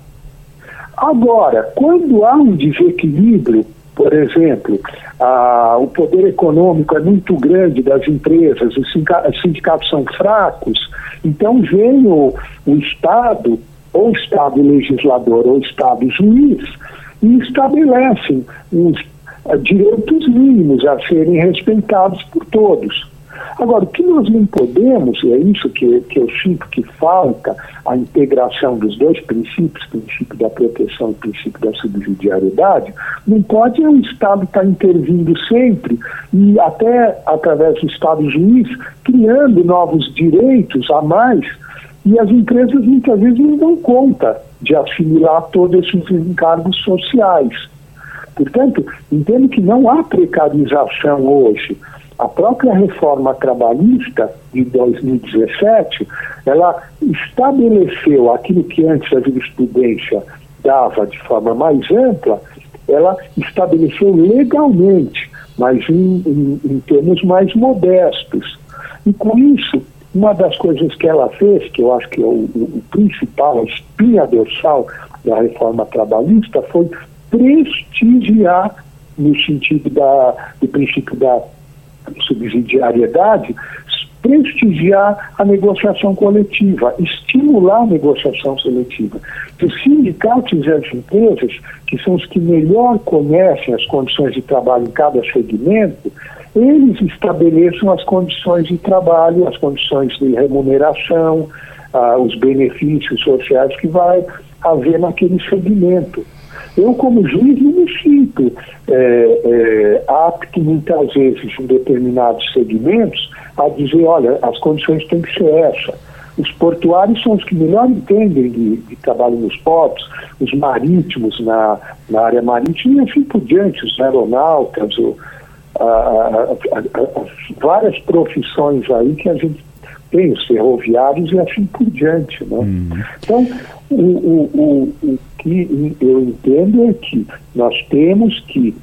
Agora, 0.98 1.64
quando 1.76 2.26
há 2.26 2.36
um 2.36 2.56
desequilíbrio, 2.56 3.66
por 3.96 4.14
exemplo, 4.14 4.80
a, 5.20 5.78
o 5.80 5.88
poder 5.88 6.28
econômico 6.28 6.98
é 6.98 7.00
muito 7.00 7.36
grande 7.38 7.82
das 7.82 8.06
empresas, 8.08 8.76
os 8.76 8.91
sindicatos 9.41 9.89
são 9.89 10.04
fracos, 10.18 10.78
então 11.24 11.62
vem 11.62 12.06
o, 12.06 12.34
o 12.66 12.76
Estado, 12.76 13.58
ou 13.93 14.12
Estado 14.12 14.62
legislador 14.62 15.48
ou 15.48 15.60
Estado 15.60 16.08
juiz, 16.10 16.70
e 17.24 17.38
estabelecem 17.39 18.46
os 18.72 19.00
uh, 19.46 19.58
direitos 19.60 20.28
mínimos 20.28 20.86
a 20.86 21.00
serem 21.08 21.36
respeitados 21.36 22.22
por 22.26 22.46
todos. 22.48 23.14
Agora, 23.60 23.86
o 23.86 23.88
que 23.88 24.04
nós 24.04 24.30
não 24.30 24.46
podemos, 24.46 25.22
e 25.24 25.34
é 25.34 25.38
isso 25.38 25.70
que, 25.70 26.02
que 26.02 26.20
eu 26.20 26.28
sinto 26.44 26.68
que 26.70 26.84
falta, 26.84 27.56
a 27.86 27.96
integração 27.96 28.78
dos 28.78 28.98
dois 28.98 29.20
princípios, 29.22 29.86
princípio 29.88 30.38
da 30.38 30.50
proteção 30.50 31.12
e 31.12 31.14
princípio 31.16 31.62
da 31.62 31.74
subsidiariedade, 31.78 32.94
não 33.26 33.42
pode 33.44 33.82
o 33.82 33.98
Estado 33.98 34.44
estar 34.44 34.62
tá 34.62 34.66
intervindo 34.66 35.38
sempre 35.48 35.98
e 36.34 36.60
até 36.60 37.18
através 37.26 37.80
do 37.80 37.88
Estado 37.88 38.30
juiz, 38.30 38.68
criando 39.04 39.64
novos 39.64 40.14
direitos 40.14 40.90
a 40.92 41.02
mais, 41.02 41.46
e 42.06 42.20
as 42.20 42.30
empresas 42.30 42.86
muitas 42.86 43.20
vezes 43.20 43.40
não 43.40 43.58
dão 43.58 43.78
conta 43.78 44.40
de 44.62 44.76
assimilar 44.76 45.44
todos 45.52 45.88
esses 45.88 46.10
encargos 46.12 46.76
sociais. 46.84 47.70
Portanto, 48.36 48.86
entendo 49.12 49.48
que 49.48 49.62
não 49.62 49.90
há 49.90 50.04
precarização 50.04 51.26
hoje 51.26 51.78
a 52.18 52.28
própria 52.28 52.74
reforma 52.74 53.34
trabalhista 53.36 54.32
de 54.53 54.63
2017, 54.66 56.07
ela 56.45 56.82
estabeleceu 57.01 58.34
aquilo 58.34 58.63
que 58.63 58.86
antes 58.86 59.11
a 59.11 59.20
jurisprudência 59.20 60.24
dava 60.63 61.05
de 61.05 61.20
forma 61.24 61.53
mais 61.53 61.89
ampla, 61.91 62.41
ela 62.88 63.18
estabeleceu 63.38 64.16
legalmente, 64.16 65.30
mas 65.57 65.78
em, 65.89 66.24
em, 66.26 66.61
em 66.63 66.80
termos 66.82 67.22
mais 67.24 67.53
modestos. 67.53 68.57
E 69.05 69.13
com 69.13 69.38
isso, 69.38 69.82
uma 70.13 70.34
das 70.34 70.57
coisas 70.57 70.95
que 70.95 71.07
ela 71.07 71.28
fez, 71.30 71.70
que 71.72 71.82
eu 71.82 71.93
acho 71.93 72.09
que 72.09 72.22
é 72.22 72.26
o, 72.26 72.49
o 72.55 72.84
principal, 72.91 73.59
a 73.59 73.63
espinha 73.63 74.26
dorsal 74.26 74.88
da 75.26 75.41
reforma 75.41 75.86
trabalhista, 75.88 76.61
foi 76.72 76.89
prestigiar, 77.30 78.84
no 79.18 79.36
sentido 79.41 79.89
da, 79.89 80.53
do 80.61 80.68
princípio 80.68 81.16
da 81.16 81.41
subsidiariedade, 82.28 83.56
prestigiar 84.26 85.34
a 85.38 85.45
negociação 85.45 86.16
coletiva, 86.16 86.95
estimular 86.97 87.82
a 87.82 87.86
negociação 87.86 88.58
seletiva. 88.58 89.20
Os 89.62 89.84
sindicatos 89.84 90.66
e 90.66 90.72
as 90.72 90.93
empresas, 90.93 91.60
que 91.86 92.01
são 92.03 92.16
os 92.16 92.26
que 92.26 92.39
melhor 92.39 92.97
conhecem 92.99 93.74
as 93.76 93.86
condições 93.86 94.34
de 94.34 94.41
trabalho 94.41 94.86
em 94.86 94.91
cada 94.91 95.22
segmento, 95.32 96.12
eles 96.56 96.99
estabeleçam 97.01 97.91
as 97.91 98.03
condições 98.06 98.68
de 98.68 98.78
trabalho, 98.78 99.47
as 99.47 99.58
condições 99.58 100.18
de 100.18 100.34
remuneração, 100.34 101.47
ah, 101.93 102.18
os 102.18 102.36
benefícios 102.39 103.22
sociais 103.22 103.80
que 103.80 103.88
vai 103.88 104.26
haver 104.64 104.99
naquele 104.99 105.39
segmento. 105.47 106.26
Eu, 106.78 106.94
como 106.96 107.28
juiz, 107.28 107.62
não 107.62 107.72
me 107.72 107.92
sinto 108.02 108.52
é, 108.88 108.94
é, 108.94 110.04
apto, 110.08 110.60
muitas 110.60 111.14
vezes, 111.14 111.60
em 111.60 111.66
determinados 111.66 112.52
segmentos, 112.54 113.30
a 113.58 113.70
dizer, 113.70 114.04
olha, 114.04 114.38
as 114.42 114.58
condições 114.60 115.06
têm 115.08 115.22
que 115.22 115.34
ser 115.34 115.48
essa. 115.48 115.98
Os 116.38 116.52
portuários 116.54 117.22
são 117.24 117.34
os 117.34 117.44
que 117.46 117.56
melhor 117.56 117.90
entendem 117.90 118.50
de, 118.50 118.76
de 118.78 118.96
trabalho 118.98 119.38
nos 119.38 119.56
portos, 119.58 120.06
os 120.40 120.54
marítimos 120.54 121.40
na, 121.40 121.80
na 122.10 122.22
área 122.22 122.42
marítima 122.42 123.02
e 123.02 123.10
assim 123.10 123.24
por 123.24 123.40
diante, 123.42 123.86
os 123.86 124.00
aeronautas, 124.00 124.98
o, 124.98 125.16
a, 125.80 125.84
a, 125.84 126.78
a, 126.78 127.22
as 127.22 127.58
várias 127.58 127.98
profissões 128.00 128.90
aí 128.92 129.16
que 129.16 129.30
a 129.30 129.36
gente 129.36 129.64
tem, 130.12 130.32
os 130.32 130.46
ferroviários 130.46 131.32
e 131.32 131.40
assim 131.40 131.66
por 131.68 131.86
diante. 131.86 132.44
Né? 132.44 132.58
Uhum. 132.58 133.04
Então, 133.24 133.48
o, 133.90 133.96
o, 133.96 134.94
o 135.04 135.20
que 135.46 135.96
eu 136.02 136.22
entendo 136.22 136.89
é 136.89 136.93
que 136.93 137.28
nós 137.54 137.76
temos 137.89 138.39
que 138.48 138.74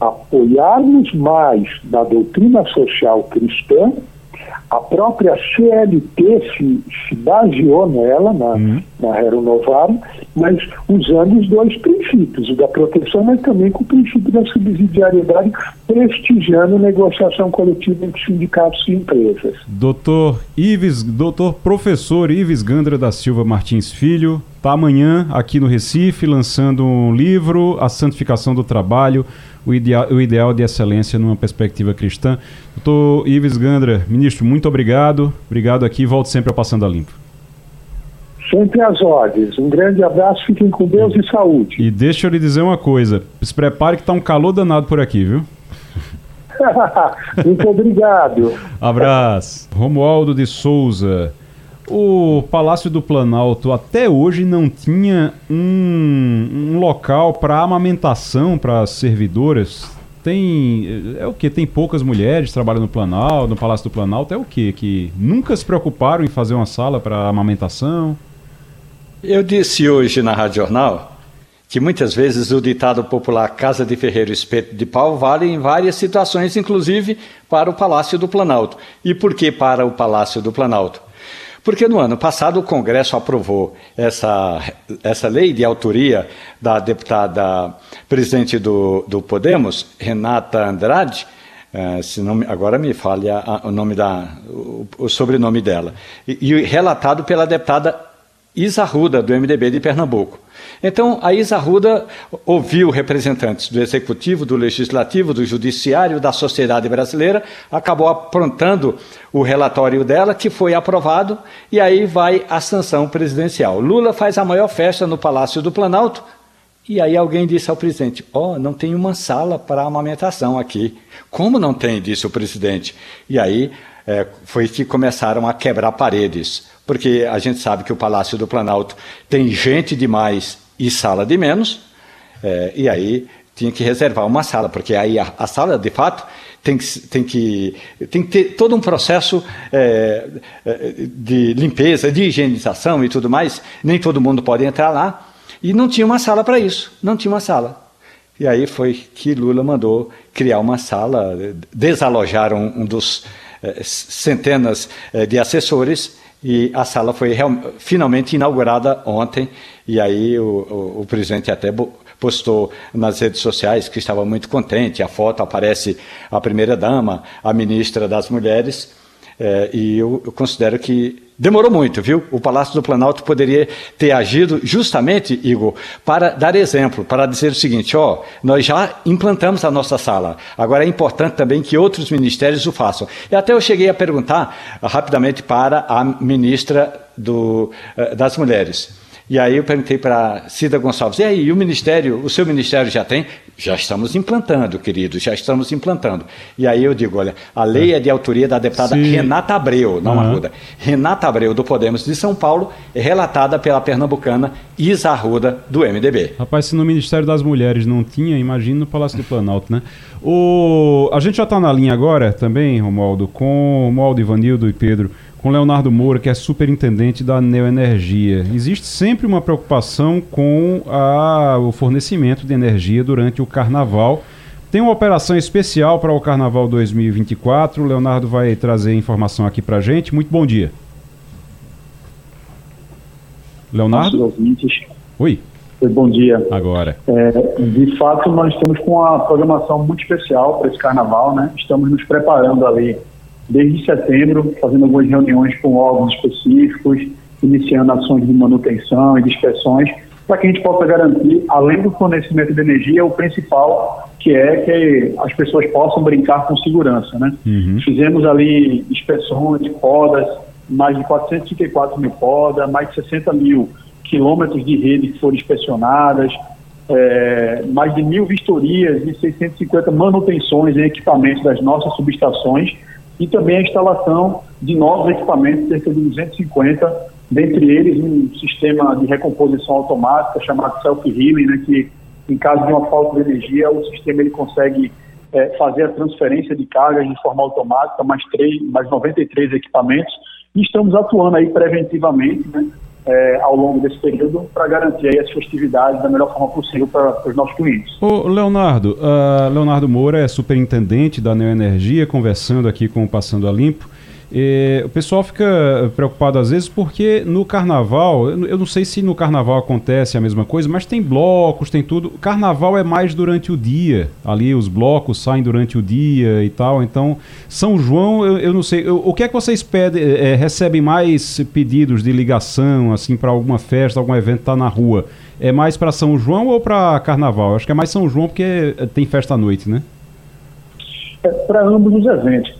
apoiarmos 0.00 1.14
mais 1.14 1.68
na 1.84 2.02
doutrina 2.02 2.64
social 2.66 3.22
cristã 3.24 3.92
a 4.70 4.76
própria 4.76 5.34
CLT 5.56 6.52
se, 6.56 6.80
se 7.08 7.14
baseou 7.16 7.88
nela, 7.88 8.32
na, 8.32 8.52
uhum. 8.52 8.82
na 9.00 9.18
Hero 9.18 9.40
Novarum, 9.40 9.98
mas 10.36 10.58
usando 10.88 11.40
os 11.40 11.48
dois 11.48 11.76
princípios, 11.78 12.48
o 12.50 12.54
da 12.54 12.68
proteção, 12.68 13.24
mas 13.24 13.40
também 13.40 13.70
com 13.70 13.82
o 13.82 13.86
princípio 13.86 14.30
da 14.30 14.44
subsidiariedade, 14.46 15.52
prestigiando 15.86 16.78
negociação 16.78 17.50
coletiva 17.50 18.04
entre 18.04 18.22
sindicatos 18.24 18.86
e 18.88 18.92
empresas. 18.92 19.54
Doutor 19.66 20.40
Ives, 20.56 21.02
doutor 21.02 21.54
professor 21.54 22.30
Ives 22.30 22.62
Gandra 22.62 22.98
da 22.98 23.10
Silva 23.10 23.44
Martins 23.44 23.90
Filho, 23.90 24.42
está 24.56 24.72
amanhã 24.72 25.26
aqui 25.30 25.58
no 25.58 25.66
Recife 25.66 26.26
lançando 26.26 26.84
um 26.84 27.14
livro, 27.14 27.78
A 27.80 27.88
Santificação 27.88 28.54
do 28.54 28.62
Trabalho, 28.62 29.24
o 29.68 29.74
ideal, 29.74 30.08
o 30.10 30.18
ideal 30.18 30.54
de 30.54 30.62
excelência 30.62 31.18
numa 31.18 31.36
perspectiva 31.36 31.92
cristã. 31.92 32.38
Doutor 32.74 33.28
Ives 33.28 33.58
Gandra, 33.58 34.02
ministro, 34.08 34.42
muito 34.46 34.66
obrigado. 34.66 35.30
Obrigado 35.46 35.84
aqui. 35.84 36.06
Volte 36.06 36.30
sempre 36.30 36.50
a 36.50 36.54
Passando 36.54 36.86
a 36.86 36.88
Limpo. 36.88 37.12
Sempre 38.50 38.80
às 38.80 38.98
ordens. 39.02 39.58
Um 39.58 39.68
grande 39.68 40.02
abraço, 40.02 40.42
fiquem 40.46 40.70
com 40.70 40.86
Deus 40.86 41.14
e, 41.14 41.18
e 41.18 41.30
saúde. 41.30 41.76
E 41.78 41.90
deixa 41.90 42.26
eu 42.26 42.30
lhe 42.30 42.38
dizer 42.38 42.62
uma 42.62 42.78
coisa: 42.78 43.22
se 43.42 43.52
prepare 43.52 43.98
que 43.98 44.02
está 44.02 44.14
um 44.14 44.20
calor 44.20 44.52
danado 44.52 44.86
por 44.86 45.00
aqui, 45.00 45.22
viu? 45.22 45.44
muito 47.44 47.68
obrigado. 47.68 48.54
Abraço. 48.80 49.68
Romualdo 49.76 50.34
de 50.34 50.46
Souza. 50.46 51.34
O 51.90 52.42
Palácio 52.50 52.90
do 52.90 53.00
Planalto 53.00 53.72
até 53.72 54.08
hoje 54.08 54.44
não 54.44 54.68
tinha 54.68 55.32
um, 55.48 56.74
um 56.74 56.78
local 56.78 57.32
para 57.32 57.60
amamentação 57.60 58.58
para 58.58 58.86
servidoras. 58.86 59.90
Tem 60.22 61.16
é 61.18 61.26
o 61.26 61.32
que 61.32 61.48
tem 61.48 61.66
poucas 61.66 62.02
mulheres 62.02 62.52
trabalhando 62.52 62.82
no 62.82 62.88
Planalto, 62.88 63.48
no 63.48 63.56
Palácio 63.56 63.88
do 63.88 63.92
Planalto 63.92 64.34
é 64.34 64.36
o 64.36 64.44
que 64.44 64.72
que 64.72 65.12
nunca 65.16 65.56
se 65.56 65.64
preocuparam 65.64 66.24
em 66.24 66.28
fazer 66.28 66.54
uma 66.54 66.66
sala 66.66 67.00
para 67.00 67.28
amamentação. 67.28 68.16
Eu 69.22 69.42
disse 69.42 69.88
hoje 69.88 70.20
na 70.20 70.34
Rádio 70.34 70.56
Jornal 70.56 71.16
que 71.68 71.80
muitas 71.80 72.14
vezes 72.14 72.50
o 72.50 72.60
ditado 72.60 73.04
popular 73.04 73.48
Casa 73.50 73.84
de 73.84 73.96
Ferreiro 73.96 74.32
Espeto 74.32 74.74
de 74.74 74.84
Pau 74.84 75.16
vale 75.16 75.46
em 75.46 75.58
várias 75.58 75.94
situações, 75.94 76.56
inclusive 76.56 77.18
para 77.48 77.70
o 77.70 77.74
Palácio 77.74 78.18
do 78.18 78.28
Planalto. 78.28 78.76
E 79.04 79.14
por 79.14 79.34
que 79.34 79.50
para 79.50 79.86
o 79.86 79.90
Palácio 79.90 80.42
do 80.42 80.52
Planalto? 80.52 81.07
Porque 81.68 81.86
no 81.86 82.00
ano 82.00 82.16
passado 82.16 82.60
o 82.60 82.62
Congresso 82.62 83.14
aprovou 83.14 83.76
essa, 83.94 84.58
essa 85.02 85.28
lei 85.28 85.52
de 85.52 85.62
autoria 85.62 86.26
da 86.58 86.78
deputada 86.78 87.74
presidente 88.08 88.58
do, 88.58 89.04
do 89.06 89.20
Podemos, 89.20 89.86
Renata 89.98 90.64
Andrade, 90.64 91.26
Uh, 91.70 92.22
não, 92.22 92.50
agora 92.50 92.78
me 92.78 92.94
falha 92.94 93.44
o 93.62 93.70
nome 93.70 93.94
da, 93.94 94.26
o, 94.48 94.88
o 94.96 95.06
sobrenome 95.06 95.60
dela, 95.60 95.92
e, 96.26 96.38
e, 96.40 96.62
relatado 96.62 97.24
pela 97.24 97.46
deputada 97.46 98.00
Isa 98.56 98.84
Ruda, 98.84 99.22
do 99.22 99.34
MDB 99.34 99.72
de 99.72 99.78
Pernambuco. 99.78 100.40
Então, 100.82 101.18
a 101.22 101.32
Isa 101.32 101.58
Ruda 101.58 102.06
ouviu 102.46 102.90
representantes 102.90 103.70
do 103.70 103.80
Executivo, 103.80 104.46
do 104.46 104.56
Legislativo, 104.56 105.34
do 105.34 105.44
Judiciário, 105.44 106.20
da 106.20 106.32
sociedade 106.32 106.88
brasileira, 106.88 107.42
acabou 107.70 108.08
aprontando 108.08 108.96
o 109.32 109.42
relatório 109.42 110.04
dela, 110.04 110.34
que 110.34 110.48
foi 110.48 110.74
aprovado, 110.74 111.38
e 111.70 111.80
aí 111.80 112.06
vai 112.06 112.44
a 112.48 112.60
sanção 112.60 113.08
presidencial. 113.08 113.80
Lula 113.80 114.12
faz 114.12 114.38
a 114.38 114.44
maior 114.44 114.68
festa 114.68 115.06
no 115.06 115.18
Palácio 115.18 115.60
do 115.60 115.72
Planalto, 115.72 116.22
e 116.88 117.00
aí 117.00 117.16
alguém 117.16 117.46
disse 117.46 117.68
ao 117.68 117.76
presidente: 117.76 118.24
Ó, 118.32 118.54
oh, 118.54 118.58
não 118.58 118.72
tem 118.72 118.94
uma 118.94 119.14
sala 119.14 119.58
para 119.58 119.82
amamentação 119.82 120.58
aqui. 120.58 120.96
Como 121.30 121.58
não 121.58 121.74
tem? 121.74 122.00
disse 122.00 122.26
o 122.26 122.30
presidente. 122.30 122.94
E 123.28 123.38
aí 123.38 123.70
é, 124.06 124.26
foi 124.44 124.66
que 124.66 124.86
começaram 124.86 125.46
a 125.46 125.52
quebrar 125.52 125.92
paredes, 125.92 126.66
porque 126.86 127.28
a 127.30 127.38
gente 127.38 127.58
sabe 127.58 127.84
que 127.84 127.92
o 127.92 127.96
Palácio 127.96 128.38
do 128.38 128.46
Planalto 128.46 128.96
tem 129.28 129.48
gente 129.48 129.94
demais 129.94 130.56
e 130.78 130.90
sala 130.90 131.26
de 131.26 131.36
menos, 131.36 131.80
é, 132.42 132.72
e 132.74 132.88
aí 132.88 133.26
tinha 133.54 133.72
que 133.72 133.82
reservar 133.82 134.24
uma 134.24 134.42
sala, 134.42 134.68
porque 134.68 134.94
aí 134.94 135.18
a, 135.18 135.32
a 135.36 135.46
sala, 135.46 135.76
de 135.76 135.90
fato, 135.90 136.24
tem 136.62 136.78
que, 136.78 137.00
tem 137.00 137.24
que, 137.24 137.76
tem 138.10 138.22
que 138.22 138.28
ter 138.28 138.44
todo 138.54 138.74
um 138.76 138.80
processo 138.80 139.42
é, 139.72 140.28
de 140.98 141.54
limpeza, 141.54 142.12
de 142.12 142.24
higienização 142.24 143.04
e 143.04 143.08
tudo 143.08 143.28
mais. 143.28 143.60
Nem 143.82 143.98
todo 143.98 144.20
mundo 144.20 144.42
pode 144.42 144.64
entrar 144.64 144.90
lá. 144.90 145.32
E 145.62 145.72
não 145.72 145.88
tinha 145.88 146.06
uma 146.06 146.18
sala 146.18 146.44
para 146.44 146.58
isso, 146.58 146.92
não 147.02 147.16
tinha 147.16 147.32
uma 147.32 147.40
sala. 147.40 147.88
E 148.38 148.46
aí 148.46 148.66
foi 148.66 148.94
que 148.94 149.34
Lula 149.34 149.64
mandou 149.64 150.10
criar 150.32 150.60
uma 150.60 150.78
sala, 150.78 151.36
desalojaram 151.74 152.58
um, 152.58 152.82
um 152.82 152.84
dos 152.84 153.24
é, 153.60 153.82
centenas 153.82 154.88
é, 155.12 155.26
de 155.26 155.38
assessores 155.38 156.16
e 156.42 156.70
a 156.72 156.84
sala 156.84 157.12
foi 157.12 157.32
real, 157.32 157.50
finalmente 157.78 158.36
inaugurada 158.36 159.02
ontem. 159.04 159.48
E 159.86 160.00
aí 160.00 160.38
o, 160.38 160.44
o, 160.44 161.00
o 161.00 161.06
presidente 161.06 161.50
até 161.50 161.72
postou 162.20 162.72
nas 162.92 163.20
redes 163.20 163.40
sociais 163.40 163.88
que 163.88 163.98
estava 163.98 164.24
muito 164.24 164.48
contente. 164.48 165.02
A 165.02 165.08
foto 165.08 165.42
aparece 165.42 165.96
a 166.30 166.40
primeira-dama, 166.40 167.22
a 167.42 167.52
ministra 167.52 168.06
das 168.06 168.28
Mulheres, 168.28 168.92
é, 169.40 169.70
e 169.72 169.98
eu, 169.98 170.20
eu, 170.24 170.32
considero 170.32 170.78
que 170.78 171.22
demorou 171.38 171.70
muito, 171.70 172.02
viu? 172.02 172.24
O 172.32 172.40
Palácio 172.40 172.74
do 172.74 172.82
Planalto 172.82 173.22
poderia 173.22 173.68
ter 173.96 174.10
agido 174.10 174.60
justamente, 174.64 175.38
Igor, 175.44 175.74
para 176.04 176.30
dar 176.30 176.56
exemplo, 176.56 177.04
para 177.04 177.24
dizer 177.24 177.52
o 177.52 177.54
seguinte: 177.54 177.96
ó, 177.96 178.22
nós 178.42 178.64
já 178.64 178.96
implantamos 179.06 179.64
a 179.64 179.70
nossa 179.70 179.96
sala, 179.96 180.36
agora 180.56 180.84
é 180.84 180.88
importante 180.88 181.34
também 181.34 181.62
que 181.62 181.78
outros 181.78 182.10
ministérios 182.10 182.66
o 182.66 182.72
façam. 182.72 183.06
E 183.30 183.36
até 183.36 183.52
eu 183.52 183.60
cheguei 183.60 183.88
a 183.88 183.94
perguntar 183.94 184.78
rapidamente 184.82 185.42
para 185.42 185.86
a 185.88 186.02
ministra 186.02 187.08
do, 187.16 187.70
eh, 187.96 188.16
das 188.16 188.36
Mulheres. 188.36 188.97
E 189.30 189.38
aí 189.38 189.56
eu 189.56 189.64
perguntei 189.64 189.98
para 189.98 190.44
Cida 190.48 190.78
Gonçalves, 190.78 191.18
e 191.18 191.24
aí, 191.24 191.52
o 191.52 191.56
Ministério, 191.56 192.20
o 192.24 192.30
seu 192.30 192.46
Ministério 192.46 192.90
já 192.90 193.04
tem? 193.04 193.26
Já 193.58 193.74
estamos 193.74 194.16
implantando, 194.16 194.78
querido, 194.78 195.18
já 195.18 195.34
estamos 195.34 195.70
implantando. 195.70 196.24
E 196.56 196.66
aí 196.66 196.84
eu 196.84 196.94
digo, 196.94 197.18
olha, 197.18 197.34
a 197.54 197.64
lei 197.64 197.92
é 197.92 198.00
de 198.00 198.08
autoria 198.08 198.48
da 198.48 198.58
deputada 198.58 198.94
Sim. 198.94 199.02
Renata 199.02 199.54
Abreu, 199.54 200.00
não 200.00 200.12
uhum. 200.12 200.20
Arruda. 200.20 200.52
Renata 200.78 201.28
Abreu, 201.28 201.52
do 201.52 201.62
Podemos 201.62 202.04
de 202.04 202.16
São 202.16 202.34
Paulo, 202.34 202.72
é 202.94 203.00
relatada 203.00 203.58
pela 203.58 203.80
pernambucana 203.80 204.52
Isa 204.78 205.10
Arruda, 205.10 205.58
do 205.68 205.80
MDB. 205.80 206.34
Rapaz, 206.38 206.66
se 206.66 206.76
no 206.76 206.84
Ministério 206.84 207.26
das 207.26 207.42
Mulheres 207.42 207.84
não 207.84 208.02
tinha, 208.02 208.38
imagina 208.38 208.80
no 208.80 208.86
Palácio 208.86 209.18
do 209.18 209.24
Planalto, 209.24 209.70
né? 209.70 209.82
O... 210.22 211.10
A 211.12 211.20
gente 211.20 211.36
já 211.36 211.44
está 211.44 211.60
na 211.60 211.72
linha 211.72 211.92
agora 211.92 212.32
também, 212.32 212.80
Romualdo, 212.80 213.28
com 213.28 213.82
Romualdo, 213.86 214.20
Ivanildo 214.20 214.68
e 214.68 214.72
Pedro 214.72 215.10
com 215.48 215.52
Leonardo 215.52 215.90
Moura, 215.90 216.18
que 216.18 216.28
é 216.28 216.34
superintendente 216.34 217.24
da 217.24 217.40
Neoenergia. 217.40 218.44
Existe 218.54 218.84
sempre 218.84 219.26
uma 219.26 219.40
preocupação 219.40 220.20
com 220.20 220.82
a, 220.86 221.56
o 221.58 221.72
fornecimento 221.72 222.46
de 222.46 222.52
energia 222.52 223.02
durante 223.02 223.40
o 223.40 223.46
carnaval. 223.46 224.22
Tem 224.70 224.82
uma 224.82 224.92
operação 224.92 225.34
especial 225.38 225.98
para 226.00 226.12
o 226.12 226.20
Carnaval 226.20 226.68
2024. 226.68 227.82
O 227.82 227.86
Leonardo 227.86 228.28
vai 228.28 228.54
trazer 228.56 228.92
informação 228.92 229.46
aqui 229.46 229.62
para 229.62 229.78
a 229.78 229.80
gente. 229.80 230.14
Muito 230.14 230.30
bom 230.30 230.44
dia. 230.44 230.70
Leonardo? 233.72 234.34
Oi. 235.18 235.40
Oi. 235.80 235.88
Bom 235.88 236.10
dia. 236.10 236.46
Agora. 236.50 236.98
É, 237.06 237.30
de 237.58 237.96
fato, 237.96 238.30
nós 238.30 238.52
estamos 238.52 238.78
com 238.80 238.96
uma 238.96 239.20
programação 239.20 239.78
muito 239.82 240.02
especial 240.02 240.58
para 240.58 240.68
esse 240.68 240.78
carnaval, 240.78 241.34
né? 241.34 241.50
Estamos 241.56 241.90
nos 241.90 242.04
preparando 242.04 242.66
ali 242.66 242.98
desde 243.48 243.84
setembro, 243.84 244.54
fazendo 244.60 244.84
algumas 244.84 245.08
reuniões 245.08 245.58
com 245.60 245.76
órgãos 245.76 246.14
específicos, 246.14 247.06
iniciando 247.42 247.92
ações 247.92 248.26
de 248.26 248.32
manutenção 248.32 249.18
e 249.18 249.22
de 249.22 249.30
inspeções, 249.30 249.88
para 250.26 250.36
que 250.36 250.46
a 250.46 250.50
gente 250.50 250.62
possa 250.62 250.84
garantir, 250.84 251.42
além 251.48 251.80
do 251.80 251.90
fornecimento 251.92 252.52
de 252.52 252.60
energia, 252.60 253.04
o 253.04 253.10
principal, 253.10 254.10
que 254.20 254.34
é 254.34 254.56
que 254.58 255.14
as 255.20 255.32
pessoas 255.34 255.70
possam 255.70 256.02
brincar 256.02 256.46
com 256.46 256.56
segurança. 256.58 257.18
Né? 257.18 257.32
Uhum. 257.46 257.80
Fizemos 257.82 258.26
ali 258.26 258.84
inspeções, 258.90 259.66
podas, 259.80 260.26
mais 260.68 260.96
de 260.98 261.04
434 261.04 261.98
mil 261.98 262.10
podas, 262.10 262.70
mais 262.70 262.88
de 262.90 262.96
60 262.96 263.32
mil 263.32 263.70
quilômetros 264.04 264.64
de 264.64 264.76
rede 264.76 265.08
que 265.08 265.18
foram 265.18 265.34
inspecionadas, 265.34 266.32
é, 266.90 267.64
mais 267.68 267.94
de 267.94 268.02
mil 268.02 268.26
vistorias 268.26 269.06
e 269.06 269.14
650 269.14 269.90
manutenções 269.90 270.76
em 270.76 270.82
equipamentos 270.82 271.42
das 271.42 271.60
nossas 271.62 271.94
subestações, 271.94 272.76
e 273.18 273.26
também 273.26 273.58
a 273.58 273.62
instalação 273.62 274.42
de 274.62 274.76
novos 274.76 275.10
equipamentos, 275.10 275.68
cerca 275.68 275.92
de 275.92 276.00
250, 276.00 277.06
dentre 277.30 277.70
eles 277.70 278.02
um 278.02 278.30
sistema 278.38 278.96
de 278.96 279.06
recomposição 279.06 279.76
automática 279.76 280.40
chamado 280.44 280.80
self-healing, 280.82 281.46
né, 281.46 281.62
que 281.64 281.90
em 282.28 282.36
caso 282.36 282.66
de 282.66 282.72
uma 282.72 282.86
falta 282.86 283.22
de 283.22 283.30
energia, 283.30 283.70
o 283.70 283.84
sistema 283.86 284.20
ele 284.20 284.30
consegue 284.30 284.92
é, 285.32 285.48
fazer 285.56 285.84
a 285.84 285.88
transferência 285.88 286.54
de 286.54 286.66
cargas 286.66 287.08
de 287.08 287.22
forma 287.22 287.42
automática, 287.42 288.04
mais, 288.04 288.22
três, 288.30 288.60
mais 288.70 288.88
93 288.90 289.52
equipamentos, 289.52 290.12
e 290.54 290.62
estamos 290.62 290.94
atuando 290.94 291.36
aí 291.36 291.48
preventivamente, 291.48 292.48
né, 292.48 292.66
é, 293.06 293.40
ao 293.40 293.56
longo 293.56 293.80
desse 293.80 293.98
período 293.98 294.48
para 294.52 294.68
garantir 294.68 295.18
as 295.18 295.30
festividades 295.30 296.02
da 296.02 296.08
melhor 296.08 296.32
forma 296.32 296.48
possível 296.48 296.86
para 296.86 297.28
os 297.28 297.34
nossos 297.34 297.54
clientes. 297.56 297.96
Ô, 298.00 298.28
Leonardo, 298.28 298.98
uh, 299.00 299.52
Leonardo 299.52 299.88
Moura 299.88 300.20
é 300.20 300.28
superintendente 300.28 301.20
da 301.20 301.34
Neoenergia, 301.34 302.06
conversando 302.06 302.68
aqui 302.68 302.88
com 302.88 303.04
o 303.04 303.08
Passando 303.08 303.48
a 303.48 303.52
Limpo. 303.52 303.88
E 304.30 304.82
o 304.84 304.88
pessoal 304.90 305.22
fica 305.22 305.90
preocupado 305.96 306.38
às 306.38 306.50
vezes 306.50 306.68
porque 306.68 307.22
no 307.24 307.46
carnaval, 307.46 308.28
eu 308.28 308.58
não 308.58 308.66
sei 308.66 308.84
se 308.84 309.00
no 309.00 309.14
carnaval 309.14 309.58
acontece 309.58 310.18
a 310.18 310.20
mesma 310.20 310.44
coisa, 310.44 310.68
mas 310.68 310.84
tem 310.84 311.00
blocos, 311.02 311.70
tem 311.70 311.82
tudo. 311.82 312.08
O 312.08 312.18
carnaval 312.18 312.76
é 312.76 312.84
mais 312.84 313.14
durante 313.14 313.50
o 313.50 313.56
dia, 313.56 314.10
ali 314.22 314.54
os 314.54 314.68
blocos 314.68 315.22
saem 315.22 315.42
durante 315.42 315.78
o 315.78 315.82
dia 315.82 316.44
e 316.44 316.50
tal. 316.50 316.82
Então, 316.82 317.16
São 317.48 317.78
João, 317.78 318.24
eu, 318.24 318.38
eu 318.38 318.52
não 318.52 318.62
sei. 318.62 318.86
Eu, 318.86 319.02
o 319.02 319.14
que 319.14 319.22
é 319.22 319.28
que 319.28 319.34
vocês 319.34 319.62
pedem? 319.62 320.02
É, 320.02 320.34
recebem 320.34 320.82
mais 320.82 321.40
pedidos 321.52 322.02
de 322.02 322.12
ligação, 322.12 322.92
assim, 322.92 323.16
para 323.16 323.30
alguma 323.30 323.58
festa, 323.58 323.98
algum 323.98 324.14
evento 324.14 324.42
tá 324.42 324.54
na 324.54 324.68
rua? 324.68 325.06
É 325.40 325.52
mais 325.52 325.76
para 325.76 325.90
São 325.90 326.18
João 326.18 326.48
ou 326.48 326.60
para 326.60 327.00
carnaval? 327.00 327.50
Eu 327.50 327.56
acho 327.56 327.66
que 327.66 327.72
é 327.72 327.74
mais 327.74 327.88
São 327.88 328.08
João 328.08 328.26
porque 328.26 328.74
tem 328.92 329.06
festa 329.06 329.34
à 329.34 329.36
noite, 329.38 329.70
né? 329.70 329.82
É, 331.22 331.28
para 331.28 331.66
ambos 331.66 331.94
os 331.94 332.06
eventos. 332.06 332.52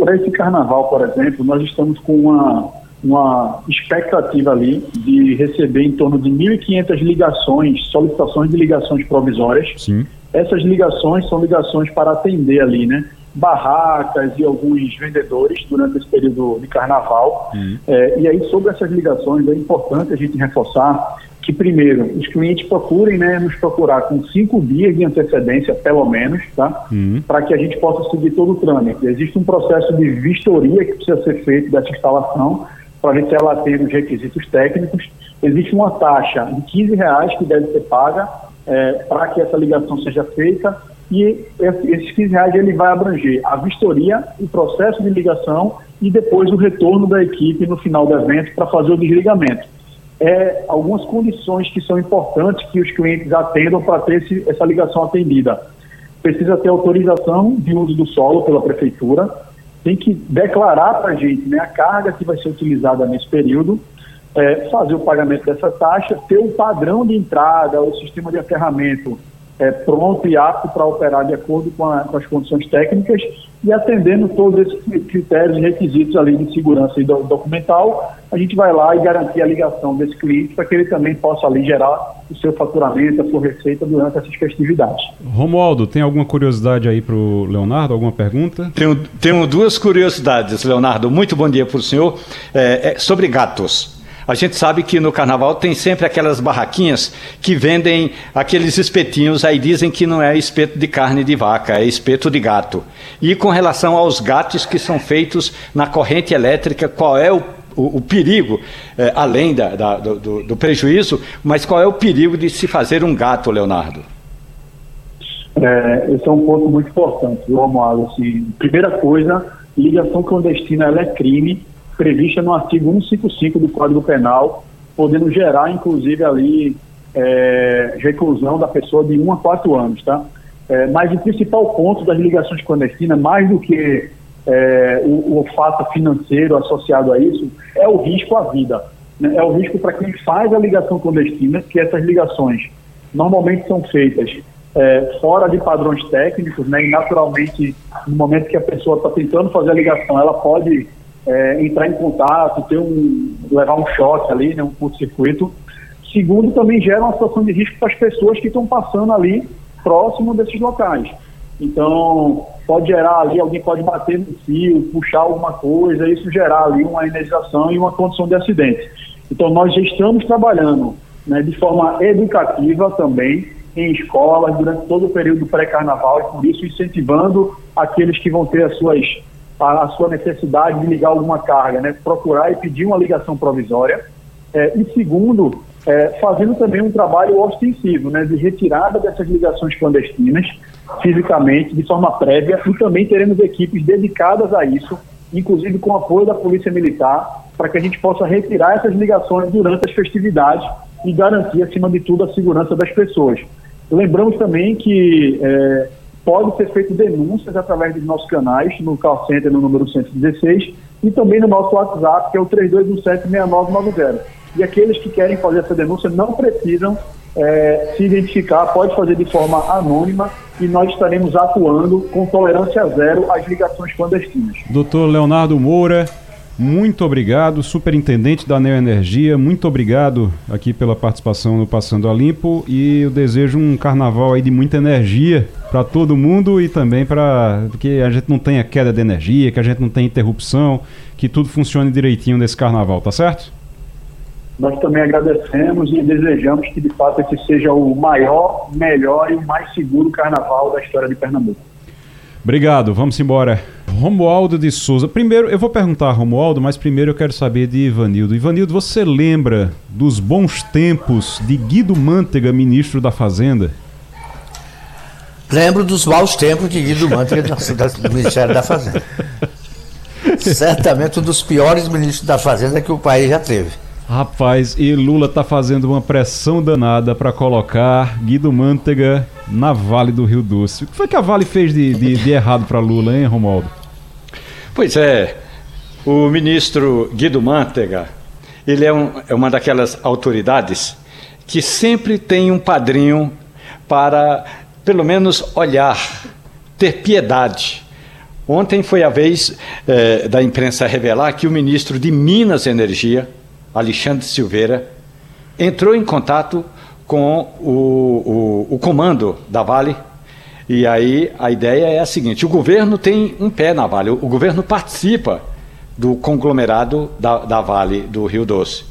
Para 0.00 0.14
é. 0.14 0.16
esse 0.16 0.30
carnaval, 0.30 0.88
por 0.88 1.00
exemplo, 1.02 1.44
nós 1.44 1.62
estamos 1.62 1.98
com 2.00 2.14
uma, 2.14 2.70
uma 3.02 3.62
expectativa 3.68 4.52
ali 4.52 4.84
de 4.98 5.34
receber 5.34 5.82
em 5.82 5.92
torno 5.92 6.18
de 6.18 6.30
1.500 6.30 6.98
ligações, 7.00 7.86
solicitações 7.86 8.50
de 8.50 8.56
ligações 8.56 9.06
provisórias. 9.06 9.72
Sim. 9.76 10.06
Essas 10.32 10.62
ligações 10.62 11.28
são 11.28 11.40
ligações 11.40 11.90
para 11.90 12.12
atender 12.12 12.60
ali, 12.60 12.86
né? 12.86 13.04
Barracas 13.34 14.32
e 14.38 14.44
alguns 14.44 14.94
vendedores 14.98 15.64
durante 15.68 15.96
esse 15.98 16.06
período 16.06 16.58
de 16.60 16.66
carnaval. 16.68 17.50
Uhum. 17.54 17.78
É, 17.86 18.20
e 18.20 18.28
aí, 18.28 18.44
sobre 18.50 18.70
essas 18.70 18.90
ligações, 18.90 19.48
é 19.48 19.54
importante 19.54 20.12
a 20.12 20.16
gente 20.16 20.36
reforçar 20.36 21.16
que 21.42 21.52
primeiro 21.52 22.04
os 22.16 22.26
clientes 22.28 22.66
procurem 22.68 23.18
né, 23.18 23.38
nos 23.38 23.54
procurar 23.56 24.02
com 24.02 24.24
cinco 24.26 24.60
dias 24.60 24.96
de 24.96 25.04
antecedência, 25.04 25.74
pelo 25.74 26.04
menos, 26.04 26.40
tá? 26.54 26.86
Uhum. 26.90 27.20
Para 27.26 27.42
que 27.42 27.52
a 27.52 27.56
gente 27.56 27.76
possa 27.78 28.08
seguir 28.10 28.30
todo 28.30 28.52
o 28.52 28.54
trâmite. 28.54 29.04
Existe 29.04 29.36
um 29.38 29.42
processo 29.42 29.94
de 29.96 30.08
vistoria 30.08 30.84
que 30.84 30.94
precisa 30.94 31.22
ser 31.24 31.44
feito 31.44 31.70
dessa 31.70 31.90
instalação 31.90 32.66
para 33.00 33.12
ver 33.12 33.28
se 33.28 33.34
ela 33.34 33.56
tem 33.56 33.74
os 33.74 33.92
requisitos 33.92 34.46
técnicos. 34.48 35.10
Existe 35.42 35.74
uma 35.74 35.90
taxa 35.90 36.44
de 36.44 36.62
15 36.62 36.94
reais 36.94 37.36
que 37.36 37.44
deve 37.44 37.66
ser 37.72 37.80
paga 37.80 38.28
é, 38.64 38.92
para 39.08 39.28
que 39.28 39.40
essa 39.40 39.56
ligação 39.56 39.98
seja 39.98 40.22
feita 40.22 40.80
e 41.10 41.44
esses 41.58 42.12
15 42.12 42.32
reais 42.32 42.54
ele 42.54 42.72
vai 42.72 42.92
abranger 42.92 43.40
a 43.44 43.56
vistoria, 43.56 44.22
o 44.38 44.46
processo 44.46 45.02
de 45.02 45.10
ligação 45.10 45.76
e 46.00 46.08
depois 46.08 46.50
o 46.50 46.56
retorno 46.56 47.08
da 47.08 47.22
equipe 47.22 47.66
no 47.66 47.76
final 47.76 48.06
do 48.06 48.14
evento 48.14 48.54
para 48.54 48.66
fazer 48.66 48.92
o 48.92 48.96
desligamento 48.96 49.72
é, 50.22 50.64
algumas 50.68 51.04
condições 51.06 51.68
que 51.70 51.80
são 51.80 51.98
importantes 51.98 52.64
que 52.70 52.80
os 52.80 52.90
clientes 52.92 53.32
atendam 53.32 53.82
para 53.82 53.98
ter 54.00 54.22
esse, 54.22 54.48
essa 54.48 54.64
ligação 54.64 55.02
atendida. 55.02 55.60
Precisa 56.22 56.56
ter 56.56 56.68
autorização 56.68 57.56
de 57.58 57.74
uso 57.74 57.94
do 57.94 58.06
solo 58.06 58.42
pela 58.42 58.62
prefeitura, 58.62 59.28
tem 59.82 59.96
que 59.96 60.14
declarar 60.14 60.94
para 61.02 61.12
a 61.12 61.16
gente 61.16 61.48
né, 61.48 61.58
a 61.58 61.66
carga 61.66 62.12
que 62.12 62.24
vai 62.24 62.36
ser 62.36 62.50
utilizada 62.50 63.04
nesse 63.04 63.28
período, 63.28 63.80
é, 64.36 64.68
fazer 64.70 64.94
o 64.94 65.00
pagamento 65.00 65.44
dessa 65.44 65.72
taxa, 65.72 66.16
ter 66.28 66.38
o 66.38 66.52
padrão 66.52 67.04
de 67.04 67.16
entrada, 67.16 67.82
o 67.82 67.92
sistema 67.96 68.30
de 68.30 68.38
aterramento 68.38 69.18
é, 69.58 69.70
pronto 69.70 70.26
e 70.26 70.36
apto 70.36 70.68
para 70.68 70.84
operar 70.84 71.26
de 71.26 71.34
acordo 71.34 71.70
com, 71.76 71.84
a, 71.84 72.00
com, 72.00 72.16
as 72.16 72.26
condições 72.26 72.66
técnicas 72.68 73.22
e 73.62 73.72
atendendo 73.72 74.28
todos 74.30 74.66
esses 74.66 75.06
critérios 75.06 75.56
e 75.56 75.60
requisitos 75.60 76.16
ali 76.16 76.36
de 76.36 76.52
segurança 76.52 77.00
e 77.00 77.04
do, 77.04 77.22
documental, 77.22 78.12
a 78.32 78.36
gente 78.36 78.56
vai 78.56 78.72
lá 78.72 78.96
e 78.96 79.00
garantir 79.00 79.40
a 79.40 79.46
ligação 79.46 79.96
desse 79.96 80.16
cliente 80.16 80.54
para 80.54 80.64
que 80.64 80.74
ele 80.74 80.86
também 80.86 81.14
possa 81.14 81.46
ali 81.46 81.64
gerar 81.64 82.22
o 82.28 82.34
seu 82.34 82.52
faturamento, 82.54 83.22
a 83.22 83.30
sua 83.30 83.40
receita 83.40 83.86
durante 83.86 84.18
essas 84.18 84.34
festividades. 84.34 85.04
Romualdo, 85.24 85.86
tem 85.86 86.02
alguma 86.02 86.24
curiosidade 86.24 86.88
aí 86.88 87.00
para 87.00 87.14
o 87.14 87.44
Leonardo? 87.44 87.94
Alguma 87.94 88.10
pergunta? 88.10 88.72
Tenho, 88.74 88.96
tenho 89.20 89.46
duas 89.46 89.78
curiosidades, 89.78 90.64
Leonardo. 90.64 91.08
Muito 91.10 91.36
bom 91.36 91.48
dia 91.48 91.64
para 91.64 91.76
o 91.76 91.82
senhor. 91.82 92.18
É, 92.52 92.94
é, 92.94 92.98
sobre 92.98 93.28
gatos. 93.28 94.01
A 94.32 94.34
gente 94.34 94.56
sabe 94.56 94.82
que 94.82 94.98
no 94.98 95.12
carnaval 95.12 95.56
tem 95.56 95.74
sempre 95.74 96.06
aquelas 96.06 96.40
barraquinhas 96.40 97.12
que 97.42 97.54
vendem 97.54 98.12
aqueles 98.34 98.78
espetinhos, 98.78 99.44
aí 99.44 99.58
dizem 99.58 99.90
que 99.90 100.06
não 100.06 100.22
é 100.22 100.38
espeto 100.38 100.78
de 100.78 100.88
carne 100.88 101.22
de 101.22 101.36
vaca, 101.36 101.78
é 101.78 101.84
espeto 101.84 102.30
de 102.30 102.40
gato. 102.40 102.82
E 103.20 103.34
com 103.34 103.50
relação 103.50 103.94
aos 103.94 104.20
gatos 104.20 104.64
que 104.64 104.78
são 104.78 104.98
feitos 104.98 105.52
na 105.74 105.86
corrente 105.86 106.32
elétrica, 106.32 106.88
qual 106.88 107.18
é 107.18 107.30
o 107.30 107.42
o, 107.74 107.98
o, 107.98 108.00
perigo, 108.02 108.60
é, 108.98 109.12
além 109.14 109.54
da, 109.54 109.74
da, 109.74 109.96
do, 109.96 110.42
do, 110.42 110.56
prejuízo, 110.56 111.22
mas 111.42 111.64
qual 111.64 111.80
é 111.80 111.86
o 111.86 111.92
perigo 111.94 112.36
de 112.36 112.50
se 112.50 112.66
fazer 112.66 113.02
um 113.02 113.14
gato, 113.14 113.50
Leonardo? 113.50 114.00
É, 115.56 116.06
esse 116.10 116.28
é 116.28 116.30
um 116.30 116.44
ponto 116.44 116.68
muito 116.68 116.90
importante, 116.90 117.50
Romualdo. 117.50 118.10
Assim, 118.12 118.46
primeira 118.58 118.90
coisa, 118.90 119.46
ligação 119.74 120.22
clandestina 120.22 120.88
é 121.00 121.06
crime, 121.06 121.62
prevista 121.96 122.42
no 122.42 122.54
artigo 122.54 122.90
155 122.92 123.58
do 123.58 123.68
Código 123.68 124.02
Penal, 124.02 124.64
podendo 124.96 125.30
gerar, 125.30 125.70
inclusive, 125.70 126.24
ali 126.24 126.76
é, 127.14 127.96
reclusão 127.98 128.58
da 128.58 128.68
pessoa 128.68 129.04
de 129.04 129.18
1 129.18 129.32
a 129.32 129.36
4 129.36 129.74
anos, 129.74 130.02
tá? 130.02 130.24
É, 130.68 130.86
mas 130.86 131.12
o 131.12 131.18
principal 131.18 131.74
ponto 131.74 132.04
das 132.04 132.18
ligações 132.18 132.62
clandestinas, 132.62 133.18
mais 133.18 133.48
do 133.48 133.58
que 133.58 134.10
é, 134.46 135.02
o, 135.04 135.40
o, 135.40 135.46
fato 135.54 135.90
financeiro 135.92 136.56
associado 136.56 137.12
a 137.12 137.18
isso, 137.18 137.50
é 137.76 137.88
o 137.88 137.96
risco 138.02 138.36
à 138.36 138.50
vida. 138.50 138.82
Né? 139.20 139.36
É 139.36 139.42
o 139.42 139.52
risco 139.52 139.78
para 139.78 139.92
quem 139.92 140.12
faz 140.18 140.52
a 140.52 140.58
ligação 140.58 140.98
clandestina, 140.98 141.60
que 141.62 141.78
essas 141.78 142.02
ligações 142.04 142.70
normalmente 143.12 143.66
são 143.66 143.82
feitas 143.84 144.34
é, 144.74 145.18
fora 145.20 145.48
de 145.48 145.58
padrões 145.58 146.02
técnicos, 146.08 146.66
né? 146.68 146.86
e 146.86 146.90
naturalmente, 146.90 147.74
no 148.06 148.16
momento 148.16 148.48
que 148.48 148.56
a 148.56 148.60
pessoa 148.60 148.96
está 148.96 149.10
tentando 149.10 149.50
fazer 149.50 149.70
a 149.70 149.74
ligação, 149.74 150.18
ela 150.18 150.34
pode 150.34 150.88
é, 151.26 151.64
entrar 151.64 151.88
em 151.88 151.92
contato, 151.92 152.68
ter 152.68 152.78
um, 152.78 153.34
levar 153.50 153.74
um 153.74 153.86
choque 153.88 154.32
ali, 154.32 154.54
né? 154.54 154.62
um 154.62 154.70
curto-circuito. 154.74 155.52
Segundo, 156.12 156.52
também 156.52 156.80
gera 156.80 157.02
uma 157.02 157.12
situação 157.12 157.44
de 157.44 157.52
risco 157.52 157.78
para 157.78 157.92
as 157.92 157.98
pessoas 157.98 158.38
que 158.40 158.48
estão 158.48 158.66
passando 158.66 159.12
ali 159.12 159.48
próximo 159.82 160.34
desses 160.34 160.60
locais. 160.60 161.10
Então, 161.60 162.46
pode 162.66 162.88
gerar 162.88 163.20
ali, 163.20 163.40
alguém 163.40 163.60
pode 163.60 163.82
bater 163.82 164.18
no 164.18 164.26
fio, 164.44 164.82
puxar 164.92 165.20
alguma 165.20 165.52
coisa, 165.52 166.08
isso 166.08 166.30
gerar 166.30 166.64
ali 166.64 166.84
uma 166.84 167.06
energização 167.06 167.70
e 167.70 167.78
uma 167.78 167.92
condição 167.92 168.26
de 168.26 168.34
acidente. 168.34 168.90
Então, 169.30 169.50
nós 169.50 169.72
já 169.74 169.80
estamos 169.80 170.24
trabalhando 170.24 170.94
né, 171.26 171.40
de 171.42 171.56
forma 171.56 172.02
educativa 172.04 172.90
também 172.90 173.46
em 173.76 173.92
escolas 173.92 174.56
durante 174.56 174.86
todo 174.86 175.06
o 175.06 175.10
período 175.10 175.46
pré-carnaval 175.46 176.20
e 176.20 176.24
por 176.24 176.44
isso 176.44 176.66
incentivando 176.66 177.56
aqueles 177.74 178.18
que 178.18 178.30
vão 178.30 178.44
ter 178.44 178.64
as 178.64 178.76
suas, 178.76 179.06
a, 179.62 179.84
a, 179.84 179.88
sua 179.90 180.08
necessidade 180.08 180.80
de 180.80 180.86
ligar 180.86 181.10
alguma 181.10 181.38
carga, 181.38 181.80
né, 181.80 181.94
procurar 182.04 182.50
e 182.52 182.56
pedir 182.56 182.84
uma 182.84 182.96
ligação 182.96 183.36
provisória. 183.36 184.04
É, 184.54 184.78
e 184.78 184.84
segundo, 184.92 185.62
é, 185.86 186.18
fazendo 186.20 186.54
também 186.54 186.80
um 186.80 186.90
trabalho 186.90 187.40
ostensivo, 187.40 188.10
né, 188.10 188.24
de 188.24 188.36
retirada 188.36 188.98
dessas 188.98 189.26
ligações 189.28 189.74
clandestinas 189.76 190.46
fisicamente, 191.00 191.74
de 191.74 191.82
forma 191.84 192.10
prévia, 192.12 192.60
e 192.64 192.74
também 192.74 193.06
teremos 193.06 193.38
equipes 193.38 193.84
dedicadas 193.84 194.52
a 194.52 194.64
isso, 194.64 194.98
inclusive 195.32 195.78
com 195.78 195.96
apoio 195.96 196.26
da 196.26 196.34
Polícia 196.34 196.70
Militar, 196.70 197.46
para 197.56 197.68
que 197.68 197.78
a 197.78 197.80
gente 197.80 197.98
possa 197.98 198.26
retirar 198.26 198.76
essas 198.76 198.94
ligações 198.94 199.50
durante 199.50 199.88
as 199.88 199.94
festividades 199.94 200.68
e 201.04 201.12
garantir, 201.12 201.62
acima 201.62 201.88
de 201.88 202.00
tudo, 202.00 202.24
a 202.24 202.34
segurança 202.34 202.76
das 202.76 202.90
pessoas. 202.90 203.40
Lembramos 203.90 204.36
também 204.36 204.74
que 204.74 205.38
é, 205.42 205.88
pode 206.24 206.56
ser 206.56 206.72
feito 206.72 206.94
denúncias 206.94 207.56
através 207.56 207.94
dos 207.94 208.04
nossos 208.04 208.28
canais, 208.28 208.78
no 208.80 208.96
call 208.96 209.26
center 209.26 209.50
no 209.50 209.60
número 209.60 209.88
116 209.88 210.74
e 211.02 211.10
também 211.10 211.40
no 211.40 211.48
nosso 211.48 211.74
WhatsApp, 211.74 212.30
que 212.30 212.38
é 212.38 212.40
o 212.40 212.46
32176990. 212.46 214.20
E 214.56 214.62
aqueles 214.62 214.98
que 214.98 215.08
querem 215.08 215.36
fazer 215.36 215.60
essa 215.60 215.74
denúncia 215.74 216.10
não 216.10 216.32
precisam 216.32 216.96
é, 217.34 217.94
se 217.96 218.04
identificar, 218.04 218.66
pode 218.66 218.94
fazer 218.94 219.16
de 219.16 219.24
forma 219.24 219.58
anônima 219.72 220.30
e 220.60 220.66
nós 220.66 220.90
estaremos 220.90 221.34
atuando 221.34 222.02
com 222.12 222.26
tolerância 222.26 222.86
zero 222.88 223.32
às 223.32 223.46
ligações 223.48 223.94
clandestinas. 223.94 224.56
Doutor 224.68 225.06
Leonardo 225.06 225.58
Moura, 225.58 226.04
muito 226.58 227.04
obrigado, 227.04 227.62
superintendente 227.62 228.46
da 228.46 228.60
Neoenergia, 228.60 229.38
muito 229.38 229.66
obrigado 229.66 230.32
aqui 230.50 230.72
pela 230.72 230.94
participação 230.94 231.56
no 231.56 231.66
Passando 231.66 232.08
a 232.08 232.14
Limpo 232.14 232.64
e 232.68 233.00
eu 233.02 233.10
desejo 233.10 233.58
um 233.58 233.76
carnaval 233.76 234.34
aí 234.34 234.42
de 234.42 234.50
muita 234.50 234.76
energia 234.76 235.48
para 235.70 235.82
todo 235.82 236.16
mundo 236.16 236.60
e 236.60 236.68
também 236.68 237.06
para 237.06 237.64
que 237.80 238.02
a 238.02 238.10
gente 238.10 238.28
não 238.28 238.38
tenha 238.38 238.62
queda 238.62 238.92
de 238.92 239.00
energia, 239.00 239.50
que 239.50 239.58
a 239.58 239.62
gente 239.62 239.80
não 239.80 239.88
tenha 239.88 240.06
interrupção, 240.06 240.80
que 241.16 241.28
tudo 241.28 241.48
funcione 241.48 241.90
direitinho 241.90 242.36
nesse 242.36 242.56
carnaval, 242.56 243.00
tá 243.00 243.10
certo? 243.10 243.50
Nós 244.58 244.78
também 244.80 245.02
agradecemos 245.02 245.90
e 245.90 246.02
desejamos 246.02 246.68
que 246.68 246.80
de 246.80 246.90
fato 246.90 247.22
esse 247.22 247.46
seja 247.46 247.72
o 247.72 247.94
maior, 247.96 248.70
melhor 248.74 249.32
e 249.32 249.36
mais 249.46 249.72
seguro 249.74 250.10
carnaval 250.10 250.70
da 250.72 250.82
história 250.82 251.08
de 251.08 251.14
Pernambuco. 251.14 251.71
Obrigado, 252.44 252.92
vamos 252.92 253.18
embora. 253.20 253.62
Romualdo 253.88 254.58
de 254.58 254.70
Souza. 254.72 255.06
Primeiro, 255.06 255.48
eu 255.48 255.58
vou 255.58 255.70
perguntar 255.70 256.08
a 256.08 256.12
Romualdo, 256.12 256.60
mas 256.60 256.76
primeiro 256.76 257.12
eu 257.12 257.14
quero 257.14 257.32
saber 257.32 257.68
de 257.68 257.78
Ivanildo. 257.78 258.34
Ivanildo, 258.34 258.72
você 258.72 259.04
lembra 259.04 259.72
dos 259.88 260.18
bons 260.18 260.62
tempos 260.64 261.40
de 261.46 261.56
Guido 261.56 261.94
Mantega, 261.94 262.52
ministro 262.52 263.00
da 263.00 263.12
Fazenda? 263.12 263.70
Lembro 265.52 265.84
dos 265.84 266.04
maus 266.04 266.34
tempos 266.34 266.68
de 266.68 266.80
Guido 266.80 267.08
Mantega 267.08 267.42
do 267.42 268.12
Ministério 268.12 268.54
da 268.54 268.62
Fazenda. 268.62 269.02
Certamente 270.40 271.20
um 271.20 271.22
dos 271.22 271.42
piores 271.42 271.86
ministros 271.88 272.26
da 272.26 272.38
Fazenda 272.38 272.80
que 272.80 272.90
o 272.90 272.98
país 272.98 273.28
já 273.28 273.38
teve. 273.38 273.70
Rapaz, 274.12 274.76
e 274.78 274.94
Lula 274.94 275.26
tá 275.26 275.42
fazendo 275.42 275.90
uma 275.90 276.02
pressão 276.02 276.62
danada 276.62 277.14
para 277.14 277.32
colocar 277.32 278.22
Guido 278.22 278.52
Mantega 278.52 279.26
na 279.48 279.72
Vale 279.72 280.12
do 280.12 280.26
Rio 280.26 280.42
Doce. 280.42 280.84
O 280.84 280.86
que 280.86 280.94
foi 280.94 281.08
que 281.08 281.16
a 281.16 281.22
Vale 281.22 281.46
fez 281.46 281.72
de, 281.72 281.94
de, 281.94 282.16
de 282.18 282.30
errado 282.30 282.66
para 282.66 282.78
Lula, 282.78 283.16
hein, 283.16 283.24
Romualdo? 283.24 283.70
Pois 284.74 284.98
é, 284.98 285.38
o 286.04 286.28
ministro 286.28 287.10
Guido 287.14 287.40
Mantega, 287.40 288.06
ele 288.66 288.84
é, 288.84 288.92
um, 288.92 289.12
é 289.26 289.34
uma 289.34 289.48
daquelas 289.48 289.98
autoridades 290.02 290.94
que 291.46 291.62
sempre 291.62 292.18
tem 292.18 292.50
um 292.50 292.58
padrinho 292.58 293.32
para, 293.88 294.44
pelo 294.84 295.02
menos, 295.02 295.56
olhar, 295.56 296.26
ter 296.76 296.98
piedade. 296.98 297.82
Ontem 298.46 298.82
foi 298.82 299.02
a 299.02 299.08
vez 299.08 299.56
eh, 299.88 300.28
da 300.28 300.42
imprensa 300.42 300.86
revelar 300.86 301.32
que 301.32 301.46
o 301.46 301.50
ministro 301.50 301.98
de 301.98 302.10
Minas 302.10 302.66
e 302.66 302.68
Energia, 302.68 303.26
Alexandre 303.74 304.24
Silveira, 304.24 304.90
entrou 305.58 305.94
em 305.94 306.04
contato 306.04 306.64
com 307.06 307.40
o, 307.60 308.66
o, 308.70 308.74
o, 308.74 308.78
comando 308.78 309.36
da 309.48 309.62
Vale. 309.62 309.96
E 310.68 310.86
aí 310.86 311.30
a 311.38 311.50
ideia 311.50 311.86
é 311.86 311.98
a 311.98 312.06
seguinte: 312.06 312.46
o 312.46 312.48
governo 312.48 312.96
tem 312.96 313.36
um 313.40 313.50
pé 313.50 313.74
na 313.74 313.86
Vale, 313.86 314.10
o, 314.10 314.14
o 314.14 314.28
governo 314.28 314.62
participa 314.62 315.42
do 315.96 316.16
conglomerado 316.16 317.10
da, 317.18 317.38
da, 317.38 317.60
Vale 317.60 318.02
do 318.02 318.26
Rio 318.26 318.46
Doce. 318.46 318.84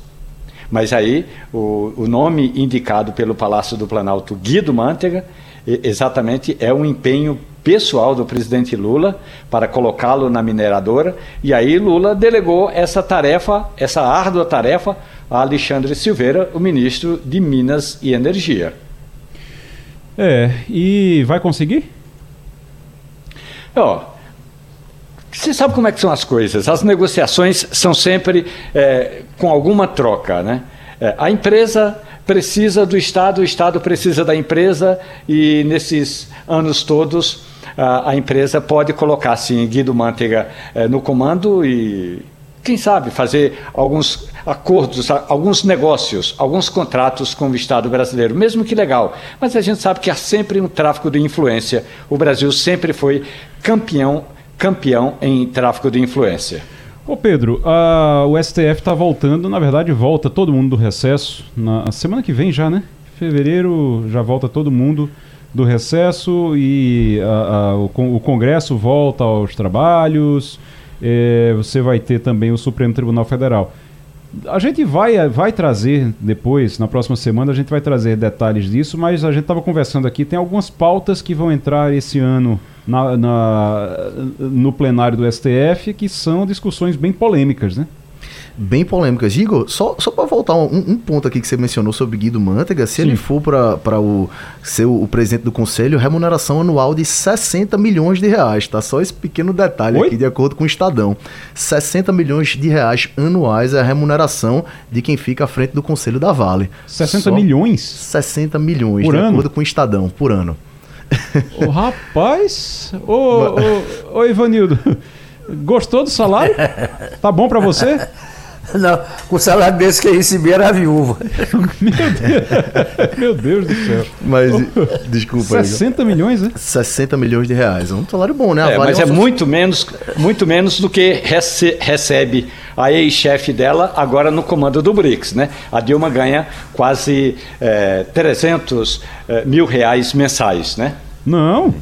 Mas 0.69 0.93
aí 0.93 1.25
o, 1.51 1.93
o 1.97 2.07
nome 2.07 2.53
indicado 2.55 3.11
pelo 3.11 3.35
Palácio 3.35 3.75
do 3.75 3.87
Planalto, 3.87 4.35
Guido 4.35 4.73
Mantega, 4.73 5.25
exatamente 5.65 6.55
é 6.59 6.73
um 6.73 6.85
empenho 6.85 7.39
pessoal 7.63 8.15
do 8.15 8.25
presidente 8.25 8.75
Lula 8.75 9.19
para 9.49 9.67
colocá-lo 9.67 10.29
na 10.29 10.41
mineradora, 10.41 11.15
e 11.43 11.53
aí 11.53 11.77
Lula 11.77 12.15
delegou 12.15 12.69
essa 12.69 13.01
tarefa, 13.03 13.67
essa 13.77 14.01
árdua 14.01 14.45
tarefa, 14.45 14.97
a 15.29 15.41
Alexandre 15.41 15.95
Silveira, 15.95 16.49
o 16.53 16.59
ministro 16.59 17.21
de 17.23 17.39
Minas 17.39 17.99
e 18.01 18.13
Energia. 18.13 18.73
É, 20.17 20.51
e 20.69 21.23
vai 21.25 21.39
conseguir? 21.39 21.89
Ó, 23.75 24.03
você 25.31 25.53
sabe 25.53 25.73
como 25.73 25.87
é 25.87 25.91
que 25.91 25.99
são 25.99 26.11
as 26.11 26.23
coisas? 26.23 26.67
As 26.67 26.83
negociações 26.83 27.65
são 27.71 27.93
sempre 27.93 28.45
é, 28.75 29.21
com 29.37 29.49
alguma 29.49 29.87
troca, 29.87 30.43
né? 30.43 30.63
É, 30.99 31.15
a 31.17 31.31
empresa 31.31 31.97
precisa 32.25 32.85
do 32.85 32.97
Estado, 32.97 33.41
o 33.41 33.43
Estado 33.43 33.79
precisa 33.79 34.23
da 34.23 34.35
empresa 34.35 34.99
e 35.27 35.63
nesses 35.63 36.29
anos 36.47 36.83
todos 36.83 37.50
a, 37.77 38.09
a 38.11 38.15
empresa 38.15 38.59
pode 38.59 38.93
colocar 38.93 39.35
sim 39.35 39.65
Guido 39.67 39.93
Mantega 39.93 40.49
eh, 40.73 40.87
no 40.87 41.01
comando 41.01 41.65
e 41.65 42.23
quem 42.63 42.77
sabe 42.77 43.09
fazer 43.09 43.59
alguns 43.73 44.29
acordos, 44.45 45.09
alguns 45.09 45.63
negócios, 45.63 46.35
alguns 46.37 46.69
contratos 46.69 47.33
com 47.33 47.49
o 47.49 47.55
Estado 47.55 47.89
brasileiro, 47.89 48.35
mesmo 48.35 48.63
que 48.63 48.75
legal. 48.75 49.15
Mas 49.39 49.55
a 49.55 49.61
gente 49.61 49.81
sabe 49.81 49.99
que 49.99 50.09
há 50.09 50.15
sempre 50.15 50.61
um 50.61 50.67
tráfico 50.67 51.09
de 51.09 51.19
influência. 51.19 51.83
O 52.09 52.17
Brasil 52.17 52.51
sempre 52.51 52.93
foi 52.93 53.23
campeão, 53.63 54.25
campeão 54.57 55.15
em 55.21 55.45
tráfico 55.47 55.89
de 55.89 55.99
influência. 55.99 56.61
Ô 57.07 57.17
Pedro, 57.17 57.61
a, 57.65 58.25
o 58.27 58.41
STF 58.41 58.79
está 58.79 58.93
voltando, 58.93 59.49
na 59.49 59.59
verdade 59.59 59.91
volta 59.91 60.29
todo 60.29 60.53
mundo 60.53 60.71
do 60.71 60.75
recesso 60.75 61.43
na 61.57 61.91
semana 61.91 62.21
que 62.21 62.31
vem 62.31 62.51
já, 62.51 62.69
né? 62.69 62.83
Fevereiro 63.17 64.05
já 64.09 64.21
volta 64.21 64.47
todo 64.47 64.71
mundo 64.71 65.09
do 65.53 65.63
recesso 65.63 66.55
e 66.55 67.19
a, 67.21 67.25
a, 67.25 67.75
o, 67.75 67.85
o, 68.15 68.19
Congresso 68.19 68.77
volta 68.77 69.23
aos 69.23 69.55
trabalhos. 69.55 70.59
É, 71.01 71.53
você 71.55 71.81
vai 71.81 71.99
ter 71.99 72.19
também 72.19 72.51
o 72.51 72.57
Supremo 72.57 72.93
Tribunal 72.93 73.25
Federal. 73.25 73.73
A 74.47 74.59
gente 74.59 74.83
vai, 74.85 75.27
vai 75.27 75.51
trazer 75.51 76.13
depois, 76.19 76.79
na 76.79 76.87
próxima 76.87 77.17
semana, 77.17 77.51
a 77.51 77.55
gente 77.55 77.69
vai 77.69 77.81
trazer 77.81 78.15
detalhes 78.15 78.69
disso, 78.71 78.97
mas 78.97 79.25
a 79.25 79.31
gente 79.31 79.41
estava 79.41 79.61
conversando 79.61 80.07
aqui, 80.07 80.23
tem 80.23 80.39
algumas 80.39 80.69
pautas 80.69 81.21
que 81.21 81.35
vão 81.35 81.51
entrar 81.51 81.93
esse 81.93 82.17
ano 82.17 82.57
na, 82.87 83.17
na, 83.17 83.89
no 84.39 84.71
plenário 84.71 85.17
do 85.17 85.29
STF 85.29 85.93
que 85.93 86.07
são 86.07 86.45
discussões 86.45 86.95
bem 86.95 87.11
polêmicas, 87.11 87.75
né? 87.75 87.87
Bem 88.57 88.83
polêmicas. 88.83 89.35
Igor, 89.35 89.69
só, 89.69 89.95
só 89.97 90.11
para 90.11 90.25
voltar 90.25 90.55
um, 90.55 90.83
um, 90.87 90.97
ponto 90.97 91.27
aqui 91.27 91.39
que 91.39 91.47
você 91.47 91.57
mencionou 91.57 91.93
sobre 91.93 92.17
Guido 92.17 92.39
Mantega, 92.39 92.85
se 92.85 92.95
Sim. 92.95 93.01
ele 93.03 93.15
for 93.15 93.41
para 93.41 93.99
o, 93.99 94.29
ser 94.61 94.85
o, 94.85 95.03
o, 95.03 95.07
presidente 95.07 95.43
do 95.43 95.51
conselho, 95.51 95.97
remuneração 95.97 96.61
anual 96.61 96.93
de 96.93 97.05
60 97.05 97.77
milhões 97.77 98.19
de 98.19 98.27
reais, 98.27 98.67
tá? 98.67 98.81
Só 98.81 99.01
esse 99.01 99.13
pequeno 99.13 99.53
detalhe 99.53 99.97
Oi? 99.97 100.07
aqui, 100.07 100.17
de 100.17 100.25
acordo 100.25 100.55
com 100.55 100.63
o 100.63 100.67
Estadão. 100.67 101.15
60 101.53 102.11
milhões 102.11 102.49
de 102.49 102.69
reais 102.69 103.09
anuais 103.17 103.73
é 103.73 103.79
a 103.79 103.83
remuneração 103.83 104.65
de 104.91 105.01
quem 105.01 105.17
fica 105.17 105.45
à 105.45 105.47
frente 105.47 105.71
do 105.71 105.81
conselho 105.83 106.19
da 106.19 106.31
Vale. 106.31 106.69
60 106.87 107.23
só 107.23 107.31
milhões? 107.31 107.81
60 107.81 108.59
milhões, 108.59 109.05
por 109.05 109.13
de 109.13 109.19
ano? 109.19 109.29
acordo 109.29 109.49
com 109.49 109.59
o 109.59 109.63
Estadão, 109.63 110.09
por 110.09 110.31
ano. 110.31 110.55
Ô, 111.57 111.69
rapaz! 111.69 112.93
Ô, 113.05 113.13
ô, 113.13 114.19
ô, 114.19 114.25
Ivanildo, 114.25 114.79
gostou 115.63 116.03
do 116.03 116.09
salário? 116.09 116.55
Tá 117.21 117.31
bom 117.31 117.47
para 117.47 117.59
você? 117.59 117.99
Não, 118.73 118.99
com 119.27 119.35
o 119.35 119.39
salário 119.39 119.77
desse 119.77 120.01
que 120.01 120.07
eu 120.07 120.13
recebi 120.13 120.51
era 120.51 120.71
viúva. 120.71 121.17
Meu 121.81 121.93
Deus, 121.93 123.17
Meu 123.17 123.33
Deus 123.35 123.67
do 123.67 123.75
céu. 123.85 124.05
Mas, 124.21 124.51
desculpa 125.09 125.63
60 125.63 126.01
aí. 126.01 126.07
milhões, 126.07 126.41
né? 126.41 126.51
60 126.55 127.17
milhões 127.17 127.47
de 127.47 127.53
reais. 127.53 127.91
É 127.91 127.93
um 127.93 128.05
salário 128.07 128.33
bom, 128.33 128.53
né? 128.53 128.73
É, 128.73 128.77
mas 128.77 128.99
é, 128.99 129.03
é 129.03 129.05
muito 129.05 129.45
menos, 129.45 129.85
muito 130.15 130.47
menos 130.47 130.79
do 130.79 130.89
que 130.89 131.13
rece 131.23 131.77
recebe 131.79 132.47
a 132.77 132.91
ex-chefe 132.91 133.51
dela 133.51 133.93
agora 133.95 134.31
no 134.31 134.43
comando 134.43 134.81
do 134.81 134.93
BRICS, 134.93 135.33
né? 135.33 135.49
A 135.71 135.81
Dilma 135.81 136.09
ganha 136.09 136.47
quase 136.73 137.35
é, 137.59 138.05
300 138.13 139.01
é, 139.27 139.45
mil 139.45 139.65
reais 139.65 140.13
mensais, 140.13 140.77
né? 140.77 140.95
Não, 141.25 141.73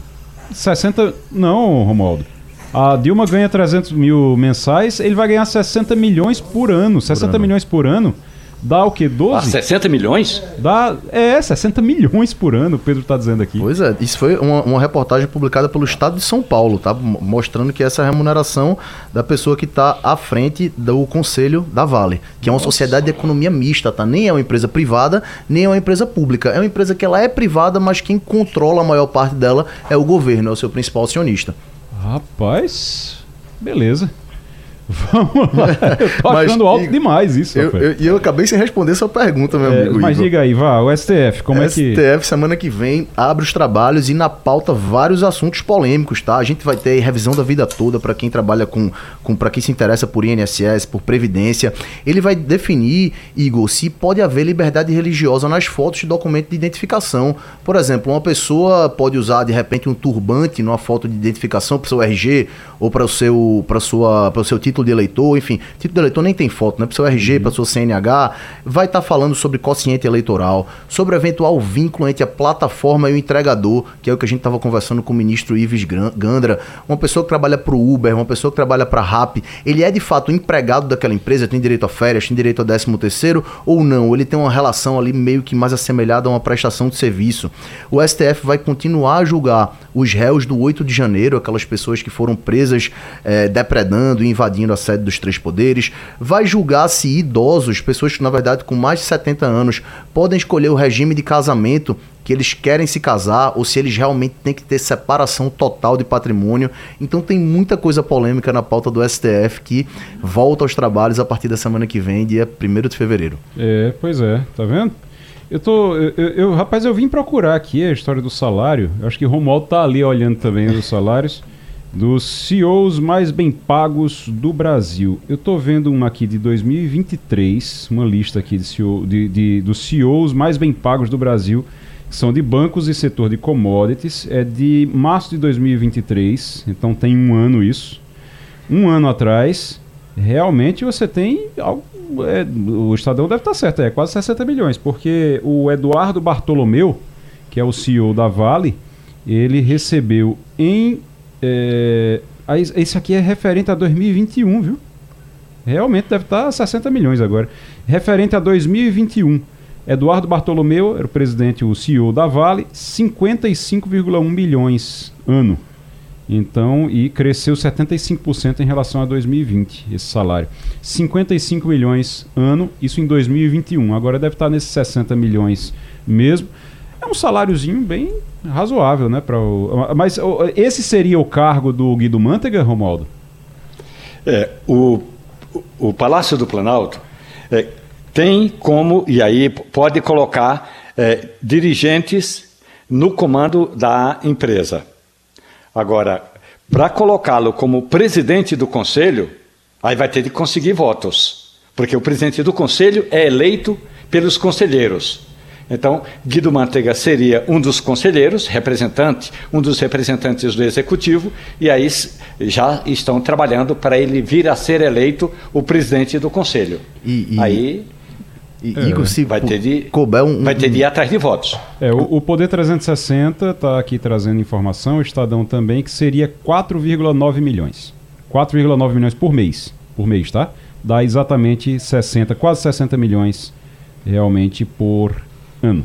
60... 0.51 1.13
Não, 1.31 1.83
Romualdo. 1.83 2.25
A 2.73 2.95
Dilma 2.95 3.25
ganha 3.25 3.49
300 3.49 3.91
mil 3.91 4.37
mensais, 4.37 4.99
ele 4.99 5.15
vai 5.15 5.27
ganhar 5.27 5.45
60 5.45 5.95
milhões 5.95 6.39
por 6.39 6.71
ano. 6.71 7.01
60 7.01 7.25
por 7.25 7.35
ano. 7.35 7.41
milhões 7.41 7.63
por 7.65 7.87
ano 7.87 8.15
dá 8.61 8.85
o 8.85 8.91
quê? 8.91 9.07
12? 9.07 9.47
Ah, 9.47 9.61
60 9.61 9.89
milhões? 9.89 10.43
Dá, 10.57 10.95
é, 11.11 11.41
60 11.41 11.81
milhões 11.81 12.33
por 12.33 12.53
ano, 12.53 12.75
o 12.75 12.79
Pedro 12.79 13.01
está 13.01 13.17
dizendo 13.17 13.41
aqui. 13.41 13.59
Pois 13.59 13.79
é, 13.79 13.95
isso 13.99 14.17
foi 14.17 14.37
uma, 14.37 14.61
uma, 14.63 14.79
reportagem 14.79 15.27
publicada 15.27 15.69
pelo 15.69 15.85
Estado 15.85 16.15
de 16.15 16.21
São 16.21 16.41
Paulo, 16.41 16.77
tá? 16.77 16.93
Mostrando 16.93 17.71
que 17.71 17.83
essa 17.83 18.01
é 18.01 18.05
a 18.05 18.09
remuneração 18.09 18.77
da 19.13 19.23
pessoa 19.23 19.55
que 19.55 19.65
está 19.65 19.99
à 20.03 20.15
frente 20.15 20.71
do 20.77 21.05
Conselho 21.05 21.65
da 21.71 21.85
Vale, 21.85 22.21
que 22.41 22.49
é 22.49 22.51
uma 22.51 22.57
Nossa. 22.57 22.65
sociedade 22.65 23.05
de 23.05 23.11
economia 23.11 23.49
mista, 23.49 23.91
tá? 23.91 24.05
Nem 24.05 24.27
é 24.27 24.33
uma 24.33 24.41
empresa 24.41 24.67
privada, 24.67 25.23
nem 25.47 25.65
é 25.65 25.69
uma 25.69 25.77
empresa 25.77 26.05
pública. 26.05 26.49
É 26.49 26.59
uma 26.59 26.65
empresa 26.65 26.93
que 26.93 27.05
ela 27.05 27.21
é 27.21 27.27
privada, 27.27 27.79
mas 27.79 28.01
quem 28.01 28.19
controla 28.19 28.81
a 28.81 28.83
maior 28.83 29.07
parte 29.07 29.35
dela 29.35 29.65
é 29.89 29.97
o 29.97 30.03
governo, 30.03 30.49
é 30.49 30.51
o 30.51 30.55
seu 30.55 30.69
principal 30.69 31.03
acionista. 31.03 31.55
Rapaz, 32.03 33.23
beleza. 33.59 34.09
Vamos 34.89 35.53
lá. 35.53 35.67
Eu 35.99 36.21
tô 36.21 36.29
achando 36.29 36.65
alto 36.65 36.87
demais 36.87 37.37
isso. 37.37 37.59
E 37.59 37.61
eu, 37.61 37.69
eu, 37.71 37.91
eu, 37.99 38.17
acabei 38.17 38.47
sem 38.47 38.57
responder 38.57 38.95
sua 38.95 39.07
pergunta, 39.07 39.57
meu 39.59 39.71
é, 39.71 39.81
amigo. 39.83 39.99
Mas 39.99 40.17
Igor. 40.17 40.23
diga 40.23 40.41
aí, 40.41 40.53
vá, 40.55 40.81
o 40.81 40.95
STF, 40.95 41.43
como 41.43 41.61
STF, 41.61 41.81
é 41.81 41.95
que. 41.95 42.01
STF, 42.15 42.27
semana 42.27 42.55
que 42.55 42.69
vem, 42.69 43.07
abre 43.15 43.43
os 43.43 43.53
trabalhos 43.53 44.09
e 44.09 44.15
na 44.15 44.27
pauta 44.27 44.73
vários 44.73 45.23
assuntos 45.23 45.61
polêmicos, 45.61 46.21
tá? 46.21 46.37
A 46.37 46.43
gente 46.43 46.65
vai 46.65 46.75
ter 46.75 46.99
revisão 47.01 47.35
da 47.35 47.43
vida 47.43 47.67
toda 47.67 47.99
para 47.99 48.15
quem 48.15 48.31
trabalha 48.31 48.65
com. 48.65 48.91
com 49.23 49.35
para 49.35 49.51
quem 49.51 49.61
se 49.61 49.71
interessa 49.71 50.07
por 50.07 50.25
INSS, 50.25 50.85
por 50.89 51.01
Previdência. 51.01 51.71
Ele 52.03 52.19
vai 52.19 52.35
definir, 52.35 53.13
Igor, 53.37 53.67
se 53.69 53.91
pode 53.91 54.21
haver 54.23 54.43
liberdade 54.43 54.91
religiosa 54.91 55.47
nas 55.47 55.65
fotos 55.65 55.99
de 55.99 56.07
documento 56.07 56.49
de 56.49 56.55
identificação. 56.55 57.35
Por 57.63 57.75
exemplo, 57.75 58.11
uma 58.11 58.21
pessoa 58.21 58.89
pode 58.89 59.19
usar 59.19 59.43
de 59.43 59.53
repente 59.53 59.87
um 59.87 59.93
turbante 59.93 60.63
numa 60.63 60.79
foto 60.79 61.07
de 61.07 61.15
identificação 61.15 61.77
para 61.77 61.85
o 61.85 61.89
seu 61.89 62.01
RG 62.01 62.47
ou 62.79 62.89
para 62.89 63.03
o 63.03 63.07
seu, 63.07 63.65
sua, 63.79 64.33
o 64.35 64.43
seu 64.43 64.57
título 64.57 64.78
título 64.79 64.85
de 64.85 64.91
eleitor, 64.91 65.37
enfim, 65.37 65.59
título 65.77 65.93
de 65.93 65.99
eleitor 65.99 66.21
nem 66.21 66.33
tem 66.33 66.49
foto, 66.49 66.79
né? 66.79 66.85
Para 66.85 66.95
seu 66.95 67.05
RG, 67.05 67.35
uhum. 67.35 67.41
para 67.41 67.51
sua 67.51 67.65
CNH, 67.65 68.31
vai 68.65 68.85
estar 68.85 69.01
tá 69.01 69.05
falando 69.05 69.35
sobre 69.35 69.57
quociente 69.57 70.07
eleitoral, 70.07 70.67
sobre 70.87 71.15
eventual 71.15 71.59
vínculo 71.59 72.07
entre 72.09 72.23
a 72.23 72.27
plataforma 72.27 73.09
e 73.09 73.13
o 73.13 73.17
entregador, 73.17 73.85
que 74.01 74.09
é 74.09 74.13
o 74.13 74.17
que 74.17 74.25
a 74.25 74.27
gente 74.27 74.39
estava 74.39 74.59
conversando 74.59 75.03
com 75.03 75.13
o 75.13 75.15
ministro 75.15 75.57
Ives 75.57 75.83
Gandra, 75.83 76.59
uma 76.87 76.97
pessoa 76.97 77.23
que 77.23 77.29
trabalha 77.29 77.57
para 77.57 77.75
o 77.75 77.93
Uber, 77.93 78.15
uma 78.15 78.25
pessoa 78.25 78.51
que 78.51 78.55
trabalha 78.55 78.85
para 78.85 79.01
a 79.01 79.03
RAP, 79.03 79.37
ele 79.65 79.83
é 79.83 79.91
de 79.91 79.99
fato 79.99 80.31
empregado 80.31 80.87
daquela 80.87 81.13
empresa, 81.13 81.47
tem 81.47 81.59
direito 81.59 81.85
a 81.85 81.89
férias, 81.89 82.27
tem 82.27 82.35
direito 82.35 82.61
a 82.61 82.65
13 82.65 82.97
terceiro 82.97 83.43
ou 83.65 83.83
não? 83.83 84.13
Ele 84.13 84.25
tem 84.25 84.37
uma 84.37 84.51
relação 84.51 84.99
ali 84.99 85.13
meio 85.13 85.41
que 85.41 85.55
mais 85.55 85.73
assemelhada 85.73 86.27
a 86.27 86.31
uma 86.31 86.39
prestação 86.39 86.89
de 86.89 86.95
serviço. 86.95 87.51
O 87.89 88.05
STF 88.05 88.45
vai 88.45 88.57
continuar 88.57 89.17
a 89.17 89.25
julgar 89.25 89.77
os 89.93 90.13
réus 90.13 90.45
do 90.45 90.59
8 90.59 90.83
de 90.83 90.93
janeiro, 90.93 91.37
aquelas 91.37 91.65
pessoas 91.65 92.01
que 92.01 92.09
foram 92.09 92.35
presas 92.35 92.91
é, 93.23 93.47
depredando 93.47 94.23
e 94.23 94.27
invadindo 94.29 94.68
a 94.71 94.77
sede 94.77 95.03
dos 95.03 95.19
três 95.19 95.37
poderes, 95.37 95.91
vai 96.19 96.45
julgar 96.45 96.87
se 96.87 97.19
idosos, 97.19 97.81
pessoas 97.81 98.15
que 98.15 98.23
na 98.23 98.29
verdade 98.29 98.63
com 98.63 98.75
mais 98.75 98.99
de 98.99 99.05
70 99.05 99.45
anos, 99.45 99.81
podem 100.13 100.37
escolher 100.37 100.69
o 100.69 100.75
regime 100.75 101.13
de 101.13 101.23
casamento 101.23 101.95
que 102.23 102.33
eles 102.33 102.53
querem 102.53 102.85
se 102.85 102.99
casar 102.99 103.53
ou 103.55 103.65
se 103.65 103.79
eles 103.79 103.97
realmente 103.97 104.35
têm 104.43 104.53
que 104.53 104.61
ter 104.61 104.77
separação 104.77 105.49
total 105.49 105.97
de 105.97 106.03
patrimônio. 106.03 106.69
Então 107.01 107.21
tem 107.21 107.39
muita 107.39 107.75
coisa 107.75 108.03
polêmica 108.03 108.53
na 108.53 108.61
pauta 108.61 108.91
do 108.91 109.07
STF 109.07 109.61
que 109.63 109.87
volta 110.21 110.63
aos 110.63 110.75
trabalhos 110.75 111.19
a 111.19 111.25
partir 111.25 111.47
da 111.47 111.57
semana 111.57 111.87
que 111.87 111.99
vem, 111.99 112.27
dia 112.27 112.47
1 112.47 112.87
de 112.87 112.95
fevereiro. 112.95 113.39
É, 113.57 113.93
pois 113.99 114.21
é, 114.21 114.41
tá 114.55 114.63
vendo? 114.63 114.91
Eu 115.49 115.59
tô. 115.59 115.95
Eu, 115.95 116.11
eu, 116.15 116.53
rapaz, 116.53 116.85
eu 116.85 116.93
vim 116.93 117.07
procurar 117.07 117.55
aqui 117.55 117.83
a 117.83 117.91
história 117.91 118.21
do 118.21 118.29
salário. 118.29 118.91
Eu 119.01 119.07
acho 119.07 119.17
que 119.17 119.25
o 119.25 119.29
Romualdo 119.29 119.65
tá 119.65 119.83
ali 119.83 120.03
olhando 120.03 120.37
também 120.37 120.67
os 120.67 120.85
salários 120.85 121.41
dos 121.91 122.23
CEOs 122.23 122.99
mais 122.99 123.31
bem 123.31 123.51
pagos 123.51 124.25
do 124.27 124.53
Brasil. 124.53 125.19
Eu 125.27 125.35
estou 125.35 125.57
vendo 125.57 125.91
uma 125.91 126.07
aqui 126.07 126.27
de 126.27 126.37
2023, 126.37 127.87
uma 127.89 128.05
lista 128.05 128.39
aqui 128.39 128.57
de, 128.57 128.63
CEO, 128.63 129.05
de, 129.07 129.27
de, 129.27 129.61
dos 129.61 129.79
CEOs 129.79 130.31
mais 130.31 130.57
bem 130.57 130.71
pagos 130.71 131.09
do 131.09 131.17
Brasil, 131.17 131.65
que 132.09 132.15
são 132.15 132.31
de 132.31 132.41
bancos 132.41 132.87
e 132.87 132.93
setor 132.93 133.29
de 133.29 133.37
commodities. 133.37 134.27
É 134.29 134.43
de 134.43 134.87
março 134.93 135.31
de 135.31 135.37
2023, 135.37 136.65
então 136.67 136.93
tem 136.93 137.17
um 137.17 137.33
ano 137.33 137.63
isso. 137.63 137.99
Um 138.69 138.87
ano 138.87 139.09
atrás, 139.09 139.81
realmente 140.15 140.85
você 140.85 141.07
tem 141.07 141.47
algo. 141.57 141.83
É, 142.25 142.43
o 142.43 142.93
Estadão 142.93 143.27
deve 143.27 143.41
estar 143.41 143.53
certo, 143.53 143.81
é 143.81 143.89
quase 143.89 144.13
60 144.13 144.43
milhões, 144.45 144.77
porque 144.77 145.39
o 145.43 145.71
Eduardo 145.71 146.19
Bartolomeu, 146.19 146.99
que 147.49 147.59
é 147.59 147.63
o 147.63 147.71
CEO 147.71 148.13
da 148.13 148.27
Vale, 148.27 148.75
ele 149.27 149.59
recebeu 149.59 150.37
em 150.57 150.99
é, 151.41 152.21
isso 152.75 152.97
aqui 152.97 153.13
é 153.13 153.19
referente 153.19 153.71
a 153.71 153.75
2021, 153.75 154.61
viu? 154.61 154.79
Realmente 155.65 156.07
deve 156.09 156.23
estar 156.23 156.51
60 156.51 156.89
milhões 156.89 157.21
agora. 157.21 157.49
Referente 157.85 158.35
a 158.35 158.39
2021. 158.39 159.41
Eduardo 159.87 160.27
Bartolomeu 160.27 160.95
era 160.95 161.05
o 161.05 161.09
presidente, 161.09 161.65
o 161.65 161.73
CEO 161.73 162.11
da 162.11 162.27
Vale, 162.27 162.67
55,1 162.73 164.29
milhões 164.29 165.13
ano. 165.27 165.57
Então, 166.29 166.87
e 166.91 167.09
cresceu 167.09 167.55
75% 167.55 168.59
em 168.59 168.65
relação 168.65 169.01
a 169.01 169.05
2020, 169.05 169.87
esse 169.91 170.05
salário. 170.05 170.47
55 170.79 171.67
milhões 171.67 172.27
ano, 172.35 172.69
isso 172.79 173.01
em 173.01 173.07
2021. 173.07 173.95
Agora 173.95 174.19
deve 174.19 174.35
estar 174.35 174.47
nesses 174.47 174.69
60 174.69 175.15
milhões 175.15 175.73
mesmo. 176.05 176.47
É 177.01 177.05
um 177.05 177.13
saláriozinho 177.13 177.81
bem 177.81 178.13
razoável, 178.45 179.09
né? 179.09 179.21
Pra 179.21 179.39
o, 179.39 179.93
mas 179.95 180.19
esse 180.55 180.83
seria 180.83 181.19
o 181.19 181.25
cargo 181.25 181.71
do 181.71 181.95
Guido 181.95 182.19
Mantega, 182.19 182.61
Romualdo? 182.61 183.07
É, 184.25 184.49
o, 184.67 185.01
o 185.79 185.93
Palácio 185.93 186.37
do 186.37 186.45
Planalto 186.45 186.99
é, 187.51 187.67
tem 188.13 188.49
como, 188.49 189.05
e 189.07 189.21
aí 189.21 189.49
pode 189.49 190.01
colocar 190.01 190.91
é, 190.97 191.29
dirigentes 191.41 192.49
no 192.89 193.11
comando 193.11 193.71
da 193.75 194.19
empresa. 194.23 194.85
Agora, 195.73 196.23
para 196.69 196.89
colocá-lo 196.89 197.53
como 197.53 197.83
presidente 197.83 198.55
do 198.55 198.67
conselho, 198.67 199.29
aí 199.81 199.95
vai 199.95 200.09
ter 200.09 200.21
de 200.21 200.29
conseguir 200.29 200.73
votos, 200.73 201.57
porque 201.75 201.95
o 201.95 202.01
presidente 202.01 202.43
do 202.43 202.51
conselho 202.51 203.07
é 203.09 203.25
eleito 203.25 203.79
pelos 204.09 204.37
conselheiros. 204.37 205.28
Então, 205.69 206.01
Guido 206.25 206.51
Mantega 206.51 206.93
seria 206.93 207.43
um 207.47 207.59
dos 207.59 207.79
conselheiros, 207.79 208.47
representante, 208.47 209.31
um 209.53 209.61
dos 209.61 209.79
representantes 209.79 210.55
do 210.55 210.63
executivo, 210.63 211.31
e 211.59 211.69
aí 211.69 211.87
já 212.41 212.81
estão 212.85 213.21
trabalhando 213.21 213.75
para 213.75 213.97
ele 213.97 214.21
vir 214.21 214.47
a 214.47 214.55
ser 214.55 214.81
eleito 214.81 215.31
o 215.53 215.61
presidente 215.61 216.17
do 216.17 216.29
conselho. 216.29 216.79
E, 217.05 217.35
e... 217.35 217.39
Aí 217.39 217.85
e, 218.61 218.77
é. 218.77 218.89
Igor, 218.89 219.07
se 219.07 219.23
vai 219.23 219.39
ter 219.39 219.57
de, 219.57 219.81
couber 219.83 220.21
um, 220.21 220.43
vai 220.43 220.53
ter 220.53 220.69
de 220.69 220.79
ir 220.79 220.83
atrás 220.83 221.09
de 221.09 221.17
votos. 221.17 221.57
É, 221.79 221.93
o, 221.93 222.15
o 222.15 222.19
Poder 222.19 222.49
360 222.49 223.51
está 223.51 223.79
aqui 223.79 223.97
trazendo 223.97 224.41
informação, 224.41 224.97
o 224.97 225.01
Estadão 225.01 225.45
também, 225.45 225.81
que 225.81 225.89
seria 225.89 226.29
4,9 226.45 227.39
milhões. 227.39 227.93
4,9 228.29 228.93
milhões 228.93 229.13
por 229.13 229.31
mês. 229.31 229.73
Por 229.95 230.05
mês, 230.05 230.29
tá? 230.29 230.51
dá 230.83 231.03
exatamente 231.03 231.79
60, 231.79 232.35
quase 232.35 232.61
60 232.61 232.97
milhões 232.97 233.53
realmente 234.05 234.63
por 234.63 235.15
ano. 235.61 235.83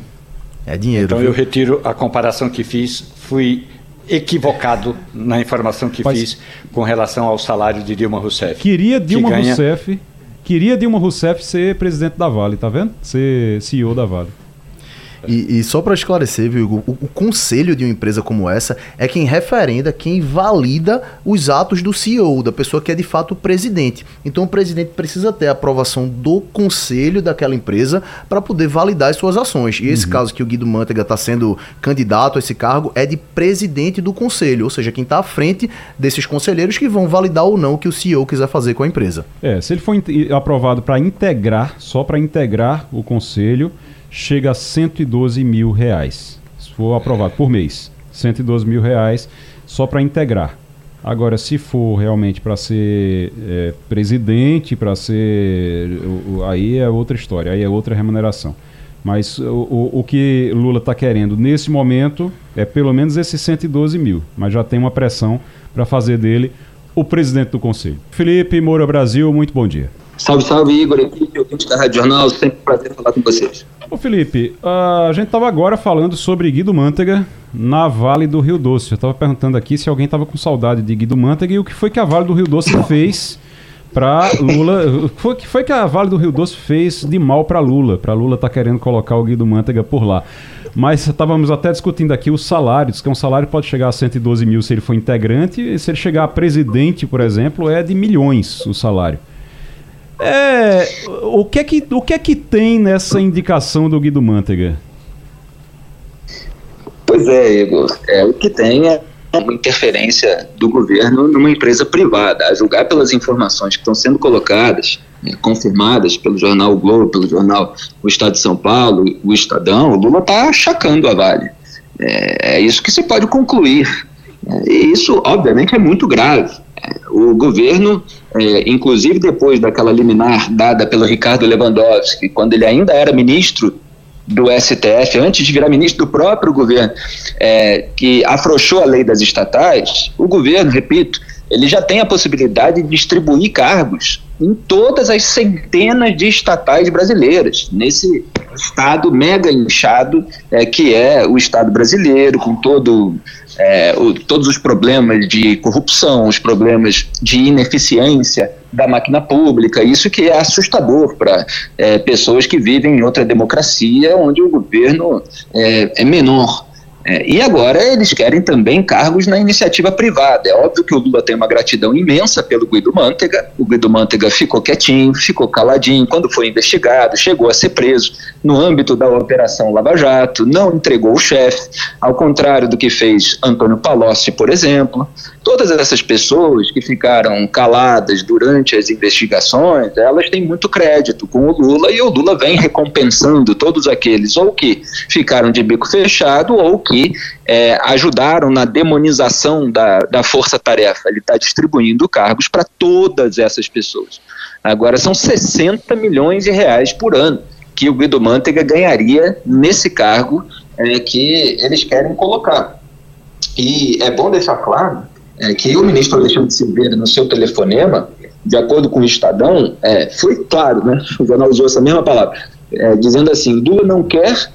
É 0.65 0.77
dinheiro. 0.77 1.05
Então 1.05 1.19
viu? 1.19 1.27
eu 1.27 1.33
retiro 1.33 1.81
a 1.83 1.93
comparação 1.93 2.49
que 2.49 2.63
fiz, 2.63 3.11
fui 3.17 3.65
equivocado 4.09 4.95
na 5.13 5.39
informação 5.39 5.89
que 5.89 6.03
Mas- 6.03 6.19
fiz 6.19 6.37
com 6.71 6.83
relação 6.83 7.25
ao 7.25 7.37
salário 7.37 7.83
de 7.83 7.95
Dilma 7.95 8.19
Rousseff. 8.19 8.61
Queria 8.61 8.99
Dilma 8.99 9.29
ganha- 9.29 9.47
Rousseff, 9.47 9.99
queria 10.43 10.77
Dilma 10.77 10.97
Rousseff 10.99 11.43
ser 11.43 11.75
presidente 11.75 12.13
da 12.17 12.27
Vale, 12.29 12.55
tá 12.57 12.69
vendo? 12.69 12.91
Ser 13.01 13.61
CEO 13.61 13.93
da 13.95 14.05
Vale. 14.05 14.29
E, 15.27 15.59
e 15.59 15.63
só 15.63 15.81
para 15.81 15.93
esclarecer, 15.93 16.49
viu, 16.49 16.83
o, 16.87 16.97
o 17.01 17.07
conselho 17.07 17.75
de 17.75 17.83
uma 17.83 17.91
empresa 17.91 18.21
como 18.21 18.49
essa 18.49 18.77
é 18.97 19.07
quem 19.07 19.25
referenda, 19.25 19.91
quem 19.91 20.21
valida 20.21 21.01
os 21.23 21.49
atos 21.49 21.81
do 21.81 21.93
CEO, 21.93 22.43
da 22.43 22.51
pessoa 22.51 22.81
que 22.81 22.91
é 22.91 22.95
de 22.95 23.03
fato 23.03 23.31
o 23.31 23.35
presidente. 23.35 24.05
Então 24.23 24.43
o 24.43 24.47
presidente 24.47 24.91
precisa 24.95 25.31
ter 25.31 25.47
a 25.47 25.51
aprovação 25.51 26.07
do 26.07 26.41
conselho 26.41 27.21
daquela 27.21 27.55
empresa 27.55 28.01
para 28.27 28.41
poder 28.41 28.67
validar 28.67 29.09
as 29.09 29.17
suas 29.17 29.37
ações. 29.37 29.79
E 29.79 29.87
esse 29.87 30.07
caso 30.07 30.33
que 30.33 30.43
o 30.43 30.45
Guido 30.45 30.65
Mantega 30.65 31.01
está 31.01 31.17
sendo 31.17 31.57
candidato 31.81 32.37
a 32.37 32.39
esse 32.39 32.55
cargo 32.55 32.91
é 32.95 33.05
de 33.05 33.17
presidente 33.17 34.01
do 34.01 34.13
conselho, 34.13 34.65
ou 34.65 34.69
seja, 34.69 34.91
quem 34.91 35.03
está 35.03 35.19
à 35.19 35.23
frente 35.23 35.69
desses 35.97 36.25
conselheiros 36.25 36.77
que 36.77 36.87
vão 36.87 37.07
validar 37.07 37.45
ou 37.45 37.57
não 37.57 37.73
o 37.73 37.77
que 37.77 37.87
o 37.87 37.91
CEO 37.91 38.25
quiser 38.25 38.47
fazer 38.47 38.73
com 38.73 38.83
a 38.83 38.87
empresa. 38.87 39.25
É, 39.41 39.59
se 39.61 39.73
ele 39.73 39.81
for 39.81 39.95
aprovado 40.35 40.81
para 40.81 40.99
integrar, 40.99 41.75
só 41.77 42.03
para 42.03 42.19
integrar 42.19 42.87
o 42.91 43.03
conselho, 43.03 43.71
chega 44.15 44.51
a 44.51 44.53
112 44.53 45.43
mil 45.43 45.71
reais. 45.71 46.39
Se 46.57 46.71
for 46.71 46.95
aprovado 46.95 47.33
por 47.35 47.49
mês, 47.49 47.91
112 48.13 48.65
mil 48.65 48.81
reais 48.81 49.27
só 49.65 49.85
para 49.85 50.01
integrar. 50.01 50.57
Agora, 51.03 51.37
se 51.37 51.57
for 51.57 51.97
realmente 51.97 52.39
para 52.39 52.55
ser 52.55 53.33
é, 53.45 53.73
presidente, 53.89 54.73
para 54.75 54.95
ser. 54.95 55.99
aí 56.47 56.77
é 56.77 56.89
outra 56.89 57.15
história, 57.15 57.51
aí 57.51 57.61
é 57.61 57.67
outra 57.67 57.93
remuneração. 57.93 58.55
Mas 59.03 59.37
o, 59.37 59.89
o, 59.93 60.03
que 60.03 60.49
Lula 60.55 60.79
está 60.79 60.95
querendo 60.95 61.37
nesse 61.37 61.69
momento 61.69 62.31
é 62.55 62.65
pelo 62.65 62.91
menos 62.91 63.17
esses 63.17 63.39
112 63.41 63.99
mil, 63.99 64.23
mas 64.35 64.51
já 64.51 64.63
tem 64.63 64.79
uma 64.79 64.89
pressão 64.89 65.39
para 65.75 65.85
fazer 65.85 66.17
dele 66.17 66.51
o 66.95 67.03
presidente 67.03 67.49
do 67.49 67.59
conselho. 67.59 67.99
Felipe 68.09 68.59
Moura 68.61 68.87
Brasil, 68.87 69.31
muito 69.31 69.53
bom 69.53 69.67
dia. 69.67 69.91
Salve, 70.17 70.43
salve, 70.45 70.73
Igor, 70.73 70.99
equipe, 70.99 71.37
ouvinte 71.37 71.67
da 71.67 71.77
Rádio 71.77 71.95
Jornal, 71.95 72.29
sempre 72.29 72.57
um 72.57 72.63
prazer 72.63 72.95
falar 72.95 73.11
com 73.11 73.21
vocês. 73.21 73.65
Ô 73.89 73.97
Felipe, 73.97 74.55
a 74.63 75.11
gente 75.13 75.27
estava 75.27 75.47
agora 75.47 75.77
falando 75.77 76.15
sobre 76.15 76.49
Guido 76.51 76.73
Mantega 76.73 77.25
na 77.53 77.87
Vale 77.87 78.25
do 78.27 78.39
Rio 78.39 78.57
Doce. 78.57 78.91
Eu 78.91 78.95
estava 78.95 79.13
perguntando 79.13 79.57
aqui 79.57 79.77
se 79.77 79.87
alguém 79.89 80.05
estava 80.05 80.25
com 80.25 80.37
saudade 80.37 80.81
de 80.81 80.95
Guido 80.95 81.15
Mantega 81.15 81.53
e 81.53 81.59
o 81.59 81.63
que 81.63 81.73
foi 81.73 81.89
que 81.89 81.99
a 81.99 82.05
Vale 82.05 82.25
do 82.25 82.33
Rio 82.33 82.45
Doce 82.47 82.71
fez 82.85 83.39
para 83.93 84.31
Lula. 84.41 84.85
O 85.23 85.35
que 85.35 85.47
foi- 85.47 85.63
que 85.63 85.71
a 85.71 85.85
Vale 85.85 86.09
do 86.09 86.17
Rio 86.17 86.31
Doce 86.31 86.55
fez 86.55 87.05
de 87.05 87.19
mal 87.19 87.45
para 87.45 87.59
Lula? 87.59 87.97
Para 87.97 88.13
Lula 88.13 88.37
tá 88.37 88.49
querendo 88.49 88.79
colocar 88.79 89.15
o 89.17 89.23
Guido 89.23 89.45
Mantega 89.45 89.83
por 89.83 90.03
lá. 90.03 90.23
Mas 90.75 91.07
estávamos 91.07 91.49
até 91.51 91.71
discutindo 91.71 92.11
aqui 92.11 92.29
os 92.29 92.43
salários, 92.45 92.99
que 93.01 93.07
um 93.07 93.15
salário 93.15 93.47
pode 93.47 93.65
chegar 93.67 93.87
a 93.87 93.91
112 93.93 94.45
mil 94.45 94.61
se 94.61 94.73
ele 94.73 94.81
for 94.81 94.93
integrante, 94.93 95.61
e 95.61 95.79
se 95.79 95.89
ele 95.91 95.97
chegar 95.97 96.25
a 96.25 96.27
presidente, 96.27 97.07
por 97.07 97.21
exemplo, 97.21 97.69
é 97.69 97.81
de 97.81 97.95
milhões 97.95 98.65
o 98.65 98.73
salário. 98.73 99.17
É, 100.19 100.87
o 101.23 101.43
que 101.43 101.59
é 101.59 101.63
que, 101.63 101.83
o 101.91 102.01
que 102.01 102.13
é 102.13 102.19
que 102.19 102.35
tem 102.35 102.79
nessa 102.79 103.19
indicação 103.19 103.89
do 103.89 103.99
Guido 103.99 104.21
Mantega? 104.21 104.77
Pois 107.05 107.27
é, 107.27 107.61
Igor, 107.61 107.97
é, 108.07 108.25
o 108.25 108.33
que 108.33 108.49
tem 108.49 108.87
é 108.87 109.01
uma 109.33 109.53
interferência 109.53 110.49
do 110.57 110.69
governo 110.69 111.27
numa 111.27 111.49
empresa 111.49 111.85
privada, 111.85 112.47
a 112.47 112.53
julgar 112.53 112.85
pelas 112.85 113.11
informações 113.11 113.75
que 113.75 113.81
estão 113.81 113.93
sendo 113.93 114.17
colocadas, 114.17 114.99
né, 115.21 115.33
confirmadas 115.41 116.17
pelo 116.17 116.37
jornal 116.37 116.73
o 116.73 116.77
Globo, 116.77 117.07
pelo 117.07 117.27
jornal 117.27 117.75
O 118.01 118.07
Estado 118.07 118.33
de 118.33 118.39
São 118.39 118.55
Paulo, 118.55 119.05
o 119.23 119.33
Estadão, 119.33 119.91
o 119.91 119.95
Lula 119.95 120.19
está 120.19 120.49
achacando 120.49 121.07
a 121.07 121.13
Vale. 121.13 121.49
É, 121.99 122.55
é 122.55 122.59
isso 122.59 122.81
que 122.81 122.91
se 122.91 123.03
pode 123.03 123.27
concluir. 123.27 124.04
Isso, 124.67 125.21
obviamente, 125.25 125.75
é 125.75 125.79
muito 125.79 126.07
grave. 126.07 126.55
O 127.09 127.35
governo, 127.35 128.03
é, 128.35 128.69
inclusive 128.69 129.19
depois 129.19 129.59
daquela 129.59 129.91
liminar 129.91 130.51
dada 130.51 130.85
pelo 130.85 131.05
Ricardo 131.05 131.45
Lewandowski, 131.45 132.29
quando 132.29 132.53
ele 132.53 132.65
ainda 132.65 132.93
era 132.93 133.11
ministro 133.11 133.79
do 134.27 134.45
STF, 134.51 135.19
antes 135.19 135.45
de 135.45 135.53
virar 135.53 135.69
ministro 135.69 136.05
do 136.05 136.11
próprio 136.11 136.51
governo, 136.51 136.93
é, 137.39 137.89
que 137.95 138.23
afrouxou 138.25 138.81
a 138.81 138.85
lei 138.85 139.03
das 139.03 139.21
estatais, 139.21 140.11
o 140.17 140.27
governo, 140.27 140.71
repito, 140.71 141.19
ele 141.49 141.67
já 141.67 141.81
tem 141.81 141.99
a 141.99 142.05
possibilidade 142.05 142.81
de 142.81 142.87
distribuir 142.87 143.51
cargos 143.51 144.23
em 144.41 144.53
todas 144.53 145.09
as 145.09 145.23
centenas 145.23 146.17
de 146.17 146.27
estatais 146.27 146.89
brasileiras, 146.89 147.69
nesse 147.71 148.25
estado 148.55 149.11
mega 149.11 149.51
inchado 149.51 150.25
é, 150.51 150.65
que 150.65 150.93
é 150.93 151.25
o 151.25 151.37
Estado 151.37 151.71
brasileiro, 151.71 152.39
com 152.39 152.55
todo, 152.55 153.15
é, 153.57 153.95
o- 153.97 154.13
todos 154.13 154.47
os 154.47 154.57
problemas 154.57 155.27
de 155.27 155.55
corrupção, 155.57 156.27
os 156.27 156.39
problemas 156.39 157.07
de 157.21 157.37
ineficiência 157.37 158.51
da 158.71 158.87
máquina 158.87 159.21
pública, 159.21 159.83
isso 159.83 160.09
que 160.09 160.29
é 160.29 160.37
assustador 160.37 161.15
para 161.15 161.45
é, 161.77 161.97
pessoas 161.97 162.45
que 162.45 162.59
vivem 162.59 162.97
em 162.97 163.03
outra 163.03 163.23
democracia, 163.23 164.17
onde 164.17 164.41
o 164.41 164.49
governo 164.49 165.21
é, 165.53 166.01
é 166.01 166.05
menor. 166.05 166.64
É, 167.07 167.23
e 167.29 167.39
agora 167.39 167.83
eles 167.83 168.11
querem 168.13 168.41
também 168.41 168.81
cargos 168.81 169.27
na 169.27 169.37
iniciativa 169.37 169.91
privada. 169.91 170.49
É 170.49 170.55
óbvio 170.55 170.83
que 170.83 170.95
o 170.95 170.97
Lula 170.97 171.21
tem 171.21 171.35
uma 171.35 171.45
gratidão 171.45 171.95
imensa 171.95 172.41
pelo 172.41 172.65
Guido 172.65 172.91
Mantega. 172.91 173.47
O 173.59 173.63
Guido 173.63 173.87
Mantega 173.87 174.27
ficou 174.31 174.59
quietinho, 174.59 175.13
ficou 175.13 175.47
caladinho 175.47 176.07
quando 176.07 176.27
foi 176.33 176.47
investigado, 176.47 177.15
chegou 177.15 177.47
a 177.47 177.53
ser 177.53 177.69
preso 177.69 178.13
no 178.43 178.59
âmbito 178.59 178.95
da 178.95 179.07
Operação 179.07 179.71
Lava 179.71 179.95
Jato, 179.95 180.47
não 180.47 180.73
entregou 180.73 181.13
o 181.13 181.19
chefe, 181.19 181.69
ao 182.01 182.15
contrário 182.15 182.67
do 182.67 182.75
que 182.75 182.89
fez 182.89 183.37
Antônio 183.43 183.77
Palocci, 183.77 184.31
por 184.31 184.49
exemplo. 184.49 185.07
Todas 185.43 185.69
essas 185.69 186.01
pessoas 186.01 186.71
que 186.71 186.81
ficaram 186.81 187.45
caladas 187.45 188.23
durante 188.23 188.75
as 188.75 188.89
investigações, 188.89 189.95
elas 189.95 190.27
têm 190.31 190.43
muito 190.43 190.67
crédito 190.67 191.27
com 191.27 191.49
o 191.49 191.51
Lula 191.51 191.91
e 191.91 192.01
o 192.01 192.09
Lula 192.09 192.35
vem 192.35 192.57
recompensando 192.57 193.53
todos 193.53 193.87
aqueles 193.87 194.35
ou 194.37 194.51
que 194.51 194.81
ficaram 195.07 195.51
de 195.51 195.61
bico 195.61 195.87
fechado 195.87 196.55
ou 196.55 196.79
que 196.79 196.94
é, 197.45 197.77
ajudaram 197.83 198.49
na 198.49 198.65
demonização 198.65 199.69
da, 199.69 199.99
da 199.99 200.23
força-tarefa. 200.23 201.09
Ele 201.09 201.19
está 201.19 201.37
distribuindo 201.37 202.07
cargos 202.07 202.47
para 202.47 202.63
todas 202.63 203.37
essas 203.37 203.67
pessoas. 203.67 204.21
Agora, 204.63 204.97
são 204.97 205.13
60 205.13 205.95
milhões 205.95 206.43
de 206.43 206.51
reais 206.51 206.91
por 206.91 207.15
ano 207.15 207.41
que 207.75 207.89
o 207.89 207.93
Guido 207.93 208.19
Mantega 208.21 208.63
ganharia 208.63 209.37
nesse 209.45 209.89
cargo 209.89 210.45
é, 210.77 210.99
que 210.99 211.57
eles 211.61 211.83
querem 211.83 212.15
colocar. 212.15 212.79
E 213.57 214.01
é 214.01 214.09
bom 214.11 214.31
deixar 214.31 214.55
claro 214.57 215.03
é, 215.39 215.53
que 215.53 215.75
o 215.75 215.83
ministro 215.83 216.19
Alexandre 216.19 216.51
Silveira, 216.51 216.95
no 216.95 217.05
seu 217.05 217.27
telefonema, 217.27 218.09
de 218.45 218.55
acordo 218.55 218.89
com 218.89 219.01
o 219.01 219.05
Estadão, 219.05 219.75
é, 219.81 220.09
foi 220.09 220.43
claro, 220.45 220.85
né? 220.85 221.03
O 221.19 221.25
jornal 221.25 221.49
usou 221.49 221.65
essa 221.65 221.81
mesma 221.81 222.03
palavra, 222.03 222.37
é, 222.71 222.95
dizendo 222.95 223.31
assim: 223.31 223.55
Lula 223.59 223.83
não 223.83 224.03
quer 224.03 224.51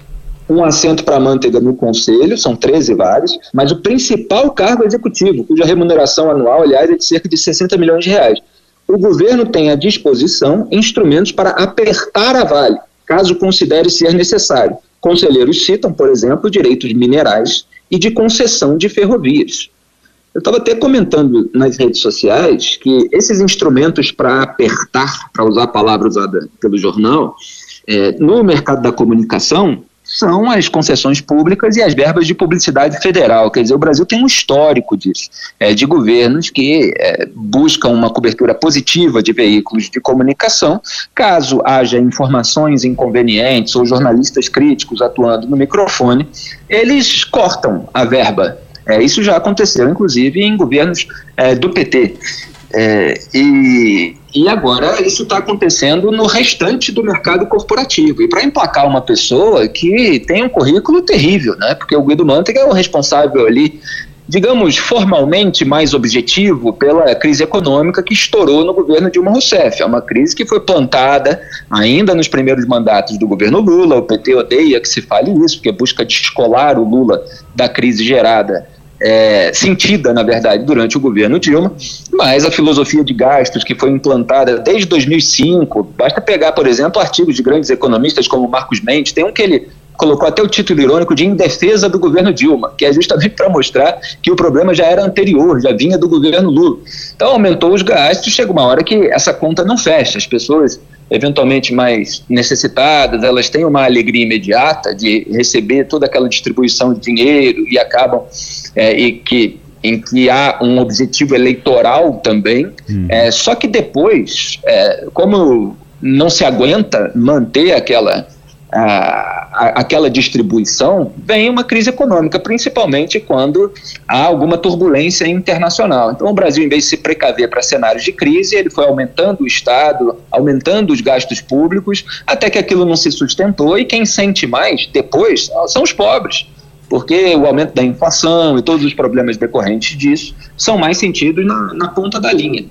um 0.51 0.65
assento 0.65 1.05
para 1.05 1.21
manteiga 1.21 1.61
no 1.61 1.75
conselho, 1.75 2.37
são 2.37 2.57
13 2.57 2.95
vários, 2.95 3.39
mas 3.55 3.71
o 3.71 3.81
principal 3.81 4.51
cargo 4.51 4.85
executivo, 4.85 5.45
cuja 5.45 5.65
remuneração 5.65 6.29
anual, 6.29 6.63
aliás, 6.63 6.91
é 6.91 6.97
de 6.97 7.05
cerca 7.05 7.29
de 7.29 7.37
60 7.37 7.77
milhões 7.77 8.05
de 8.05 8.11
reais. 8.11 8.41
O 8.89 8.99
governo 8.99 9.47
tem 9.47 9.71
à 9.71 9.77
disposição 9.77 10.67
instrumentos 10.73 11.31
para 11.31 11.51
apertar 11.51 12.35
a 12.35 12.45
Vale, 12.45 12.77
caso 13.07 13.37
considere 13.37 13.89
ser 13.89 14.13
necessário. 14.13 14.77
Conselheiros 15.01 15.65
citam, 15.65 15.93
por 15.93 16.09
exemplo, 16.09 16.51
direitos 16.51 16.93
minerais 16.93 17.65
e 17.89 17.97
de 17.97 18.11
concessão 18.11 18.77
de 18.77 18.89
ferrovias. 18.89 19.71
Eu 20.35 20.41
estava 20.41 20.57
até 20.57 20.75
comentando 20.75 21.49
nas 21.55 21.77
redes 21.77 22.01
sociais 22.01 22.77
que 22.77 23.09
esses 23.13 23.41
instrumentos 23.41 24.11
para 24.11 24.43
apertar, 24.43 25.31
para 25.33 25.45
usar 25.45 25.65
a 25.65 25.69
palavra 25.69 26.09
usada 26.09 26.49
pelo 26.61 26.77
jornal, 26.77 27.37
é, 27.87 28.13
no 28.19 28.43
mercado 28.43 28.83
da 28.83 28.93
comunicação, 28.93 29.85
são 30.11 30.51
as 30.51 30.69
concessões 30.69 31.21
públicas 31.21 31.77
e 31.77 31.83
as 31.83 31.95
verbas 31.95 32.27
de 32.27 32.35
publicidade 32.35 33.01
federal. 33.01 33.51
Quer 33.51 33.63
dizer, 33.63 33.75
o 33.75 33.79
Brasil 33.79 34.05
tem 34.05 34.23
um 34.23 34.27
histórico 34.27 34.97
disso, 34.97 35.31
é, 35.59 35.73
de 35.73 35.87
governos 35.87 36.51
que 36.51 36.93
é, 36.99 37.29
buscam 37.35 37.91
uma 37.91 38.11
cobertura 38.11 38.53
positiva 38.53 39.23
de 39.23 39.33
veículos 39.33 39.89
de 39.89 40.01
comunicação, 40.01 40.81
caso 41.15 41.63
haja 41.65 41.99
informações 41.99 42.85
inconvenientes 42.85 43.77
ou 43.77 43.87
jornalistas 43.87 44.49
críticos 44.49 45.01
atuando 45.01 45.47
no 45.47 45.57
microfone, 45.57 46.29
eles 46.69 47.25
cortam 47.25 47.89
a 47.95 48.05
verba. 48.05 48.59
É, 48.87 49.01
isso 49.01 49.23
já 49.23 49.37
aconteceu, 49.37 49.89
inclusive, 49.89 50.43
em 50.43 50.57
governos 50.57 51.07
é, 51.37 51.55
do 51.55 51.71
PT. 51.71 52.17
É, 52.73 53.21
e, 53.35 54.15
e 54.35 54.49
agora 54.49 55.03
isso 55.03 55.25
está 55.25 55.39
acontecendo 55.39 56.13
no 56.13 56.27
restante 56.27 56.93
do 56.93 57.03
mercado 57.03 57.47
corporativo. 57.47 58.23
E 58.23 58.29
para 58.29 58.45
emplacar 58.45 58.87
uma 58.87 59.01
pessoa 59.01 59.67
que 59.67 60.21
tem 60.21 60.45
um 60.45 60.49
currículo 60.49 61.03
terrível, 61.03 61.57
né? 61.57 61.75
porque 61.75 61.97
o 61.97 62.03
Guido 62.03 62.25
Mantega 62.25 62.61
é 62.61 62.65
o 62.65 62.73
responsável 62.73 63.47
ali 63.47 63.81
digamos, 64.31 64.77
formalmente 64.77 65.65
mais 65.65 65.93
objetivo 65.93 66.73
pela 66.73 67.13
crise 67.17 67.43
econômica 67.43 68.01
que 68.01 68.15
estourou 68.15 68.65
no 68.65 68.73
governo 68.73 69.11
Dilma 69.11 69.33
Rousseff. 69.33 69.83
É 69.83 69.85
uma 69.85 70.01
crise 70.01 70.37
que 70.37 70.47
foi 70.47 70.61
plantada 70.61 71.43
ainda 71.69 72.15
nos 72.15 72.29
primeiros 72.29 72.65
mandatos 72.65 73.19
do 73.19 73.27
governo 73.27 73.59
Lula. 73.59 73.97
O 73.97 74.03
PT 74.03 74.37
odeia 74.37 74.81
que 74.81 74.89
se 74.89 75.03
fale 75.03 75.33
isso, 75.45 75.57
porque 75.57 75.73
busca 75.73 76.05
descolar 76.05 76.79
o 76.79 76.89
Lula 76.89 77.21
da 77.57 77.69
crise 77.69 78.05
gerada 78.05 78.69
é, 79.01 79.51
sentida, 79.53 80.13
na 80.13 80.23
verdade, 80.23 80.65
durante 80.65 80.97
o 80.97 81.01
governo 81.01 81.39
Dilma, 81.39 81.73
mas 82.13 82.45
a 82.45 82.51
filosofia 82.51 83.03
de 83.03 83.15
gastos 83.15 83.65
que 83.65 83.75
foi 83.75 83.91
implantada 83.91 84.59
desde 84.59 84.87
2005, 84.87 85.83
basta 85.97 86.21
pegar, 86.21 86.53
por 86.53 86.67
exemplo, 86.67 87.01
artigos 87.01 87.35
de 87.35 87.43
grandes 87.43 87.71
economistas 87.71 88.29
como 88.29 88.47
Marcos 88.47 88.81
Mendes, 88.81 89.13
tem 89.13 89.25
um 89.25 89.33
que 89.33 89.43
ele 89.43 89.69
colocou 89.97 90.27
até 90.27 90.43
o 90.43 90.49
título 90.49 90.81
irônico 90.81 91.15
de 91.15 91.27
Em 91.27 91.35
Defesa 91.35 91.87
do 91.87 91.99
Governo 91.99 92.33
Dilma, 92.33 92.73
que 92.77 92.87
é 92.87 92.93
justamente 92.93 93.35
para 93.35 93.51
mostrar 93.51 94.01
que 94.23 94.31
o 94.31 94.37
problema 94.37 94.75
já 94.75 94.87
era 94.87 95.05
anterior, 95.05 95.61
já 95.61 95.73
vinha 95.73 95.99
do 95.99 96.09
governo 96.09 96.51
Lula. 96.51 96.79
Então 97.15 97.33
aumentou 97.33 97.75
os 97.75 97.83
gastos, 97.83 98.33
chega 98.33 98.51
uma 98.51 98.65
hora 98.65 98.83
que 98.83 98.95
essa 99.13 99.35
conta 99.35 99.63
não 99.63 99.77
fecha, 99.77 100.17
as 100.17 100.27
pessoas 100.27 100.81
eventualmente 101.11 101.75
mais 101.75 102.23
necessitadas, 102.29 103.23
elas 103.25 103.49
têm 103.49 103.65
uma 103.65 103.85
alegria 103.85 104.25
imediata 104.25 104.95
de 104.95 105.27
receber 105.31 105.85
toda 105.87 106.07
aquela 106.07 106.29
distribuição 106.29 106.95
de 106.95 107.01
dinheiro 107.01 107.67
e 107.69 107.79
acabam 107.79 108.23
é, 108.77 108.93
e 108.93 109.13
que 109.13 109.59
em 109.83 109.99
que 109.99 110.29
há 110.29 110.59
um 110.61 110.79
objetivo 110.79 111.35
eleitoral 111.35 112.15
também, 112.19 112.67
hum. 112.89 113.07
é, 113.09 113.31
só 113.31 113.55
que 113.55 113.67
depois, 113.67 114.61
é, 114.65 115.07
como 115.15 115.75
não 116.03 116.29
se 116.29 116.45
aguenta 116.45 117.11
manter 117.15 117.73
aquela 117.73 118.27
a, 118.71 119.40
aquela 119.61 120.09
distribuição, 120.09 121.13
vem 121.19 121.51
uma 121.51 121.63
crise 121.63 121.91
econômica, 121.91 122.39
principalmente 122.39 123.21
quando 123.21 123.73
há 124.09 124.25
alguma 124.25 124.57
turbulência 124.57 125.27
internacional. 125.27 126.13
Então, 126.13 126.29
o 126.29 126.33
Brasil, 126.33 126.65
em 126.65 126.69
vez 126.69 126.85
de 126.85 126.91
se 126.91 126.97
precaver 126.97 127.51
para 127.51 127.61
cenários 127.61 128.03
de 128.03 128.13
crise, 128.13 128.57
ele 128.57 128.71
foi 128.71 128.87
aumentando 128.87 129.43
o 129.43 129.47
Estado, 129.47 130.17
aumentando 130.31 130.93
os 130.93 131.03
gastos 131.03 131.41
públicos, 131.43 132.23
até 132.27 132.49
que 132.49 132.59
aquilo 132.59 132.87
não 132.87 132.97
se 132.97 133.11
sustentou, 133.11 133.79
e 133.79 133.85
quem 133.85 134.07
sente 134.07 134.47
mais 134.47 134.87
depois 134.87 135.51
são 135.69 135.83
os 135.83 135.93
pobres 135.93 136.47
porque 136.91 137.37
o 137.37 137.47
aumento 137.47 137.73
da 137.73 137.85
inflação 137.85 138.59
e 138.59 138.63
todos 138.63 138.85
os 138.85 138.93
problemas 138.93 139.37
decorrentes 139.37 139.97
disso 139.97 140.35
são 140.57 140.77
mais 140.77 140.99
sentidos 140.99 141.47
na, 141.47 141.73
na 141.73 141.89
ponta 141.89 142.21
da 142.21 142.33
linha. 142.33 142.65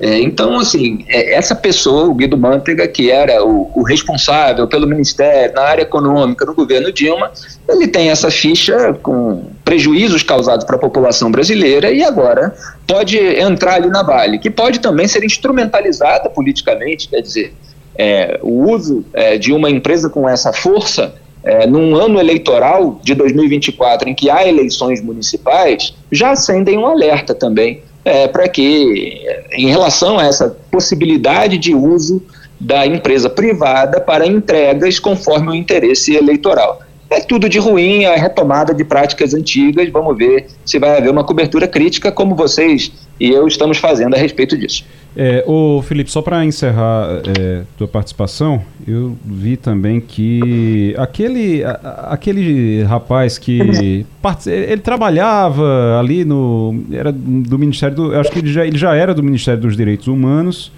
É, 0.00 0.18
então, 0.18 0.58
assim, 0.58 1.04
é, 1.08 1.34
essa 1.34 1.54
pessoa, 1.54 2.08
o 2.08 2.14
Guido 2.14 2.36
Mantega, 2.38 2.88
que 2.88 3.10
era 3.10 3.44
o, 3.44 3.70
o, 3.74 3.82
responsável 3.82 4.66
pelo 4.66 4.86
Ministério, 4.86 5.54
na 5.54 5.60
área 5.60 5.82
econômica, 5.82 6.46
no 6.46 6.54
governo 6.54 6.90
Dilma, 6.90 7.30
ele 7.68 7.86
tem 7.86 8.08
essa 8.08 8.30
ficha 8.30 8.94
com 9.02 9.50
prejuízos 9.62 10.22
causados 10.22 10.64
para 10.64 10.76
a 10.76 10.78
população 10.78 11.30
brasileira 11.30 11.90
e 11.90 12.02
agora 12.02 12.54
pode 12.86 13.18
entrar 13.18 13.74
ali 13.74 13.88
na 13.88 14.02
Vale, 14.02 14.38
que 14.38 14.50
pode 14.50 14.80
também 14.80 15.06
ser 15.06 15.22
instrumentalizada 15.22 16.30
politicamente, 16.30 17.06
quer 17.06 17.20
dizer, 17.20 17.52
é, 17.94 18.40
o 18.42 18.70
uso 18.70 19.04
é, 19.12 19.36
de 19.36 19.52
uma 19.52 19.68
empresa 19.68 20.08
com 20.08 20.26
essa 20.26 20.50
força 20.50 21.14
é, 21.44 21.66
num 21.66 21.94
ano 21.94 22.18
eleitoral 22.18 22.98
de 23.02 23.14
2024, 23.14 24.08
em 24.08 24.14
que 24.14 24.30
há 24.30 24.48
eleições 24.48 25.02
municipais, 25.02 25.94
já 26.10 26.30
acendem 26.30 26.78
um 26.78 26.86
alerta 26.86 27.34
também 27.34 27.82
é, 28.04 28.28
para 28.28 28.48
que, 28.48 29.20
em 29.52 29.68
relação 29.68 30.18
a 30.18 30.24
essa 30.24 30.56
possibilidade 30.70 31.58
de 31.58 31.74
uso 31.74 32.22
da 32.58 32.86
empresa 32.86 33.30
privada 33.30 34.00
para 34.00 34.26
entregas 34.26 34.98
conforme 34.98 35.50
o 35.50 35.54
interesse 35.54 36.14
eleitoral. 36.14 36.80
É 37.10 37.20
tudo 37.20 37.48
de 37.48 37.58
ruim, 37.58 38.04
a 38.04 38.14
retomada 38.14 38.72
de 38.72 38.84
práticas 38.84 39.34
antigas. 39.34 39.88
Vamos 39.90 40.16
ver 40.16 40.46
se 40.64 40.78
vai 40.78 40.96
haver 40.96 41.10
uma 41.10 41.24
cobertura 41.24 41.66
crítica, 41.66 42.12
como 42.12 42.36
vocês 42.36 42.92
e 43.20 43.28
eu 43.28 43.46
estamos 43.46 43.76
fazendo 43.76 44.14
a 44.14 44.18
respeito 44.18 44.56
disso. 44.56 44.84
É, 45.14 45.44
ô 45.46 45.82
Felipe, 45.82 46.10
só 46.10 46.22
para 46.22 46.42
encerrar 46.44 47.20
é, 47.38 47.62
tua 47.76 47.86
participação, 47.86 48.62
eu 48.88 49.16
vi 49.24 49.56
também 49.56 50.00
que 50.00 50.94
aquele, 50.96 51.62
a, 51.62 52.08
aquele 52.12 52.82
rapaz 52.84 53.36
que 53.36 54.06
ele 54.46 54.80
trabalhava 54.82 55.98
ali 55.98 56.24
no 56.24 56.82
era 56.92 57.12
do 57.12 57.58
Ministério 57.58 57.94
do, 57.94 58.16
acho 58.18 58.30
que 58.30 58.38
ele 58.38 58.52
já, 58.52 58.64
ele 58.64 58.78
já 58.78 58.94
era 58.94 59.12
do 59.12 59.22
Ministério 59.22 59.60
dos 59.60 59.76
Direitos 59.76 60.06
Humanos 60.06 60.72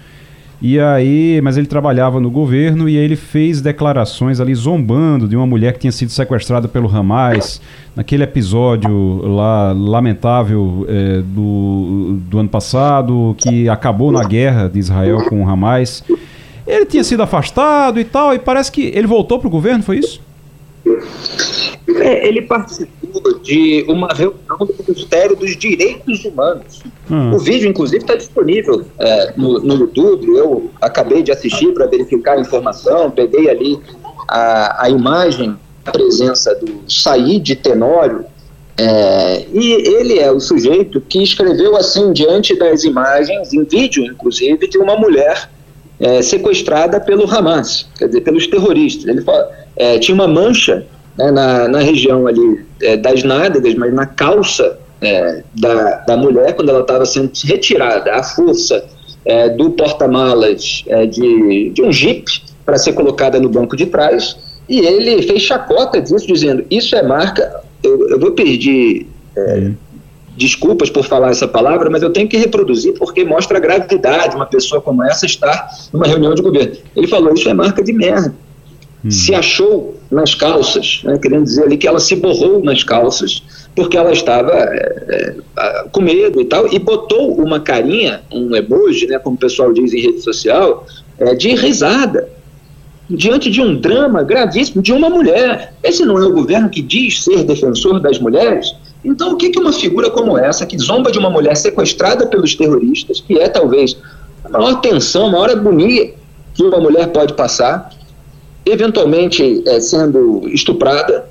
e 0.65 0.79
aí, 0.79 1.41
mas 1.43 1.57
ele 1.57 1.67
trabalhava 1.67 2.21
no 2.21 2.31
governo 2.31 2.87
e 2.87 2.97
aí 2.97 3.03
ele 3.03 3.17
fez 3.17 3.59
declarações 3.59 4.39
ali 4.39 4.55
zombando 4.55 5.27
de 5.27 5.35
uma 5.35 5.45
mulher 5.45 5.73
que 5.73 5.79
tinha 5.79 5.91
sido 5.91 6.09
sequestrada 6.09 6.69
pelo 6.69 6.87
Hamas 6.87 7.59
naquele 7.93 8.23
episódio 8.23 9.17
lá 9.27 9.73
lamentável 9.73 10.85
é, 10.87 11.21
do, 11.21 12.17
do 12.29 12.39
ano 12.39 12.47
passado 12.47 13.35
que 13.37 13.67
acabou 13.67 14.09
na 14.09 14.23
guerra 14.23 14.69
de 14.69 14.79
Israel 14.79 15.25
com 15.27 15.43
o 15.43 15.49
Hamas. 15.49 16.01
Ele 16.65 16.85
tinha 16.85 17.03
sido 17.03 17.21
afastado 17.21 17.99
e 17.99 18.05
tal 18.05 18.33
e 18.33 18.39
parece 18.39 18.71
que 18.71 18.83
ele 18.95 19.05
voltou 19.05 19.39
para 19.39 19.49
o 19.49 19.51
governo, 19.51 19.83
foi 19.83 19.97
isso? 19.97 20.21
É, 22.01 22.27
ele 22.27 22.41
participou 22.41 23.39
de 23.39 23.85
uma 23.87 24.07
reunião 24.07 24.57
do 24.59 24.75
Ministério 24.87 25.35
dos 25.35 25.55
Direitos 25.57 26.23
Humanos. 26.25 26.81
Hum. 27.09 27.33
O 27.33 27.39
vídeo, 27.39 27.69
inclusive, 27.69 28.03
está 28.03 28.15
disponível 28.15 28.85
é, 28.99 29.33
no, 29.35 29.59
no, 29.59 29.75
YouTube. 29.75 30.27
Eu 30.35 30.69
acabei 30.81 31.21
de 31.21 31.31
assistir 31.31 31.73
para 31.73 31.85
verificar 31.87 32.37
a 32.37 32.41
informação, 32.41 33.11
peguei 33.11 33.49
ali 33.49 33.79
a, 34.27 34.85
a 34.85 34.89
imagem, 34.89 35.55
a 35.85 35.91
presença 35.91 36.55
do 36.55 36.81
Said 36.87 37.55
Tenório, 37.57 38.25
é, 38.77 39.45
e 39.53 39.71
ele 39.71 40.17
é 40.17 40.31
o 40.31 40.39
sujeito 40.39 40.99
que 40.99 41.21
escreveu 41.21 41.75
assim 41.75 42.11
diante 42.11 42.57
das 42.57 42.83
imagens, 42.83 43.53
em 43.53 43.63
vídeo 43.63 44.03
inclusive, 44.03 44.67
de 44.67 44.77
uma 44.79 44.95
mulher 44.97 45.49
é, 45.99 46.21
sequestrada 46.21 46.99
pelo 46.99 47.29
Hamas, 47.29 47.87
quer 47.97 48.07
dizer, 48.07 48.21
pelos 48.21 48.47
terroristas. 48.47 49.05
Ele 49.05 49.21
fala, 49.21 49.49
é, 49.75 49.99
tinha 49.99 50.15
uma 50.15 50.27
mancha 50.27 50.85
né, 51.17 51.31
na, 51.31 51.67
na 51.67 51.79
região 51.79 52.27
ali 52.27 52.65
é, 52.81 52.97
das 52.97 53.23
nádegas, 53.23 53.75
mas 53.75 53.93
na 53.93 54.05
calça 54.05 54.79
é, 55.01 55.43
da, 55.53 55.97
da 55.99 56.17
mulher, 56.17 56.55
quando 56.55 56.69
ela 56.69 56.81
estava 56.81 57.05
sendo 57.05 57.31
retirada 57.43 58.13
à 58.13 58.23
força 58.23 58.85
é, 59.25 59.49
do 59.49 59.71
porta-malas 59.71 60.83
é, 60.87 61.05
de, 61.05 61.69
de 61.69 61.81
um 61.81 61.91
jipe 61.91 62.41
para 62.65 62.77
ser 62.77 62.93
colocada 62.93 63.39
no 63.39 63.49
banco 63.49 63.75
de 63.75 63.85
trás, 63.85 64.37
e 64.67 64.79
ele 64.79 65.21
fez 65.23 65.41
chacota 65.41 66.01
disso, 66.01 66.25
dizendo: 66.25 66.65
Isso 66.71 66.95
é 66.95 67.03
marca. 67.03 67.61
Eu, 67.83 68.09
eu 68.09 68.19
vou 68.19 68.31
pedir 68.31 69.07
é, 69.35 69.71
desculpas 70.37 70.89
por 70.89 71.03
falar 71.03 71.31
essa 71.31 71.47
palavra, 71.47 71.89
mas 71.89 72.01
eu 72.01 72.11
tenho 72.11 72.29
que 72.29 72.37
reproduzir 72.37 72.93
porque 72.93 73.25
mostra 73.25 73.57
a 73.57 73.61
gravidade 73.61 74.35
uma 74.37 74.45
pessoa 74.45 74.81
como 74.81 75.03
essa 75.03 75.25
estar 75.25 75.67
numa 75.91 76.07
reunião 76.07 76.33
de 76.33 76.41
governo. 76.41 76.77
Ele 76.95 77.07
falou: 77.07 77.33
Isso 77.33 77.49
é 77.49 77.53
marca 77.53 77.83
de 77.83 77.91
merda 77.91 78.33
hum. 79.03 79.11
se 79.11 79.33
achou 79.33 79.95
nas 80.11 80.35
calças, 80.35 81.01
né, 81.03 81.17
querendo 81.17 81.43
dizer 81.43 81.63
ali 81.63 81.77
que 81.77 81.87
ela 81.87 81.99
se 81.99 82.15
borrou 82.15 82.63
nas 82.63 82.83
calças, 82.83 83.43
porque 83.75 83.97
ela 83.97 84.11
estava 84.11 84.51
é, 84.51 85.35
é, 85.57 85.85
com 85.91 86.01
medo 86.01 86.39
e 86.39 86.45
tal, 86.45 86.71
e 86.71 86.77
botou 86.77 87.33
uma 87.35 87.59
carinha, 87.59 88.21
um 88.31 88.55
emoji, 88.55 89.07
né, 89.07 89.17
como 89.19 89.35
o 89.35 89.39
pessoal 89.39 89.73
diz 89.73 89.93
em 89.93 90.01
rede 90.01 90.21
social, 90.21 90.85
é, 91.19 91.33
de 91.33 91.55
risada, 91.55 92.29
diante 93.09 93.49
de 93.49 93.61
um 93.61 93.75
drama 93.75 94.23
gravíssimo 94.23 94.81
de 94.81 94.93
uma 94.93 95.09
mulher. 95.09 95.73
Esse 95.83 96.05
não 96.05 96.17
é 96.17 96.25
o 96.25 96.33
governo 96.33 96.69
que 96.69 96.81
diz 96.81 97.23
ser 97.23 97.43
defensor 97.43 97.99
das 97.99 98.19
mulheres? 98.19 98.73
Então, 99.03 99.33
o 99.33 99.37
que, 99.37 99.49
que 99.49 99.59
uma 99.59 99.73
figura 99.73 100.09
como 100.09 100.37
essa, 100.37 100.65
que 100.65 100.77
zomba 100.77 101.11
de 101.11 101.19
uma 101.19 101.29
mulher 101.29 101.57
sequestrada 101.57 102.25
pelos 102.27 102.55
terroristas, 102.55 103.19
que 103.19 103.37
é 103.37 103.49
talvez 103.49 103.97
a 104.45 104.49
maior 104.49 104.79
tensão, 104.79 105.27
a 105.27 105.31
maior 105.31 105.49
agonia 105.49 106.13
que 106.53 106.63
uma 106.63 106.79
mulher 106.79 107.07
pode 107.07 107.33
passar, 107.33 107.89
eventualmente 108.65 109.63
é, 109.67 109.79
sendo 109.79 110.47
estuprada, 110.49 111.29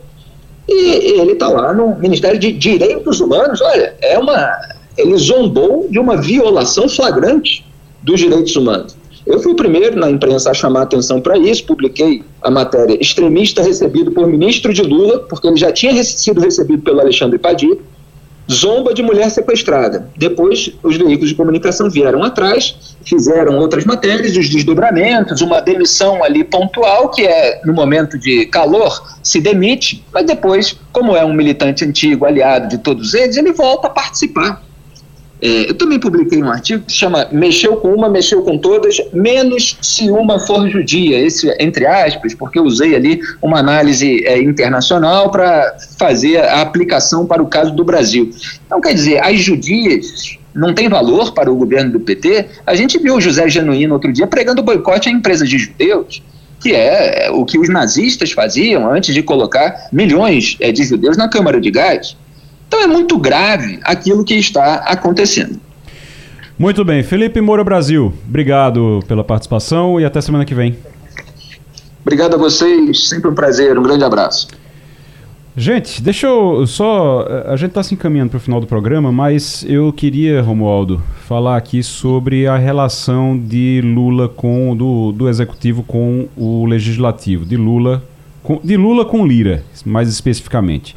e 0.68 1.20
ele 1.20 1.32
está 1.32 1.48
lá 1.48 1.72
no 1.72 1.96
Ministério 1.96 2.38
de 2.38 2.52
Direitos 2.52 3.20
Humanos. 3.20 3.60
Olha, 3.60 3.94
é 4.00 4.18
uma. 4.18 4.56
Ele 4.96 5.16
zombou 5.16 5.88
de 5.90 5.98
uma 5.98 6.16
violação 6.16 6.88
flagrante 6.88 7.64
dos 8.02 8.20
direitos 8.20 8.54
humanos. 8.56 8.96
Eu 9.24 9.40
fui 9.40 9.52
o 9.52 9.56
primeiro 9.56 9.98
na 9.98 10.10
imprensa 10.10 10.50
a 10.50 10.54
chamar 10.54 10.82
atenção 10.82 11.20
para 11.20 11.38
isso, 11.38 11.64
publiquei 11.64 12.22
a 12.42 12.50
matéria 12.50 12.98
extremista 13.00 13.62
recebido 13.62 14.10
por 14.10 14.26
ministro 14.26 14.72
de 14.72 14.82
Lula, 14.82 15.20
porque 15.20 15.46
ele 15.46 15.56
já 15.56 15.70
tinha 15.70 16.02
sido 16.02 16.40
recebido 16.40 16.82
pelo 16.82 17.00
Alexandre 17.00 17.38
Padilha, 17.38 17.78
zomba 18.52 18.94
de 18.94 19.02
mulher 19.02 19.30
sequestrada. 19.30 20.06
Depois, 20.16 20.70
os 20.82 20.96
veículos 20.96 21.30
de 21.30 21.34
comunicação 21.34 21.90
vieram 21.90 22.22
atrás, 22.22 22.96
fizeram 23.04 23.58
outras 23.58 23.84
matérias, 23.84 24.36
os 24.36 24.48
desdobramentos, 24.48 25.40
uma 25.40 25.60
demissão 25.60 26.22
ali 26.22 26.44
pontual, 26.44 27.10
que 27.10 27.22
é 27.22 27.60
no 27.64 27.72
momento 27.72 28.18
de 28.18 28.46
calor, 28.46 29.16
se 29.22 29.40
demite, 29.40 30.04
mas 30.12 30.26
depois, 30.26 30.76
como 30.92 31.16
é 31.16 31.24
um 31.24 31.32
militante 31.32 31.84
antigo, 31.84 32.24
aliado 32.24 32.68
de 32.68 32.78
todos 32.78 33.14
eles, 33.14 33.36
ele 33.36 33.52
volta 33.52 33.88
a 33.88 33.90
participar. 33.90 34.62
É, 35.42 35.70
eu 35.70 35.74
também 35.74 35.98
publiquei 35.98 36.40
um 36.40 36.48
artigo 36.48 36.84
que 36.84 36.92
se 36.92 36.98
chama 36.98 37.26
Mexeu 37.32 37.76
com 37.76 37.92
uma, 37.92 38.08
mexeu 38.08 38.42
com 38.42 38.56
todas, 38.56 38.96
menos 39.12 39.76
se 39.82 40.08
uma 40.08 40.38
for 40.38 40.68
judia. 40.70 41.18
Esse, 41.18 41.52
entre 41.58 41.84
aspas, 41.84 42.32
porque 42.32 42.60
eu 42.60 42.62
usei 42.62 42.94
ali 42.94 43.20
uma 43.42 43.58
análise 43.58 44.24
é, 44.24 44.40
internacional 44.40 45.32
para 45.32 45.76
fazer 45.98 46.38
a 46.38 46.60
aplicação 46.60 47.26
para 47.26 47.42
o 47.42 47.48
caso 47.48 47.74
do 47.74 47.84
Brasil. 47.84 48.30
Então, 48.64 48.80
quer 48.80 48.94
dizer, 48.94 49.18
as 49.18 49.40
judias 49.40 50.38
não 50.54 50.72
têm 50.72 50.88
valor 50.88 51.32
para 51.32 51.50
o 51.50 51.56
governo 51.56 51.90
do 51.90 52.00
PT. 52.00 52.46
A 52.64 52.76
gente 52.76 52.96
viu 52.98 53.16
o 53.16 53.20
José 53.20 53.48
Genuíno 53.48 53.94
outro 53.94 54.12
dia 54.12 54.28
pregando 54.28 54.62
boicote 54.62 55.08
a 55.08 55.12
empresas 55.12 55.48
de 55.48 55.58
judeus 55.58 56.22
que 56.60 56.76
é 56.76 57.28
o 57.32 57.44
que 57.44 57.58
os 57.58 57.68
nazistas 57.68 58.30
faziam 58.30 58.88
antes 58.88 59.12
de 59.12 59.20
colocar 59.20 59.88
milhões 59.92 60.56
é, 60.60 60.70
de 60.70 60.84
judeus 60.84 61.16
na 61.16 61.28
Câmara 61.28 61.60
de 61.60 61.72
Gás. 61.72 62.16
Então 62.72 62.82
é 62.82 62.86
muito 62.86 63.18
grave 63.18 63.80
aquilo 63.84 64.24
que 64.24 64.32
está 64.32 64.76
acontecendo. 64.76 65.60
Muito 66.58 66.82
bem. 66.82 67.02
Felipe 67.02 67.38
Moura 67.38 67.62
Brasil, 67.62 68.14
obrigado 68.26 69.00
pela 69.06 69.22
participação 69.22 70.00
e 70.00 70.06
até 70.06 70.22
semana 70.22 70.46
que 70.46 70.54
vem. 70.54 70.78
Obrigado 72.00 72.32
a 72.32 72.38
vocês, 72.38 73.10
sempre 73.10 73.28
um 73.28 73.34
prazer, 73.34 73.78
um 73.78 73.82
grande 73.82 74.04
abraço. 74.04 74.48
Gente, 75.54 76.00
deixa 76.00 76.26
eu 76.26 76.66
só. 76.66 77.26
A 77.44 77.56
gente 77.56 77.72
está 77.72 77.82
se 77.82 77.92
encaminhando 77.92 78.30
para 78.30 78.38
o 78.38 78.40
final 78.40 78.58
do 78.58 78.66
programa, 78.66 79.12
mas 79.12 79.66
eu 79.68 79.92
queria, 79.92 80.40
Romualdo, 80.40 81.02
falar 81.28 81.58
aqui 81.58 81.82
sobre 81.82 82.46
a 82.46 82.56
relação 82.56 83.38
de 83.38 83.82
Lula 83.84 84.30
com. 84.30 84.74
do, 84.74 85.12
do 85.12 85.28
executivo 85.28 85.82
com 85.82 86.26
o 86.34 86.64
legislativo. 86.64 87.44
De 87.44 87.58
Lula 87.58 88.02
com, 88.42 88.58
de 88.64 88.78
Lula 88.78 89.04
com 89.04 89.26
Lira, 89.26 89.62
mais 89.84 90.08
especificamente. 90.08 90.96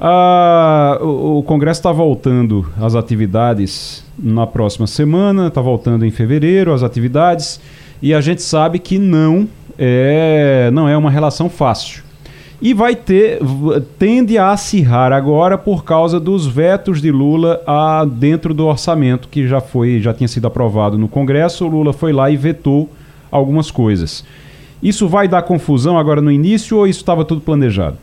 Ah, 0.00 0.96
o, 1.02 1.42
Congresso 1.42 1.80
está 1.80 1.90
voltando 1.90 2.64
às 2.80 2.94
atividades 2.94 4.04
na 4.16 4.46
próxima 4.46 4.86
semana, 4.86 5.48
está 5.48 5.60
voltando 5.60 6.06
em 6.06 6.10
fevereiro 6.12 6.72
as 6.72 6.84
atividades, 6.84 7.60
e 8.00 8.14
a 8.14 8.20
gente 8.20 8.40
sabe 8.40 8.78
que 8.78 8.96
não 8.96 9.48
é, 9.76 10.70
não 10.72 10.88
é 10.88 10.96
uma 10.96 11.10
relação 11.10 11.50
fácil. 11.50 12.04
E 12.62 12.72
vai 12.72 12.94
ter, 12.94 13.40
tende 13.98 14.38
a 14.38 14.52
acirrar 14.52 15.12
agora 15.12 15.58
por 15.58 15.84
causa 15.84 16.20
dos 16.20 16.46
vetos 16.46 17.00
de 17.00 17.10
Lula 17.10 17.60
a, 17.66 18.04
dentro 18.04 18.54
do 18.54 18.66
orçamento 18.66 19.28
que 19.28 19.48
já 19.48 19.60
foi, 19.60 20.00
já 20.00 20.14
tinha 20.14 20.28
sido 20.28 20.46
aprovado 20.46 20.96
no 20.96 21.08
Congresso. 21.08 21.64
O 21.64 21.68
Lula 21.68 21.92
foi 21.92 22.12
lá 22.12 22.30
e 22.30 22.36
vetou 22.36 22.88
algumas 23.30 23.70
coisas. 23.70 24.24
Isso 24.82 25.08
vai 25.08 25.28
dar 25.28 25.42
confusão 25.42 25.98
agora 25.98 26.20
no 26.20 26.32
início 26.32 26.76
ou 26.76 26.86
isso 26.86 27.00
estava 27.00 27.24
tudo 27.24 27.40
planejado? 27.40 27.96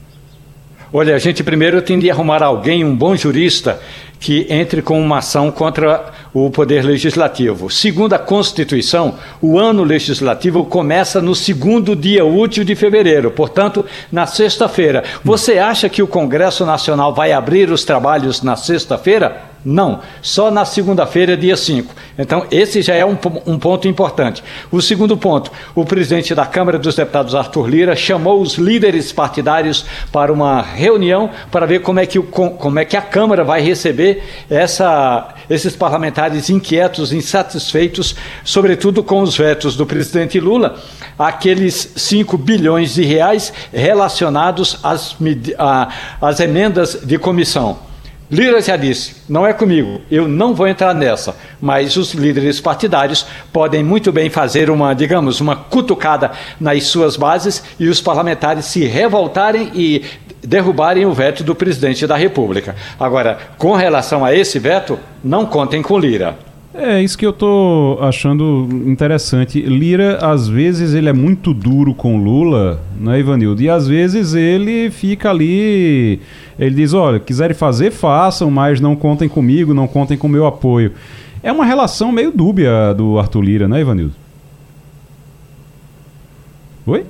Olha, 0.94 1.16
a 1.16 1.20
gente 1.20 1.44
primeiro 1.44 1.82
tem 1.82 1.98
de 1.98 2.10
arrumar 2.10 2.44
alguém, 2.44 2.84
um 2.84 2.96
bom 2.96 3.16
jurista, 3.16 3.80
que 4.20 4.46
entre 4.50 4.82
com 4.82 5.02
uma 5.02 5.18
ação 5.18 5.52
contra 5.52 6.06
o 6.34 6.50
Poder 6.50 6.84
Legislativo. 6.84 7.70
Segundo 7.70 8.14
a 8.14 8.20
Constituição, 8.20 9.16
o 9.42 9.60
ano 9.60 9.84
legislativo 9.84 10.66
começa 10.66 11.22
no 11.22 11.36
segundo 11.36 11.96
dia 11.96 12.26
útil 12.26 12.64
de 12.64 12.76
fevereiro, 12.76 13.32
portanto, 13.32 13.86
na 14.12 14.26
sexta-feira. 14.26 15.04
Você 15.24 15.58
acha 15.58 15.90
que 15.90 16.04
o 16.04 16.08
Congresso 16.08 16.66
Nacional 16.66 17.14
vai 17.14 17.32
abrir 17.32 17.70
os 17.72 17.84
trabalhos 17.84 18.42
na 18.42 18.56
sexta-feira? 18.56 19.55
Não, 19.66 20.02
só 20.22 20.52
na 20.52 20.64
segunda-feira, 20.64 21.36
dia 21.36 21.58
5. 21.58 21.92
Então, 22.20 22.46
esse 22.52 22.84
já 22.84 22.94
é 22.94 23.04
um, 23.04 23.18
um, 23.48 23.58
ponto 23.58 23.88
importante. 23.88 24.44
O 24.72 24.80
segundo 24.80 25.18
ponto: 25.18 25.52
o 25.74 25.84
presidente 25.84 26.36
da 26.36 26.46
Câmara 26.46 26.78
dos 26.78 26.96
Deputados, 26.96 27.34
Arthur 27.34 27.68
Lira, 27.68 27.96
chamou 27.96 28.40
os 28.40 28.60
líderes 28.60 29.12
partidários 29.12 29.84
para 30.12 30.32
uma 30.32 30.62
reunião 30.62 31.32
para 31.50 31.66
ver 31.66 31.82
como 31.82 32.00
é 32.00 32.06
que, 32.06 32.20
o, 32.20 32.24
como 32.24 32.78
é 32.78 32.86
que 32.86 32.96
a 32.96 33.02
Câmara 33.02 33.44
vai 33.44 33.60
receber 33.60 34.22
essa, 34.52 35.34
esses 35.50 35.76
parlamentares 35.76 36.52
inquietos, 36.52 37.12
insatisfeitos, 37.12 38.16
sobretudo 38.44 39.04
com 39.04 39.24
os 39.24 39.36
vetos 39.36 39.76
do 39.76 39.86
presidente 39.86 40.40
Lula, 40.40 40.76
aqueles 41.18 41.92
5 41.96 42.38
bilhões 42.38 42.94
de 42.94 43.04
reais 43.04 43.52
relacionados 43.74 44.78
às, 44.84 45.18
às 46.22 46.40
emendas 46.40 47.00
de 47.04 47.18
comissão. 47.18 47.85
Lira 48.30 48.60
já 48.62 48.76
disse: 48.76 49.18
não 49.30 49.46
é 49.46 49.54
comigo, 49.54 50.02
eu 50.10 50.28
não 50.28 50.54
vou 50.54 50.68
entrar 50.68 50.94
nessa. 50.94 51.36
Mas 51.62 51.96
os 51.96 52.14
líderes 52.14 52.60
partidários 52.60 53.26
podem 53.54 53.84
muito 53.84 54.12
bem 54.12 54.30
fazer 54.30 54.70
uma, 54.70 54.94
digamos, 54.94 55.40
uma 55.40 55.56
cutucada 55.56 56.32
nas 56.60 56.86
suas 56.86 57.16
bases 57.16 57.64
e 57.80 57.88
os 57.88 58.02
parlamentares 58.02 58.66
se 58.66 58.84
revoltarem 58.86 59.72
e 59.76 60.04
derrubarem 60.42 61.06
o 61.06 61.14
veto 61.14 61.44
do 61.44 61.56
presidente 61.56 62.06
da 62.08 62.16
República. 62.16 62.76
Agora, 63.00 63.38
com 63.58 63.74
relação 63.74 64.24
a 64.24 64.34
esse 64.34 64.60
veto, 64.60 65.00
não 65.24 65.46
contem 65.46 65.82
com 65.82 65.98
Lira. 65.98 66.38
É 66.78 67.02
isso 67.02 67.18
que 67.18 67.26
eu 67.26 67.32
tô 67.32 67.98
achando 68.02 68.68
interessante. 68.86 69.62
Lira, 69.62 70.18
às 70.18 70.46
vezes, 70.46 70.94
ele 70.94 71.08
é 71.08 71.14
muito 71.14 71.54
duro 71.54 71.94
com 71.94 72.22
Lula, 72.22 72.82
né, 73.00 73.18
Ivanildo? 73.18 73.62
E 73.62 73.70
às 73.70 73.88
vezes 73.88 74.34
ele 74.34 74.92
fica 74.92 75.30
ali. 75.30 76.20
Ele 76.60 76.76
diz: 76.76 76.94
olha, 76.94 77.18
quiserem 77.18 77.56
fazer, 77.56 77.92
façam, 77.92 78.52
mas 78.52 78.82
não 78.82 78.94
contem 78.94 79.30
comigo, 79.30 79.74
não 79.74 79.88
contem 79.88 80.18
com 80.18 80.28
o 80.28 80.30
meu 80.30 80.46
apoio. 80.46 80.92
É 81.42 81.50
uma 81.50 81.64
relação 81.64 82.12
meio 82.12 82.32
dúbia 82.32 82.94
do 82.94 83.18
Arthur 83.18 83.42
Lira, 83.42 83.68
né, 83.70 83.80
Ivanildo? 83.80 84.16
Oi? 86.86 87.06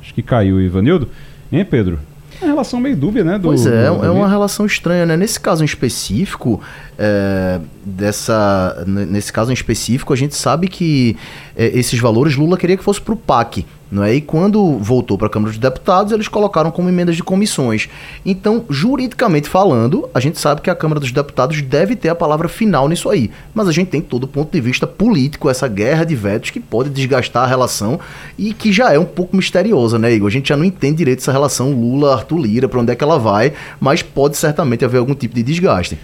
Acho 0.00 0.12
que 0.12 0.22
caiu 0.22 0.60
Ivanildo. 0.60 1.08
Hein, 1.52 1.64
Pedro? 1.64 2.00
É 2.40 2.44
uma 2.44 2.52
relação 2.52 2.80
meio 2.80 2.96
dúbia, 2.96 3.22
né? 3.24 3.38
Do, 3.38 3.48
pois 3.48 3.64
é, 3.64 3.88
do, 3.88 4.04
é 4.04 4.10
uma 4.10 4.28
relação 4.28 4.66
estranha, 4.66 5.06
né? 5.06 5.16
Nesse 5.16 5.38
caso 5.38 5.62
em 5.62 5.66
específico, 5.66 6.60
é, 6.98 7.60
dessa, 7.84 8.84
nesse 8.86 9.32
caso 9.32 9.50
em 9.50 9.54
específico, 9.54 10.12
a 10.12 10.16
gente 10.16 10.34
sabe 10.34 10.68
que 10.68 11.16
é, 11.56 11.66
esses 11.78 11.98
valores 11.98 12.36
Lula 12.36 12.56
queria 12.56 12.76
que 12.76 12.84
fosse 12.84 13.00
para 13.00 13.14
o 13.14 13.16
PAC. 13.16 13.64
Não 13.94 14.02
é? 14.02 14.12
E 14.12 14.20
quando 14.20 14.76
voltou 14.78 15.16
para 15.16 15.28
a 15.28 15.30
Câmara 15.30 15.52
dos 15.52 15.60
Deputados, 15.60 16.12
eles 16.12 16.26
colocaram 16.26 16.72
como 16.72 16.88
emendas 16.88 17.14
de 17.14 17.22
comissões. 17.22 17.88
Então, 18.26 18.64
juridicamente 18.68 19.48
falando, 19.48 20.10
a 20.12 20.18
gente 20.18 20.40
sabe 20.40 20.62
que 20.62 20.70
a 20.70 20.74
Câmara 20.74 20.98
dos 20.98 21.12
Deputados 21.12 21.62
deve 21.62 21.94
ter 21.94 22.08
a 22.08 22.14
palavra 22.14 22.48
final 22.48 22.88
nisso 22.88 23.08
aí. 23.08 23.30
Mas 23.54 23.68
a 23.68 23.72
gente 23.72 23.88
tem 23.88 24.00
todo 24.00 24.24
o 24.24 24.28
ponto 24.28 24.50
de 24.50 24.60
vista 24.60 24.84
político, 24.84 25.48
essa 25.48 25.68
guerra 25.68 26.02
de 26.02 26.16
vetos 26.16 26.50
que 26.50 26.58
pode 26.58 26.90
desgastar 26.90 27.44
a 27.44 27.46
relação 27.46 28.00
e 28.36 28.52
que 28.52 28.72
já 28.72 28.92
é 28.92 28.98
um 28.98 29.04
pouco 29.04 29.36
misteriosa, 29.36 29.96
né, 29.96 30.12
Igor? 30.12 30.26
A 30.26 30.32
gente 30.32 30.48
já 30.48 30.56
não 30.56 30.64
entende 30.64 30.96
direito 30.96 31.20
essa 31.20 31.30
relação 31.30 31.70
Lula-Arthur 31.70 32.38
Lira, 32.38 32.68
para 32.68 32.80
onde 32.80 32.90
é 32.90 32.96
que 32.96 33.04
ela 33.04 33.18
vai, 33.18 33.52
mas 33.78 34.02
pode 34.02 34.36
certamente 34.36 34.84
haver 34.84 34.98
algum 34.98 35.14
tipo 35.14 35.36
de 35.36 35.42
desgaste. 35.44 35.96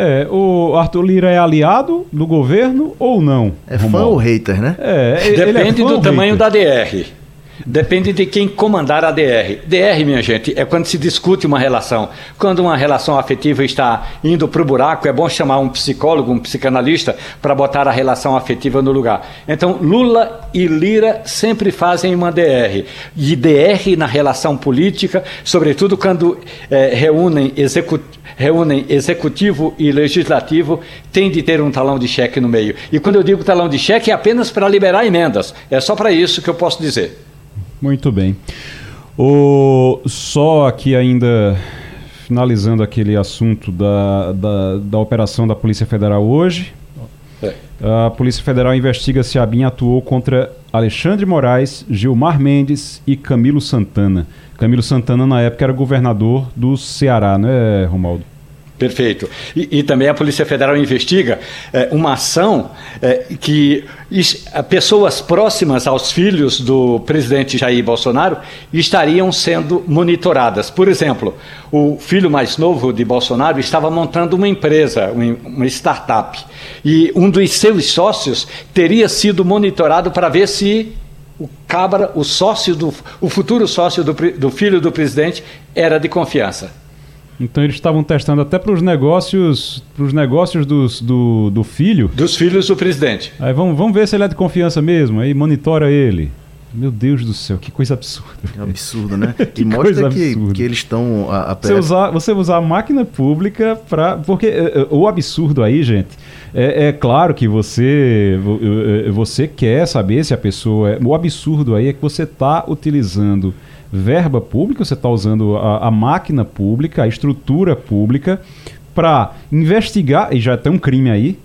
É, 0.00 0.28
o 0.30 0.76
Arthur 0.76 1.02
Lira 1.02 1.28
é 1.28 1.38
aliado 1.38 2.06
do 2.12 2.24
governo 2.24 2.94
ou 3.00 3.20
não? 3.20 3.52
É 3.66 3.76
fã 3.76 4.04
ou 4.04 4.16
hater, 4.16 4.60
né? 4.60 4.76
É, 4.78 5.32
Depende 5.34 5.82
é 5.82 5.84
do 5.84 6.00
tamanho 6.00 6.36
da 6.36 6.48
DR. 6.48 7.04
Depende 7.66 8.12
de 8.12 8.24
quem 8.26 8.46
comandar 8.46 9.04
a 9.04 9.10
DR. 9.10 9.60
DR, 9.66 10.04
minha 10.04 10.22
gente, 10.22 10.52
é 10.56 10.64
quando 10.64 10.86
se 10.86 10.96
discute 10.96 11.46
uma 11.46 11.58
relação. 11.58 12.08
Quando 12.38 12.60
uma 12.60 12.76
relação 12.76 13.18
afetiva 13.18 13.64
está 13.64 14.08
indo 14.22 14.46
para 14.46 14.62
o 14.62 14.64
buraco, 14.64 15.08
é 15.08 15.12
bom 15.12 15.28
chamar 15.28 15.58
um 15.58 15.68
psicólogo, 15.68 16.32
um 16.32 16.38
psicanalista, 16.38 17.16
para 17.42 17.54
botar 17.54 17.88
a 17.88 17.90
relação 17.90 18.36
afetiva 18.36 18.80
no 18.80 18.92
lugar. 18.92 19.26
Então, 19.46 19.78
Lula 19.80 20.48
e 20.54 20.66
Lira 20.66 21.22
sempre 21.24 21.70
fazem 21.70 22.14
uma 22.14 22.30
DR. 22.30 22.84
E 23.16 23.36
DR 23.36 23.96
na 23.96 24.06
relação 24.06 24.56
política, 24.56 25.24
sobretudo 25.44 25.96
quando 25.96 26.38
é, 26.70 26.94
reúnem, 26.94 27.52
execu 27.56 28.00
reúnem 28.36 28.86
executivo 28.88 29.74
e 29.76 29.90
legislativo, 29.90 30.80
tem 31.10 31.28
de 31.28 31.42
ter 31.42 31.60
um 31.60 31.72
talão 31.72 31.98
de 31.98 32.06
cheque 32.06 32.40
no 32.40 32.48
meio. 32.48 32.76
E 32.92 33.00
quando 33.00 33.16
eu 33.16 33.22
digo 33.24 33.42
talão 33.42 33.68
de 33.68 33.78
cheque, 33.78 34.12
é 34.12 34.14
apenas 34.14 34.48
para 34.48 34.68
liberar 34.68 35.04
emendas. 35.04 35.52
É 35.68 35.80
só 35.80 35.96
para 35.96 36.12
isso 36.12 36.40
que 36.40 36.48
eu 36.48 36.54
posso 36.54 36.80
dizer. 36.80 37.27
Muito 37.80 38.10
bem. 38.10 38.36
O, 39.16 40.00
só 40.06 40.66
aqui 40.68 40.94
ainda 40.94 41.56
finalizando 42.26 42.82
aquele 42.82 43.16
assunto 43.16 43.72
da, 43.72 44.32
da, 44.32 44.76
da 44.76 44.98
operação 44.98 45.46
da 45.46 45.54
Polícia 45.54 45.86
Federal 45.86 46.24
hoje. 46.24 46.74
É. 47.42 47.54
A 48.06 48.10
Polícia 48.10 48.42
Federal 48.42 48.74
investiga 48.74 49.22
se 49.22 49.38
a 49.38 49.46
BIM 49.46 49.64
atuou 49.64 50.02
contra 50.02 50.52
Alexandre 50.72 51.24
Moraes, 51.24 51.86
Gilmar 51.88 52.38
Mendes 52.38 53.00
e 53.06 53.16
Camilo 53.16 53.60
Santana. 53.60 54.26
Camilo 54.56 54.82
Santana, 54.82 55.26
na 55.26 55.40
época, 55.40 55.64
era 55.64 55.72
governador 55.72 56.48
do 56.54 56.76
Ceará, 56.76 57.38
né, 57.38 57.84
Romaldo? 57.86 58.24
Perfeito. 58.78 59.28
E, 59.56 59.78
e, 59.78 59.82
também 59.82 60.08
a 60.08 60.14
Polícia 60.14 60.46
Federal 60.46 60.76
investiga 60.76 61.40
é, 61.72 61.88
uma 61.90 62.12
ação 62.12 62.70
é, 63.02 63.26
que 63.40 63.84
pessoas 64.68 65.20
próximas 65.20 65.88
aos 65.88 66.12
filhos 66.12 66.60
do 66.60 67.00
presidente 67.00 67.58
Jair 67.58 67.82
Bolsonaro 67.82 68.36
estariam 68.72 69.32
sendo 69.32 69.84
monitoradas. 69.88 70.70
Por 70.70 70.86
exemplo, 70.86 71.36
o 71.72 71.98
filho 71.98 72.30
mais 72.30 72.56
novo 72.56 72.92
de 72.92 73.04
Bolsonaro 73.04 73.58
estava 73.58 73.90
montando 73.90 74.36
uma 74.36 74.46
empresa, 74.46 75.10
uma 75.10 75.66
startup, 75.66 76.38
e 76.84 77.10
um 77.16 77.28
dos 77.28 77.50
seus 77.50 77.86
sócios 77.86 78.46
teria 78.72 79.08
sido 79.08 79.44
monitorado 79.44 80.12
para 80.12 80.28
ver 80.28 80.46
se 80.46 80.92
o 81.38 81.48
cabra, 81.66 82.12
o 82.14 82.22
sócio 82.22 82.76
do, 82.76 82.94
o 83.20 83.28
futuro 83.28 83.66
sócio 83.66 84.04
do, 84.04 84.12
do 84.12 84.50
filho 84.50 84.80
do 84.80 84.92
presidente, 84.92 85.42
era 85.74 85.98
de 85.98 86.08
confiança. 86.08 86.77
Então 87.40 87.62
eles 87.62 87.76
estavam 87.76 88.02
testando 88.02 88.42
até 88.42 88.58
para 88.58 88.72
os 88.72 88.82
negócios, 88.82 89.82
pros 89.96 90.12
negócios 90.12 90.66
dos, 90.66 91.00
do, 91.00 91.50
do 91.50 91.62
filho. 91.62 92.10
Dos 92.12 92.36
filhos 92.36 92.66
do 92.66 92.76
presidente. 92.76 93.32
Aí 93.38 93.52
vamos, 93.52 93.76
vamos 93.76 93.94
ver 93.94 94.08
se 94.08 94.16
ele 94.16 94.24
é 94.24 94.28
de 94.28 94.34
confiança 94.34 94.82
mesmo. 94.82 95.20
Aí 95.20 95.32
monitora 95.32 95.90
ele. 95.90 96.30
Meu 96.72 96.90
Deus 96.90 97.24
do 97.24 97.32
céu, 97.32 97.56
que 97.56 97.70
coisa 97.70 97.94
absurda. 97.94 98.40
É 98.58 98.62
absurdo, 98.62 99.16
né? 99.16 99.34
e 99.56 99.64
mostra 99.64 100.10
que, 100.10 100.36
que 100.52 100.62
eles 100.62 100.78
estão. 100.78 101.30
A, 101.30 101.52
a 101.52 101.54
você, 101.54 101.72
usar, 101.72 102.10
você 102.10 102.32
usar 102.32 102.56
a 102.56 102.60
máquina 102.60 103.06
pública 103.06 103.80
para. 103.88 104.18
Porque 104.18 104.48
uh, 104.48 104.94
o 104.94 105.08
absurdo 105.08 105.62
aí, 105.62 105.82
gente, 105.82 106.10
é, 106.52 106.88
é, 106.88 106.92
claro 106.92 107.34
que 107.34 107.48
você, 107.48 108.38
você 109.12 109.48
quer 109.48 109.86
saber 109.86 110.24
se 110.24 110.34
a 110.34 110.36
pessoa. 110.36 110.90
É, 110.90 110.98
o 111.02 111.14
absurdo 111.14 111.74
aí 111.74 111.88
é 111.88 111.92
que 111.92 112.02
você 112.02 112.24
está 112.24 112.64
utilizando 112.68 113.54
verba 113.92 114.40
pública, 114.40 114.84
você 114.84 114.94
está 114.94 115.08
usando 115.08 115.56
a, 115.56 115.86
a, 115.86 115.90
máquina 115.90 116.44
pública, 116.44 117.02
a 117.02 117.08
estrutura 117.08 117.74
pública, 117.74 118.40
para 118.94 119.32
investigar, 119.50 120.34
e 120.34 120.40
já 120.40 120.56
tem 120.56 120.72
um 120.72 120.78
crime 120.78 121.10
aí, 121.10 121.38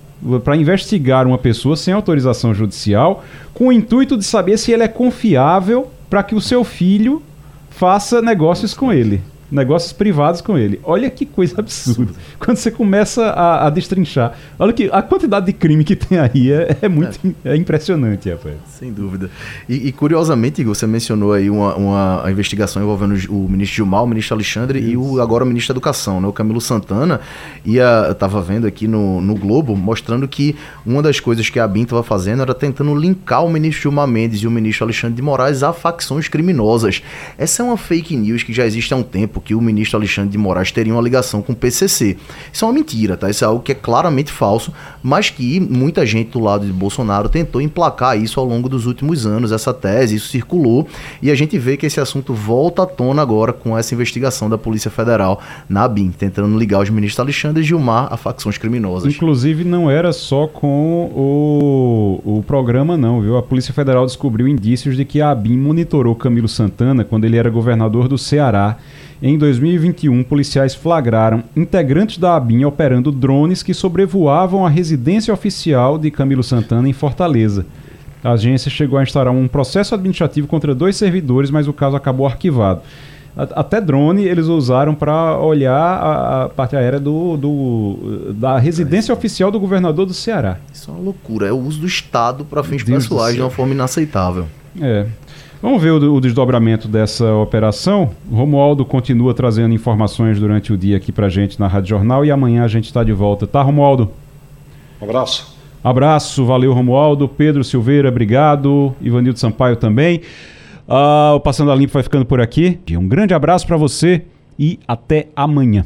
para 0.44 0.56
investigar 0.56 1.28
uma 1.28 1.38
pessoa 1.38 1.76
sem 1.76 1.94
autorização 1.94 2.54
judicial, 2.54 3.24
com 3.54 3.68
o 3.68 3.72
intuito 3.72 4.18
de 4.18 4.24
saber 4.24 4.58
se 4.58 4.72
ele 4.72 4.84
é 4.84 4.88
confiável 4.88 5.92
para 6.10 6.24
que 6.24 6.36
o 6.36 6.42
seu 6.42 6.64
filho 6.64 7.22
faça 7.70 8.22
negócios 8.22 8.74
com 8.74 8.92
ele 8.92 9.22
negócios 9.52 9.94
privados 9.94 10.42
com 10.42 10.58
ele. 10.58 10.80
Olha 10.84 11.10
que 11.10 11.26
coisa 11.26 11.60
absurda. 11.60 12.14
Quando 12.40 12.58
você 12.58 12.72
começa 12.72 13.26
a, 13.26 13.68
a 13.68 13.70
destrinchar. 13.70 14.34
Olha 14.58 14.74
que 14.74 14.90
a 14.92 15.02
quantidade 15.02 15.46
de 15.46 15.54
crime 15.54 15.84
que 15.84 15.96
tem 15.96 16.18
aí 16.18 16.52
é, 16.52 16.78
é 16.82 16.90
muito 16.90 17.20
é. 17.46 17.54
é 17.54 17.56
impressionante, 17.56 18.30
rapaz. 18.30 18.56
Sem 18.68 18.92
dúvida. 18.92 19.30
E, 19.68 19.88
e 19.88 19.92
curiosamente, 19.92 20.64
você 20.64 20.88
mencionou 20.88 21.34
aí 21.34 21.50
uma, 21.50 21.76
uma 21.76 22.32
investigação 22.32 22.82
envolvendo 22.82 23.16
o 23.30 23.48
ministro 23.48 23.76
Gilmar, 23.78 24.04
o 24.04 24.08
ministro 24.08 24.36
Alexandre 24.36 24.80
Isso. 24.80 24.90
e 24.90 24.98
o 24.98 25.22
agora 25.22 25.44
o 25.44 25.48
ministro 25.48 25.74
da 25.74 25.78
Educação, 25.78 26.20
né, 26.20 26.28
o 26.28 26.34
Camilo 26.34 26.60
Santana. 26.60 27.22
E 27.66 27.80
a, 27.80 28.06
eu 28.10 28.16
tava 28.16 28.42
vendo 28.42 28.68
aqui 28.68 28.88
no, 28.88 29.22
no 29.22 29.36
Globo 29.36 29.76
mostrando 29.76 30.28
que 30.28 30.56
uma 30.86 31.02
das 31.02 31.20
coisas 31.20 31.50
que 31.50 31.60
a 31.60 31.68
BIM 31.68 31.84
estava 31.84 32.04
fazendo 32.04 32.42
era 32.42 32.54
tentando 32.54 32.96
linkar 32.96 33.46
o 33.46 33.50
ministro 33.50 33.84
Gilmar 33.84 34.08
Mendes 34.08 34.42
e 34.42 34.48
o 34.48 34.52
ministro 34.52 34.86
Alexandre 34.86 35.16
de 35.16 35.22
Moraes 35.22 35.64
a 35.64 35.74
facções 35.74 36.28
criminosas. 36.28 37.02
Essa 37.38 37.62
é 37.62 37.66
uma 37.66 37.78
fake 37.78 38.16
news 38.16 38.44
que 38.44 38.54
já 38.54 38.66
existe 38.66 38.94
há 38.94 38.98
um 38.98 39.04
tempo 39.04 39.33
que 39.42 39.56
o 39.56 39.62
ministro 39.62 39.98
Alexandre 39.98 40.32
de 40.32 40.38
Moraes 40.38 40.72
teria 40.72 40.94
uma 40.94 41.02
ligação 41.02 41.42
com 41.42 41.54
o 41.54 41.56
PCC. 41.56 42.18
Isso 42.52 42.66
é 42.66 42.68
uma 42.68 42.74
mentira, 42.74 43.18
tá? 43.18 43.30
Isso 43.30 43.44
é 43.44 43.48
algo 43.48 43.62
que 43.62 43.72
é 43.72 43.76
claramente 43.76 44.32
falso, 44.32 44.74
mas 45.02 45.30
que 45.30 45.60
muita 45.60 46.06
gente 46.06 46.32
do 46.32 46.40
lado 46.40 46.66
de 46.66 46.72
Bolsonaro 46.72 47.30
tentou 47.30 47.62
emplacar 47.62 48.18
isso 48.18 48.40
ao 48.40 48.46
longo 48.46 48.70
dos 48.70 48.86
últimos 48.86 49.26
anos, 49.26 49.52
essa 49.52 49.74
tese, 49.74 50.16
isso 50.16 50.30
circulou, 50.30 50.88
e 51.22 51.32
a 51.32 51.36
gente 51.36 51.58
vê 51.58 51.78
que 51.78 51.86
esse 51.86 52.00
assunto 52.00 52.34
volta 52.34 52.84
à 52.84 52.86
tona 52.86 53.22
agora 53.22 53.54
com 53.54 53.78
essa 53.78 53.94
investigação 53.94 54.50
da 54.50 54.58
Polícia 54.58 54.92
Federal 54.92 55.42
na 55.68 55.88
BIM, 55.88 56.12
tentando 56.12 56.58
ligar 56.58 56.82
os 56.82 56.90
ministros 56.90 57.20
Alexandre 57.20 57.62
e 57.62 57.66
Gilmar 57.66 58.08
a 58.12 58.18
facções 58.18 58.58
criminosas. 58.58 59.14
Inclusive, 59.14 59.64
não 59.64 59.90
era 59.90 60.12
só 60.14 60.48
com 60.48 61.12
o, 61.14 62.38
o 62.38 62.44
programa, 62.44 62.98
não, 62.98 63.22
viu? 63.22 63.38
A 63.38 63.44
Polícia 63.44 63.74
Federal 63.74 64.06
descobriu 64.06 64.48
indícios 64.48 64.96
de 64.96 65.06
que 65.06 65.22
a 65.22 65.34
BIM 65.34 65.58
monitorou 65.58 66.16
Camilo 66.16 66.48
Santana 66.48 67.04
quando 67.04 67.26
ele 67.26 67.38
era 67.38 67.50
governador 67.50 68.08
do 68.08 68.18
Ceará 68.18 68.78
em 69.26 69.38
2021, 69.38 70.22
policiais 70.22 70.76
flagraram 70.76 71.46
integrantes 71.56 72.18
da 72.18 72.36
ABIN 72.36 72.66
operando 72.66 73.10
drones 73.10 73.64
que 73.64 73.74
sobrevoavam 73.74 74.66
a 74.66 74.70
residência 74.70 75.34
oficial 75.34 75.98
de 75.98 76.12
Camilo 76.12 76.44
Santana 76.44 76.90
em 76.90 76.92
Fortaleza. 76.94 77.66
A 78.22 78.32
agência 78.32 78.70
chegou 78.70 79.00
a 79.00 79.04
instaurar 79.04 79.34
um 79.34 79.48
processo 79.48 79.96
administrativo 79.96 80.46
contra 80.46 80.76
dois 80.76 80.98
servidores, 80.98 81.50
mas 81.50 81.70
o 81.70 81.74
caso 81.74 81.96
acabou 81.96 82.28
arquivado. 82.28 82.82
Até 83.36 83.80
drone 83.80 84.26
eles 84.26 84.48
usaram 84.48 84.94
para 84.94 85.40
olhar 85.40 85.74
a, 85.74 86.44
a, 86.44 86.50
parte 86.50 86.76
aérea 86.76 87.00
do, 87.00 87.38
do, 87.38 88.34
da 88.34 88.60
residência 88.60 89.14
oficial 89.14 89.50
do 89.50 89.60
governador 89.60 90.06
do 90.06 90.14
Ceará. 90.14 90.58
Isso 90.74 90.92
é 90.92 90.94
uma 90.94 91.02
loucura. 91.02 91.48
É 91.48 91.52
o 91.54 91.58
uso 91.58 91.80
do 91.80 91.88
Estado 91.88 92.44
para 92.44 92.62
fins 92.62 92.84
Deus 92.84 93.04
pessoais 93.04 93.36
de 93.36 93.42
uma 93.42 93.50
forma 93.50 93.74
inaceitável. 93.74 94.48
É. 94.82 95.06
Vamos 95.64 95.82
ver 95.82 95.92
o, 95.92 96.16
o, 96.16 96.20
desdobramento 96.20 96.90
dessa 96.90 97.36
operação. 97.36 98.12
O 98.30 98.36
Romualdo 98.36 98.84
continua 98.84 99.34
trazendo 99.34 99.74
informações 99.74 100.38
durante 100.38 100.74
o 100.74 100.78
dia 100.78 100.98
aqui 100.98 101.10
pra 101.10 101.30
gente 101.30 101.58
na 101.58 101.70
Rádio 101.70 101.92
Jornal 101.92 102.26
e 102.26 102.32
amanhã 102.32 102.66
a 102.66 102.68
gente 102.68 102.84
está 102.84 103.02
de 103.02 103.14
volta, 103.14 103.48
tá, 103.48 103.62
Romualdo? 103.62 104.12
Um 105.02 105.06
abraço. 105.06 105.56
Abraço, 105.82 106.44
valeu, 106.46 106.74
Romualdo. 106.74 107.30
Pedro 107.30 107.64
Silveira, 107.64 108.10
obrigado. 108.10 108.94
Ivanildo 109.00 109.40
Sampaio 109.40 109.78
também. 109.78 110.20
Ah, 110.86 111.32
o 111.36 111.40
Passando 111.40 111.72
a 111.72 111.76
Limpo 111.76 111.94
vai 111.94 112.04
ficando 112.04 112.26
por 112.26 112.42
aqui. 112.42 112.78
Um 112.92 113.08
grande 113.08 113.34
abraço 113.34 113.66
para 113.66 113.78
você 113.78 114.24
e 114.60 114.82
até 114.86 115.30
amanhã. 115.34 115.86